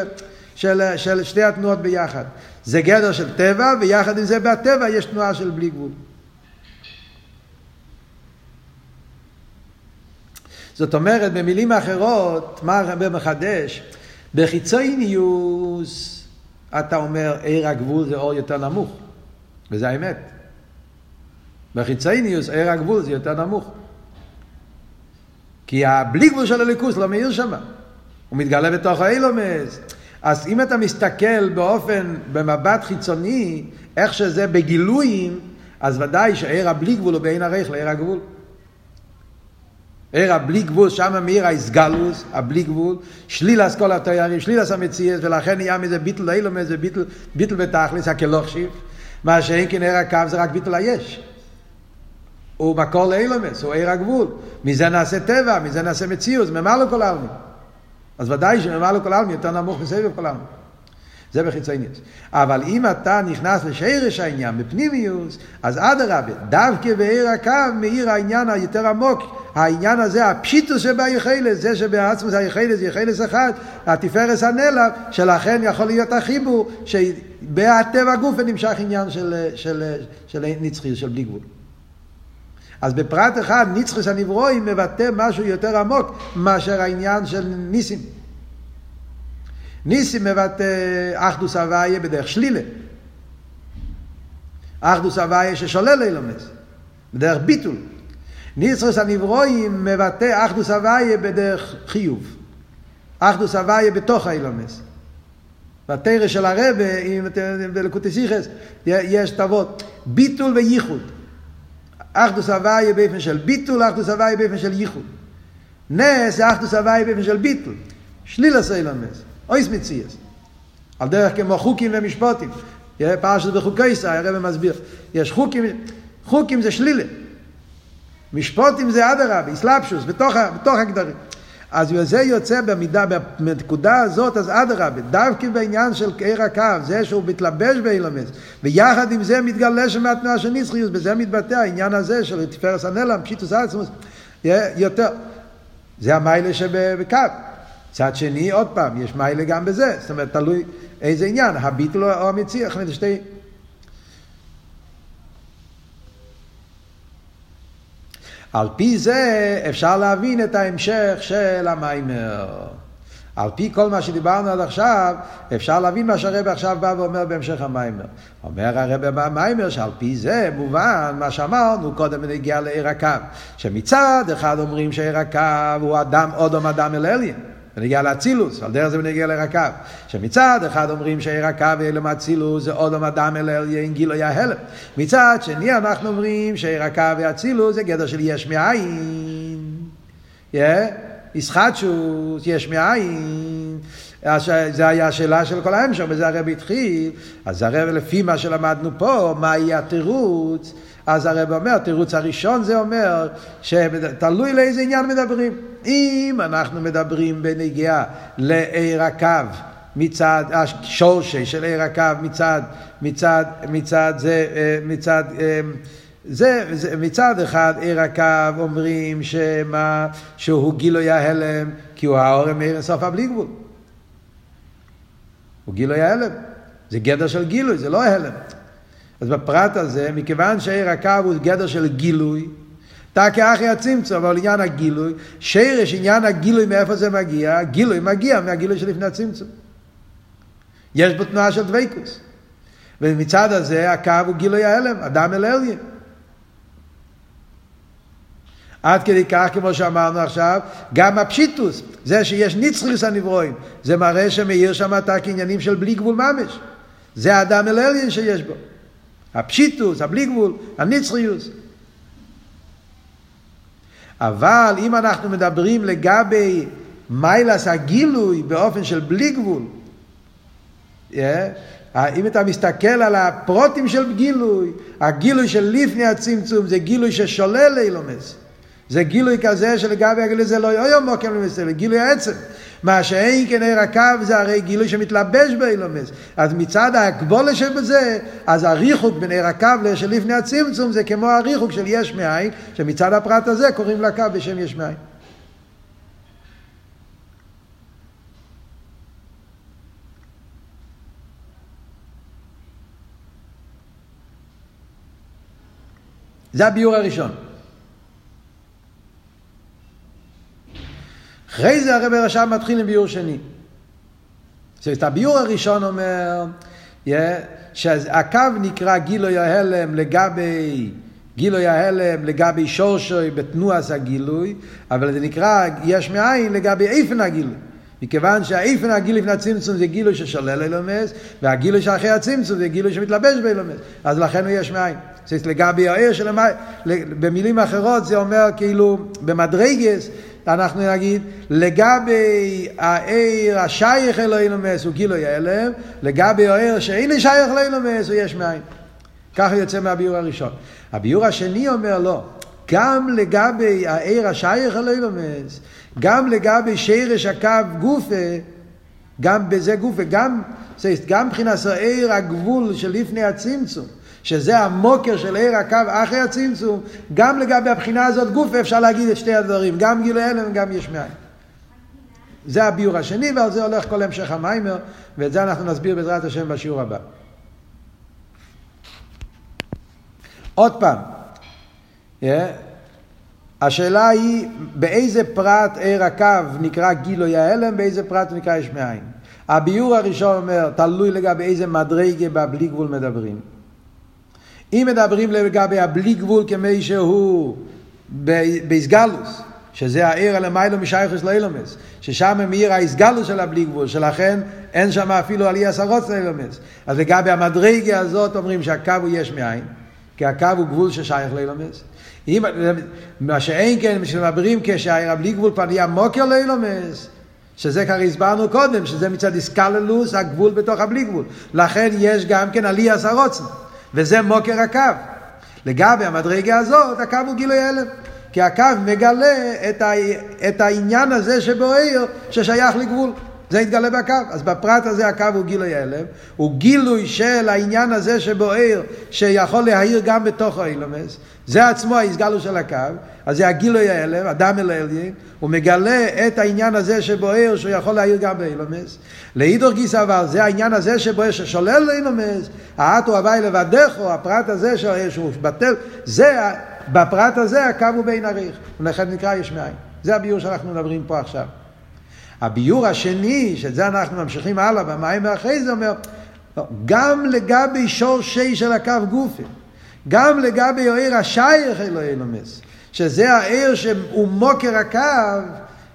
של, 0.55 0.81
של 0.95 1.23
שתי 1.23 1.43
התנועות 1.43 1.81
ביחד. 1.81 2.23
זה 2.65 2.81
גדר 2.81 3.11
של 3.11 3.35
טבע, 3.35 3.73
ויחד 3.81 4.17
עם 4.17 4.25
זה 4.25 4.39
בטבע 4.39 4.89
יש 4.89 5.05
תנועה 5.05 5.33
של 5.33 5.49
בלי 5.49 5.69
גבול. 5.69 5.89
זאת 10.75 10.93
אומרת, 10.93 11.33
במילים 11.33 11.71
אחרות, 11.71 12.59
מה 12.63 12.79
הרב 12.79 13.09
מחדש? 13.09 13.83
בחיצוניוס 14.35 16.23
אתה 16.79 16.95
אומר 16.95 17.37
עיר 17.41 17.67
הגבול 17.67 18.05
זה 18.05 18.15
אור 18.15 18.33
יותר 18.33 18.57
נמוך, 18.57 18.91
וזה 19.71 19.89
האמת. 19.89 20.17
בחיצוניוס 21.75 22.49
עיר 22.49 22.69
הגבול 22.71 23.01
זה 23.01 23.11
יותר 23.11 23.45
נמוך. 23.45 23.71
כי 25.67 25.85
הבלי 25.85 26.29
גבול 26.29 26.45
של 26.45 26.61
הליכוס 26.61 26.97
לא 26.97 27.07
מאיר 27.07 27.31
שם, 27.31 27.53
הוא 28.29 28.39
מתגלה 28.39 28.71
בתוך 28.71 29.01
האילומס. 29.01 29.79
אז 30.21 30.47
אם 30.47 30.61
אתה 30.61 30.77
מסתכל 30.77 31.49
באופן, 31.49 32.15
במבט 32.33 32.83
חיצוני, 32.83 33.63
איך 33.97 34.13
שזה 34.13 34.47
בגילויים, 34.47 35.39
אז 35.79 36.01
ודאי 36.01 36.35
שעיר 36.35 36.69
הבלי 36.69 36.95
גבול 36.95 37.13
הוא 37.13 37.21
בעין 37.21 37.41
הריך 37.41 37.71
לעיר 37.71 37.89
הגבול. 37.89 38.19
עיר 40.13 40.33
הבלי 40.33 40.63
גבול, 40.63 40.89
שם 40.89 41.25
מאיר 41.25 41.45
האיסגלוס, 41.45 42.23
הבלי 42.33 42.63
גבול, 42.63 42.97
שלילס 43.27 43.75
כל 43.75 43.91
התיירים, 43.91 44.39
שלילס 44.39 44.71
המציאס, 44.71 45.19
ולכן 45.23 45.57
נהיה 45.57 45.77
מזה 45.77 45.99
ביטל 45.99 46.29
אילומס 46.29 46.65
וביטל 46.69 47.05
ביטל 47.35 47.55
בתכלס, 47.55 48.07
הכלוכשיב, 48.07 48.69
מה 49.23 49.41
שאין 49.41 49.67
כן 49.69 49.83
עיר 49.83 49.95
הקו 49.95 50.17
זה 50.27 50.41
רק 50.41 50.51
ביטל 50.51 50.75
היש. 50.75 51.23
הוא 52.57 52.75
מקור 52.75 53.05
לאילומס, 53.05 53.63
הוא 53.63 53.73
עיר 53.73 53.89
הגבול. 53.89 54.27
מזה 54.65 54.89
נעשה 54.89 55.19
טבע, 55.19 55.59
מזה 55.59 55.81
נעשה 55.81 56.07
מציאות, 56.07 56.49
ממלא 56.49 56.85
כל 56.89 57.01
העלמין. 57.01 57.29
אז 58.17 58.31
ודאי 58.31 58.61
שממלא 58.61 58.99
כל 59.03 59.13
העלמין 59.13 59.35
יותר 59.35 59.51
נמוך 59.51 59.81
מסבב 59.81 60.11
כל 60.15 60.25
העלמין. 60.25 60.45
זה 61.33 61.43
בחיצוניוס. 61.43 61.97
אבל 62.33 62.63
אם 62.63 62.85
אתה 62.85 63.21
נכנס 63.21 63.63
לשרש 63.63 64.19
העניין, 64.19 64.57
בפנימיוס, 64.57 65.37
אז 65.63 65.77
אדרבה, 65.77 66.33
דווקא 66.49 66.95
בעיר 66.95 67.27
הקו 67.29 67.51
מאיר 67.79 68.09
העניין 68.09 68.49
היותר 68.49 68.87
עמוק, 68.87 69.41
העניין 69.55 69.99
הזה, 69.99 70.29
הפשיטוס 70.29 70.81
שביכלס, 70.81 71.61
זה 71.61 71.75
שבעצמוס 71.75 72.33
היכלס 72.33 72.79
יכלס 72.81 73.21
אחד, 73.21 73.51
התפארס 73.85 74.43
הנלב, 74.43 74.91
שלכן 75.11 75.61
יכול 75.63 75.85
להיות 75.85 76.13
החיבור, 76.13 76.71
שבהטבע 76.85 78.15
גוף 78.15 78.39
נמשך 78.39 78.73
עניין 78.77 79.09
של, 79.09 79.49
של, 79.55 79.83
של, 80.27 80.43
של 80.43 80.45
נצחי, 80.61 80.95
של 80.95 81.09
בלי 81.09 81.23
גבול. 81.23 81.39
אז 82.81 82.93
בפרט 82.93 83.39
אחד, 83.39 83.65
נצחס 83.75 84.07
הנברואים 84.07 84.65
מבטא 84.65 85.09
משהו 85.15 85.43
יותר 85.43 85.77
עמוק 85.77 86.19
מאשר 86.35 86.81
העניין 86.81 87.25
של 87.25 87.53
ניסים. 87.57 87.99
ניסים 89.85 90.23
מבטא 90.23 91.11
אחדוס 91.15 91.55
הוויה 91.55 91.99
בדרך 91.99 92.27
שלילה. 92.27 92.61
אחדוס 94.81 95.17
הוויה 95.17 95.55
ששולל 95.55 96.03
אילומס, 96.03 96.43
בדרך 97.13 97.41
ביטול. 97.45 97.75
ניסרס 98.57 98.97
הנברואים 98.97 99.85
מבטא 99.85 100.45
אחדוס 100.45 100.69
הוויה 100.69 101.17
בדרך 101.17 101.75
חיוב. 101.87 102.37
אחדוס 103.19 103.55
הוויה 103.55 103.91
בתוך 103.91 104.27
האילומס. 104.27 104.81
בתרא 105.89 106.27
של 106.27 106.45
הרבה, 106.45 106.97
אם 106.97 107.25
אתם 107.25 107.73
בלקוטסיכס, 107.73 108.47
יש 108.85 109.31
תוות 109.31 109.83
ביטול 110.05 110.53
וייחוד. 110.57 111.01
אחדוס 112.13 112.49
הוויה 112.49 112.93
באופן 112.93 113.19
של 113.19 113.37
ביטול, 113.37 113.83
אחדוס 113.83 114.09
הוויה 114.09 114.37
באופן 114.37 114.57
של 114.57 114.73
ייחוד. 114.73 115.03
נס 115.89 116.35
זה 116.35 116.51
אחדוס 116.51 116.73
הוויה 116.73 117.05
באופן 117.05 117.23
של 117.23 117.37
ביטול. 117.37 117.75
שלילס 118.25 118.71
אילומס. 118.71 119.30
אויס 119.49 119.67
מציאס. 119.67 120.17
על 120.99 121.09
דרך 121.09 121.35
כמו 121.35 121.57
חוקים 121.57 121.91
ומשפוטים. 121.93 122.49
פרשת 123.21 123.53
בחוקי 123.53 123.87
ישראל, 123.87 124.27
הרב 124.27 124.47
מסביר. 124.47 124.73
יש 125.13 125.31
חוקים, 125.31 125.65
חוקים 126.25 126.61
זה 126.61 126.71
שלילה. 126.71 127.03
משפוטים 128.33 128.91
זה 128.91 129.11
אדרבה, 129.11 129.47
איסלאפשוס, 129.47 130.03
בתוך, 130.03 130.35
בתוך 130.55 130.75
הגדרים. 130.75 131.15
אז 131.71 131.93
זה 132.01 132.21
יוצא 132.21 132.61
במידה, 132.61 133.05
בנקודה 133.39 134.01
הזאת, 134.01 134.37
אז 134.37 134.49
אדרבה, 134.49 135.01
דווקא 135.01 135.49
בעניין 135.49 135.93
של 135.93 136.11
עיר 136.17 136.41
הקו, 136.41 136.85
זה 136.85 137.05
שהוא 137.05 137.23
מתלבש 137.25 137.77
באילומס, 137.77 138.29
ויחד 138.63 139.11
עם 139.11 139.23
זה 139.23 139.41
מתגלה 139.41 139.89
שמהתנועה 139.89 140.39
של 140.39 140.49
ניסחיוס, 140.49 140.89
בזה 140.89 141.15
מתבטא 141.15 141.53
העניין 141.53 141.93
הזה 141.93 142.25
של 142.25 142.45
תפארס 142.45 142.85
הנלם, 142.85 143.19
פשיטוס 143.23 143.53
עצמוס, 143.53 143.87
יותר. 144.75 145.07
זה 145.99 146.15
המיילה 146.15 146.53
שבקו. 146.53 147.50
מצד 147.91 148.15
שני, 148.15 148.51
עוד 148.51 148.67
פעם, 148.73 149.01
יש 149.01 149.15
מיילה 149.15 149.43
גם 149.43 149.65
בזה, 149.65 149.97
זאת 150.01 150.11
אומרת, 150.11 150.33
תלוי 150.33 150.63
איזה 151.01 151.25
עניין, 151.25 151.55
הביטל 151.57 152.03
או 152.03 152.29
המציע, 152.29 152.69
שתי... 152.91 153.17
על 158.53 158.69
פי 158.75 158.97
זה 158.97 159.61
אפשר 159.69 159.97
להבין 159.97 160.43
את 160.43 160.55
ההמשך 160.55 161.17
של 161.19 161.67
המיימר. 161.67 162.67
על 163.35 163.49
פי 163.55 163.71
כל 163.73 163.89
מה 163.89 164.01
שדיברנו 164.01 164.49
עד 164.49 164.59
עכשיו, 164.59 165.15
אפשר 165.55 165.79
להבין 165.79 166.07
מה 166.07 166.17
שהרבא 166.17 166.51
עכשיו 166.51 166.77
בא 166.79 166.93
ואומר 166.97 167.25
בהמשך 167.25 167.61
המיימר. 167.61 168.05
אומר 168.43 168.79
הרבא 168.79 169.11
במיימר 169.11 169.69
שעל 169.69 169.91
פי 169.97 170.15
זה 170.15 170.49
מובן 170.55 171.15
מה 171.19 171.31
שאמרנו 171.31 171.93
קודם 171.95 172.21
בנגיע 172.21 172.61
לעיר 172.61 172.87
הקו. 172.87 173.07
שמצד 173.57 174.23
אחד 174.33 174.59
אומרים 174.59 174.91
שעיר 174.91 175.17
הקו 175.17 175.81
הוא 175.81 176.01
אדם, 176.01 176.29
אודום 176.35 176.67
אדם 176.67 176.95
אל 176.95 177.05
אליין. 177.05 177.50
בנגיע 177.77 178.01
לאצילוס, 178.01 178.63
על 178.63 178.71
דרך 178.71 178.87
זה 178.87 178.97
בנגיע 178.97 179.27
לרקב. 179.27 179.69
שמצד 180.07 180.59
אחד 180.67 180.89
אומרים 180.89 181.21
שהרקב 181.21 181.75
ואילם 181.79 182.07
אצילוס 182.07 182.63
זה 182.63 182.71
אודום 182.71 183.03
אדם 183.03 183.35
אל 183.37 183.49
אליין 183.49 183.93
גילוי 183.93 184.23
ההלם. 184.23 184.55
מצד 184.97 185.37
שני 185.41 185.77
אנחנו 185.77 186.09
אומרים 186.09 186.57
שהרקב 186.57 187.15
ואצילוס 187.17 187.75
זה 187.75 187.83
גדר 187.83 188.07
של 188.07 188.19
יש 188.19 188.47
מאין. 188.47 189.63
ישחטשוס, 191.35 192.43
יש 192.45 192.67
מאין. 192.67 193.77
זה 194.71 194.87
היה 194.87 195.07
השאלה 195.07 195.45
של 195.45 195.61
כל 195.61 195.73
ההמשך, 195.73 196.03
בזה 196.03 196.27
הרב 196.27 196.47
התחיל. 196.47 197.11
אז 197.45 197.61
הרב 197.61 197.89
לפי 197.89 198.21
מה 198.21 198.37
שלמדנו 198.37 198.89
פה, 198.97 199.35
מה 199.39 199.57
יהיה 199.57 199.79
התירוץ? 199.79 200.73
אז 201.05 201.25
הרב 201.25 201.53
אומר, 201.53 201.71
התירוץ 201.71 202.13
הראשון 202.13 202.63
זה 202.63 202.79
אומר 202.79 203.27
שתלוי 203.61 204.53
לאיזה 204.53 204.81
עניין 204.81 205.07
מדברים. 205.07 205.57
אם 205.85 206.39
אנחנו 206.39 206.81
מדברים 206.81 207.43
בנגיעה 207.43 208.03
לעיר 208.37 209.03
הקו, 209.03 209.27
מצד 209.95 210.43
השורשי 210.53 211.45
של 211.45 211.63
עיר 211.63 211.81
הקו, 211.81 212.03
מצד, 212.21 212.61
מצד, 213.01 213.45
מצד 213.69 214.13
זה, 214.17 214.47
אה, 214.55 214.79
מצד, 214.85 215.23
אה, 215.39 215.61
זה, 216.25 216.67
זה 216.71 216.97
מצד 216.97 217.39
אחד 217.39 217.73
עיר 217.79 217.99
הקו 217.99 218.59
אומרים 218.61 219.23
שמה, 219.23 220.07
שהוא 220.37 220.77
גילוי 220.77 221.09
ההלם, 221.09 221.69
כי 221.95 222.05
הוא 222.05 222.17
האורם 222.17 222.59
מעיר 222.59 222.73
אינסוף 222.73 223.03
הבלי 223.03 223.27
גבול. 223.27 223.47
הוא 225.65 225.75
גילוי 225.75 226.01
ההלם. 226.01 226.31
זה 226.89 226.99
גדר 226.99 227.27
של 227.27 227.45
גילוי, 227.45 227.77
זה 227.77 227.89
לא 227.89 228.03
הלם. 228.03 228.31
אז 229.21 229.29
בפרט 229.29 229.77
הזה, 229.77 230.11
מכיוון 230.15 230.59
שעיר 230.59 230.89
הקו 230.89 231.09
הוא 231.23 231.35
גדר 231.35 231.67
של 231.67 231.87
גילוי, 231.87 232.47
תקי 233.13 233.43
אחי 233.43 233.67
הצמצום, 233.67 234.17
אבל 234.25 234.37
עניין 234.37 234.59
הגילוי, 234.59 235.13
שרש 235.39 235.93
עניין 235.93 236.25
הגילוי 236.25 236.65
מאיפה 236.65 236.95
זה 236.95 237.09
מגיע? 237.09 237.63
גילוי 237.63 237.99
מגיע 237.99 238.41
מהגילוי 238.41 238.79
שלפני 238.79 239.05
הצמצום. 239.05 239.47
יש 240.95 241.13
בו 241.13 241.23
תנועה 241.23 241.51
של 241.51 241.63
דבקוס. 241.63 242.19
ומצד 243.01 243.53
הזה 243.53 243.91
הקו 243.91 244.11
הוא 244.25 244.35
גילוי 244.35 244.63
ההלם, 244.63 244.95
אדם 244.99 245.33
אל 245.33 245.45
אליה. 245.45 245.75
עד 248.83 249.03
כדי 249.03 249.25
כך, 249.25 249.49
כמו 249.53 249.73
שאמרנו 249.73 250.19
עכשיו, 250.19 250.59
גם 250.93 251.17
הפשיטוס, 251.19 251.81
זה 252.05 252.25
שיש 252.25 252.55
ניצחוס 252.55 253.03
הנברואים, 253.03 253.53
זה 253.83 253.97
מראה 253.97 254.31
שמאיר 254.31 254.73
שם 254.73 254.93
את 254.97 255.09
העניינים 255.09 255.59
של 255.59 255.75
בלי 255.75 255.95
גבול 255.95 256.15
ממש. 256.15 256.59
זה 257.15 257.35
האדם 257.35 257.67
אל 257.67 257.79
אליה 257.79 258.11
שיש 258.11 258.41
בו. 258.41 258.53
הפשיטוס, 259.33 260.01
הבלי 260.01 260.25
גבול, 260.25 260.53
הניצחיוס. 260.77 261.49
אבל 264.21 264.75
אם 264.77 264.95
אנחנו 264.95 265.29
מדברים 265.29 265.85
לגבי 265.85 266.65
מיילס 267.09 267.67
הגילוי 267.67 268.43
באופן 268.43 268.83
של 268.83 268.99
בלי 268.99 269.31
גבול, 269.31 269.61
yeah, 271.11 271.15
אם 272.15 272.27
אתה 272.27 272.43
מסתכל 272.43 272.87
על 272.87 273.15
הפרוטים 273.15 273.87
של 273.87 274.13
גילוי, 274.15 274.71
הגילוי 275.01 275.47
של 275.47 275.69
לפני 275.73 276.05
הצמצום 276.05 276.67
זה 276.67 276.77
גילוי 276.77 277.11
ששולל 277.11 277.79
אילומס. 277.81 278.35
זה 278.91 279.03
גילוי 279.03 279.37
כזה 279.41 279.79
שלגבי 279.79 280.21
הגילוי 280.21 280.45
זה 280.45 280.59
לא 280.59 280.67
יום 280.67 281.09
מוקם 281.09 281.33
למסתכל, 281.33 281.71
גילוי 281.71 281.99
העצם. 281.99 282.31
מה 282.83 283.03
שאין 283.03 283.49
כן 283.49 283.63
עיר 283.63 283.79
הקו 283.79 284.25
זה 284.25 284.39
הרי 284.39 284.61
גילוי 284.61 284.89
שמתלבש 284.89 285.53
באילומס. 285.59 286.11
אז 286.37 286.53
מצד 286.53 286.95
ההקבולה 286.95 287.55
שבזה, 287.55 288.19
אז 288.47 288.63
הריחוק 288.63 289.17
בין 289.17 289.31
עיר 289.31 289.45
הקו 289.45 289.67
לשלפני 289.83 290.33
הצמצום 290.33 290.91
זה 290.91 291.03
כמו 291.03 291.29
הריחוק 291.29 291.71
של 291.71 291.83
יש 291.85 292.13
מאין, 292.13 292.51
שמצד 292.73 293.13
הפרט 293.13 293.47
הזה 293.47 293.71
קוראים 293.71 294.01
לקו 294.01 294.23
בשם 294.33 294.59
יש 294.59 294.75
מאין. 294.75 294.95
זה 306.53 306.67
הביור 306.67 306.95
הראשון. 306.95 307.50
אחרי 311.51 311.81
זה 311.81 311.95
הרב 311.95 312.13
עכשיו 312.13 312.47
מתחיל 312.51 312.79
עם 312.79 312.85
ביור 312.85 313.07
שני. 313.07 313.37
זאת 314.79 315.03
הביור 315.03 315.37
הראשון 315.37 315.83
אומר 315.83 316.45
yeah, 317.07 317.11
שהקו 317.73 318.39
נקרא 318.61 318.97
גילוי 318.97 319.37
ההלם 319.37 319.95
לגבי 319.95 320.91
גילוי 321.37 321.67
ההלם 321.67 322.25
לגבי 322.25 322.67
שורשוי 322.67 323.31
בתנועס 323.31 323.91
הגילוי, 323.91 324.55
אבל 324.91 325.13
זה 325.13 325.19
נקרא 325.19 325.67
יש 325.83 326.09
מאין 326.09 326.53
לגבי 326.53 326.87
איפן 326.87 327.21
הגילוי. 327.21 327.53
מכיוון 328.01 328.43
שהאיפן 328.43 328.89
הגילוי 328.89 329.21
לפני 329.21 329.31
הצמצום 329.31 329.77
זה 329.77 329.85
גילוי 329.85 330.15
ששולל 330.15 330.63
אילומס, 330.63 331.13
והגילוי 331.41 331.81
שאחרי 331.81 332.09
הצמצום 332.09 332.57
זה 332.57 332.67
גילוי 332.67 332.93
שמתלבש 332.93 333.37
באילומס. 333.43 333.75
אז 334.03 334.19
לכן 334.19 334.45
הוא 334.45 334.51
יש 334.51 334.71
מאין. 334.71 334.95
זאת 335.25 335.45
לגבי 335.45 335.89
העיר 335.89 336.13
של 336.13 336.27
המים, 336.27 336.53
במילים 337.19 337.59
אחרות 337.59 338.05
זה 338.05 338.15
אומר 338.17 338.45
כאילו 338.57 338.97
במדרגס 339.21 340.09
אנחנו 340.47 340.91
נגיד, 340.91 341.21
לגבי 341.49 342.67
העיר 342.77 343.59
השייך 343.59 344.19
אלוהינומס 344.19 344.85
הוא 344.85 344.93
גילוי 344.93 345.25
הלם, 345.25 345.71
לגבי 346.03 346.47
העיר 346.47 346.79
שאין 346.79 347.19
שייך 347.19 347.49
אלוהינומס 347.51 348.07
הוא 348.07 348.15
יש 348.15 348.35
מאין. 348.35 348.61
ככה 349.35 349.55
יוצא 349.55 349.79
מהביור 349.79 350.15
הראשון. 350.15 350.49
הביור 350.93 351.25
השני 351.25 351.69
אומר 351.69 351.99
לא, 351.99 352.23
גם 352.71 353.09
לגבי 353.09 353.87
העיר 353.87 354.27
השייך 354.27 354.75
אלוהינומס, 354.75 355.59
גם 355.99 356.27
לגבי 356.27 356.77
שרש 356.77 357.25
הקו 357.25 357.77
גופה, 357.79 358.35
גם 359.21 359.49
בזה 359.49 359.75
גופה, 359.75 360.03
גם, 360.03 360.41
גם 361.07 361.27
מבחינת 361.27 361.65
העיר 361.65 362.13
הגבול 362.13 362.75
שלפני 362.75 363.23
הצמצום. 363.23 363.85
שזה 364.23 364.59
המוקר 364.59 365.17
של 365.17 365.35
עיר 365.35 365.55
הקו 365.55 365.77
אחרי 365.87 366.19
הצמצום, 366.19 366.81
גם 367.13 367.39
לגבי 367.39 367.69
הבחינה 367.69 368.05
הזאת 368.05 368.33
גוף 368.33 368.55
אפשר 368.55 368.79
להגיד 368.79 369.09
את 369.09 369.17
שתי 369.17 369.33
הדברים, 369.33 369.75
גם 369.77 370.03
גילוי 370.03 370.23
הלם 370.23 370.43
וגם 370.51 370.71
יש 370.71 370.89
מאין. 370.89 371.11
זה 372.45 372.63
הביור 372.63 372.97
השני 372.97 373.31
ועל 373.35 373.51
זה 373.51 373.63
הולך 373.63 373.89
כל 373.89 374.03
המשך 374.03 374.31
המיימר 374.31 374.77
ואת 375.17 375.33
זה 375.33 375.43
אנחנו 375.43 375.65
נסביר 375.65 375.95
בעזרת 375.95 376.23
השם 376.23 376.47
בשיעור 376.47 376.81
הבא. 376.81 376.97
עוד 380.55 380.79
פעם, 380.79 380.97
yeah, 382.23 382.25
השאלה 383.61 384.07
היא 384.07 384.47
באיזה 384.75 385.35
פרט 385.35 385.77
עיר 385.77 386.03
הקו 386.03 386.25
נקרא 386.59 386.93
גילוי 386.93 387.37
ההלם, 387.37 387.77
באיזה 387.77 388.09
פרט 388.09 388.31
נקרא 388.31 388.57
יש 388.57 388.69
מאין. 388.73 389.03
הביור 389.47 389.95
הראשון 389.95 390.35
אומר, 390.35 390.69
תלוי 390.69 391.11
לגבי 391.11 391.43
איזה 391.43 391.67
מדרגה 391.67 392.29
בבלי 392.29 392.67
גבול 392.67 392.87
מדברים. 392.87 393.39
אם 394.73 394.87
מדברים 394.91 395.31
לגבי 395.31 395.79
הבלי 395.79 396.13
גבול 396.13 396.43
כמי 396.47 396.81
שהוא 396.81 397.57
באיסגלוס, 398.67 399.41
שזה 399.73 400.07
העיר 400.07 400.35
הלמיילו 400.35 400.77
משייכוס 400.77 401.23
לאילומס, 401.23 401.77
ששם 402.01 402.39
מאיר 402.49 402.73
האיסגלוס 402.73 403.27
של 403.27 403.39
הבלי 403.39 403.65
גבול, 403.65 403.87
שלכן 403.87 404.39
אין 404.73 404.91
שם 404.91 405.11
אפילו 405.11 405.47
עלי 405.47 405.65
עשרות 405.65 406.09
לאילומס. 406.09 406.59
אז 406.87 406.99
לגבי 406.99 407.31
המדרגה 407.31 407.99
הזאת 407.99 408.35
אומרים 408.35 408.63
שהקו 408.63 408.91
הוא 409.01 409.09
יש 409.11 409.31
מאין, 409.31 409.61
כי 410.17 410.25
הקו 410.25 410.47
הוא 410.57 410.67
גבול 410.67 410.91
ששייך 410.91 411.33
לאילומס. 411.33 411.83
אם, 412.27 412.43
מה 413.21 413.39
שאין 413.39 413.79
כן, 413.81 413.97
כשמדברים 414.03 414.59
כשהעיר 414.63 415.11
הבלי 415.11 415.31
גבול 415.31 415.51
כבר 415.53 415.65
נהיה 415.65 415.87
מוקר 415.87 416.25
לאילומס, 416.25 417.07
שזה 417.57 417.85
כבר 417.85 417.93
הסברנו 417.93 418.49
קודם, 418.49 418.85
שזה 418.85 419.09
מצד 419.09 419.35
איסקללוס 419.35 420.13
הגבול 420.13 420.51
בתוך 420.51 420.79
הבלי 420.79 421.03
גבול. 421.03 421.25
לכן 421.53 421.89
יש 421.99 422.25
גם 422.25 422.51
כן 422.51 422.65
עלי 422.65 422.89
עשרות. 422.89 423.41
וזה 423.93 424.21
מוקר 424.21 424.59
הקו. 424.59 424.79
לגבי 425.65 426.05
המדרגה 426.05 426.57
הזאת, 426.57 426.99
הקו 426.99 427.17
הוא 427.27 427.35
גילוי 427.35 427.59
הלם. 427.59 427.85
כי 428.31 428.41
הקו 428.41 428.63
מגלה 428.85 429.53
את, 429.69 429.81
ה, 429.81 429.91
את 430.47 430.61
העניין 430.61 431.11
הזה 431.11 431.41
שבו 431.41 431.73
עיר 431.73 432.05
ששייך 432.29 432.75
לגבול. 432.75 433.13
זה 433.51 433.61
יתגלה 433.61 433.89
בקו. 433.89 434.13
אז 434.29 434.41
בפרט 434.41 434.85
הזה 434.85 435.07
הקו 435.07 435.25
הוא 435.33 435.45
גילוי 435.45 435.75
הלם, 435.75 436.05
הוא 436.37 436.57
גילוי 436.57 437.07
של 437.07 437.49
העניין 437.49 437.91
הזה 437.91 438.19
שבו 438.19 438.51
עיר 438.51 438.83
שיכול 439.11 439.65
להאיר 439.65 440.01
גם 440.05 440.23
בתוך 440.23 440.59
האילומס. 440.59 441.17
זה 441.47 441.69
עצמו 441.69 441.95
ההסגלו 441.95 442.39
של 442.39 442.57
הקו, 442.57 442.75
אז 443.25 443.37
זה 443.37 443.47
הגילוי 443.47 443.89
ההלם, 443.89 444.27
אדם 444.27 444.59
אל 444.59 444.71
העליין, 444.71 445.13
הוא 445.39 445.49
מגלה 445.49 446.27
את 446.27 446.39
העניין 446.39 446.75
הזה 446.75 447.01
שבוער 447.01 447.55
שהוא 447.55 447.71
יכול 447.71 447.95
להעיר 447.95 448.17
גם 448.21 448.37
באילומס. 448.37 448.97
לאידור 449.35 449.71
גיס 449.71 449.95
אבל 449.95 450.25
זה 450.29 450.43
העניין 450.43 450.73
הזה 450.73 450.99
שבוער 450.99 451.31
ששולל 451.31 451.79
לאילומס, 451.79 452.49
האטו 452.77 453.17
הווי 453.17 453.41
לבדךו, 453.41 454.11
הפרט 454.11 454.49
הזה 454.49 454.77
שהוא 455.09 455.31
בטל, 455.41 455.75
זה, 456.05 456.39
בפרט 456.91 457.37
הזה 457.37 457.65
הקו 457.65 457.85
הוא 457.95 458.05
בין 458.05 458.25
עריך, 458.25 458.55
ולכן 458.79 459.09
נקרא 459.09 459.33
יש 459.33 459.51
מאין. 459.51 459.73
זה 460.03 460.15
הביור 460.15 460.39
שאנחנו 460.39 460.73
מדברים 460.73 461.03
פה 461.07 461.19
עכשיו. 461.19 461.45
הביור 462.41 462.87
השני, 462.87 463.57
שאת 463.57 463.75
זה 463.75 463.87
אנחנו 463.87 464.17
ממשיכים 464.17 464.59
הלאה 464.59 464.83
במים 464.83 465.25
ואחרי 465.25 465.63
זה 465.63 465.71
אומר, 465.71 465.93
גם 466.85 467.25
לגבי 467.25 467.87
שורשי 467.87 468.55
של 468.55 468.71
הקו 468.71 469.07
גופי. 469.09 469.43
גם 470.07 470.39
לגבי 470.39 470.89
העיר 470.89 471.15
השייך 471.15 471.81
אלוהי 471.81 472.15
לומס, 472.15 472.61
שזה 472.91 473.33
העיר 473.33 473.75
שהוא 473.75 474.27
מוקר 474.27 474.75
הקו, 474.75 474.99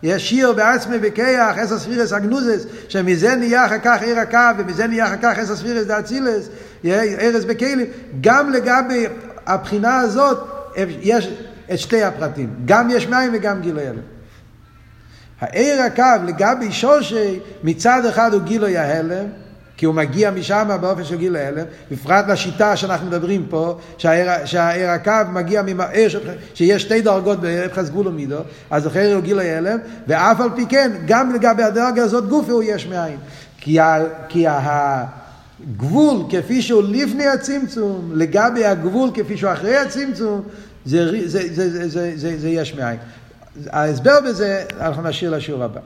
ישיר 0.03 0.53
בעצמי 0.53 0.99
בכיח, 0.99 1.59
אסא 1.59 1.78
ספירס 1.78 2.12
אגנוזס, 2.12 2.66
שמזה 2.88 3.36
נהיה 3.36 3.66
אחר 3.66 3.78
כך 3.78 4.03
עיר 4.03 4.18
הקו, 4.18 4.38
ומזה 4.59 4.86
נהיה 4.86 5.07
אחר 5.07 5.16
כך 5.22 5.38
אסא 5.38 5.57
ספירס 5.57 5.86
דאצילס, 5.86 6.49
ארז 7.20 7.44
בכלים, 7.44 7.86
גם 8.20 8.51
לגבי 8.51 9.07
הבחינה 9.47 9.99
הזאת, 9.99 10.38
יש 11.01 11.30
את 11.72 11.78
שתי 11.78 12.03
הפרטים, 12.03 12.55
גם 12.64 12.90
יש 12.90 13.07
מים 13.09 13.30
וגם 13.34 13.61
גילוי 13.61 13.86
הלם. 13.86 14.15
העיר 15.41 15.82
הקו 15.82 16.24
לגבי 16.26 16.72
שושי, 16.72 17.41
מצד 17.62 18.07
אחד 18.07 18.34
הוא 18.34 18.43
גילוי 18.43 18.76
ההלם, 18.76 19.26
כי 19.76 19.87
הוא 19.87 19.95
מגיע 19.95 20.30
משם 20.30 20.68
באופן 20.80 21.05
של 21.05 21.16
גיל 21.16 21.37
ההלם, 21.37 21.64
בפרט 21.91 22.28
לשיטה 22.28 22.76
שאנחנו 22.76 23.07
מדברים 23.07 23.47
פה, 23.51 23.78
שהעיר 23.99 24.91
הקו 24.91 25.12
מגיע 25.32 25.62
ממאר, 25.62 26.07
שיש 26.55 26.82
שתי 26.82 27.01
דרגות 27.01 27.41
באבחס 27.41 27.89
גבול 27.89 28.09
ומידו, 28.09 28.39
אז 28.70 28.87
אחרי 28.87 29.12
הוא 29.12 29.22
גיל 29.22 29.39
ההלם, 29.39 29.78
ואף 30.07 30.41
על 30.41 30.49
פי 30.57 30.66
כן, 30.68 30.93
גם 31.07 31.34
לגבי 31.34 31.62
הדרגה 31.62 32.03
הזאת 32.03 32.28
גופי 32.28 32.51
הוא 32.51 32.62
יש 32.62 32.87
מאין. 32.87 33.16
כי, 33.59 33.80
ה, 33.80 33.99
כי 34.28 34.45
הגבול 34.49 36.16
כפי 36.30 36.62
שהוא 36.62 36.82
לפני 36.82 37.26
הצמצום, 37.26 38.11
לגבי 38.14 38.64
הגבול 38.64 39.11
כפי 39.14 39.37
שהוא 39.37 39.53
אחרי 39.53 39.76
הצמצום, 39.76 40.43
זה, 40.84 41.11
זה, 41.11 41.28
זה, 41.28 41.70
זה, 41.70 41.89
זה, 41.89 42.12
זה, 42.16 42.39
זה 42.39 42.49
יש 42.49 42.74
מאין. 42.74 42.97
ההסבר 43.70 44.20
בזה 44.28 44.64
אנחנו 44.80 45.02
נשאיר 45.02 45.30
לשיעור 45.30 45.64
הבא. 45.64 45.80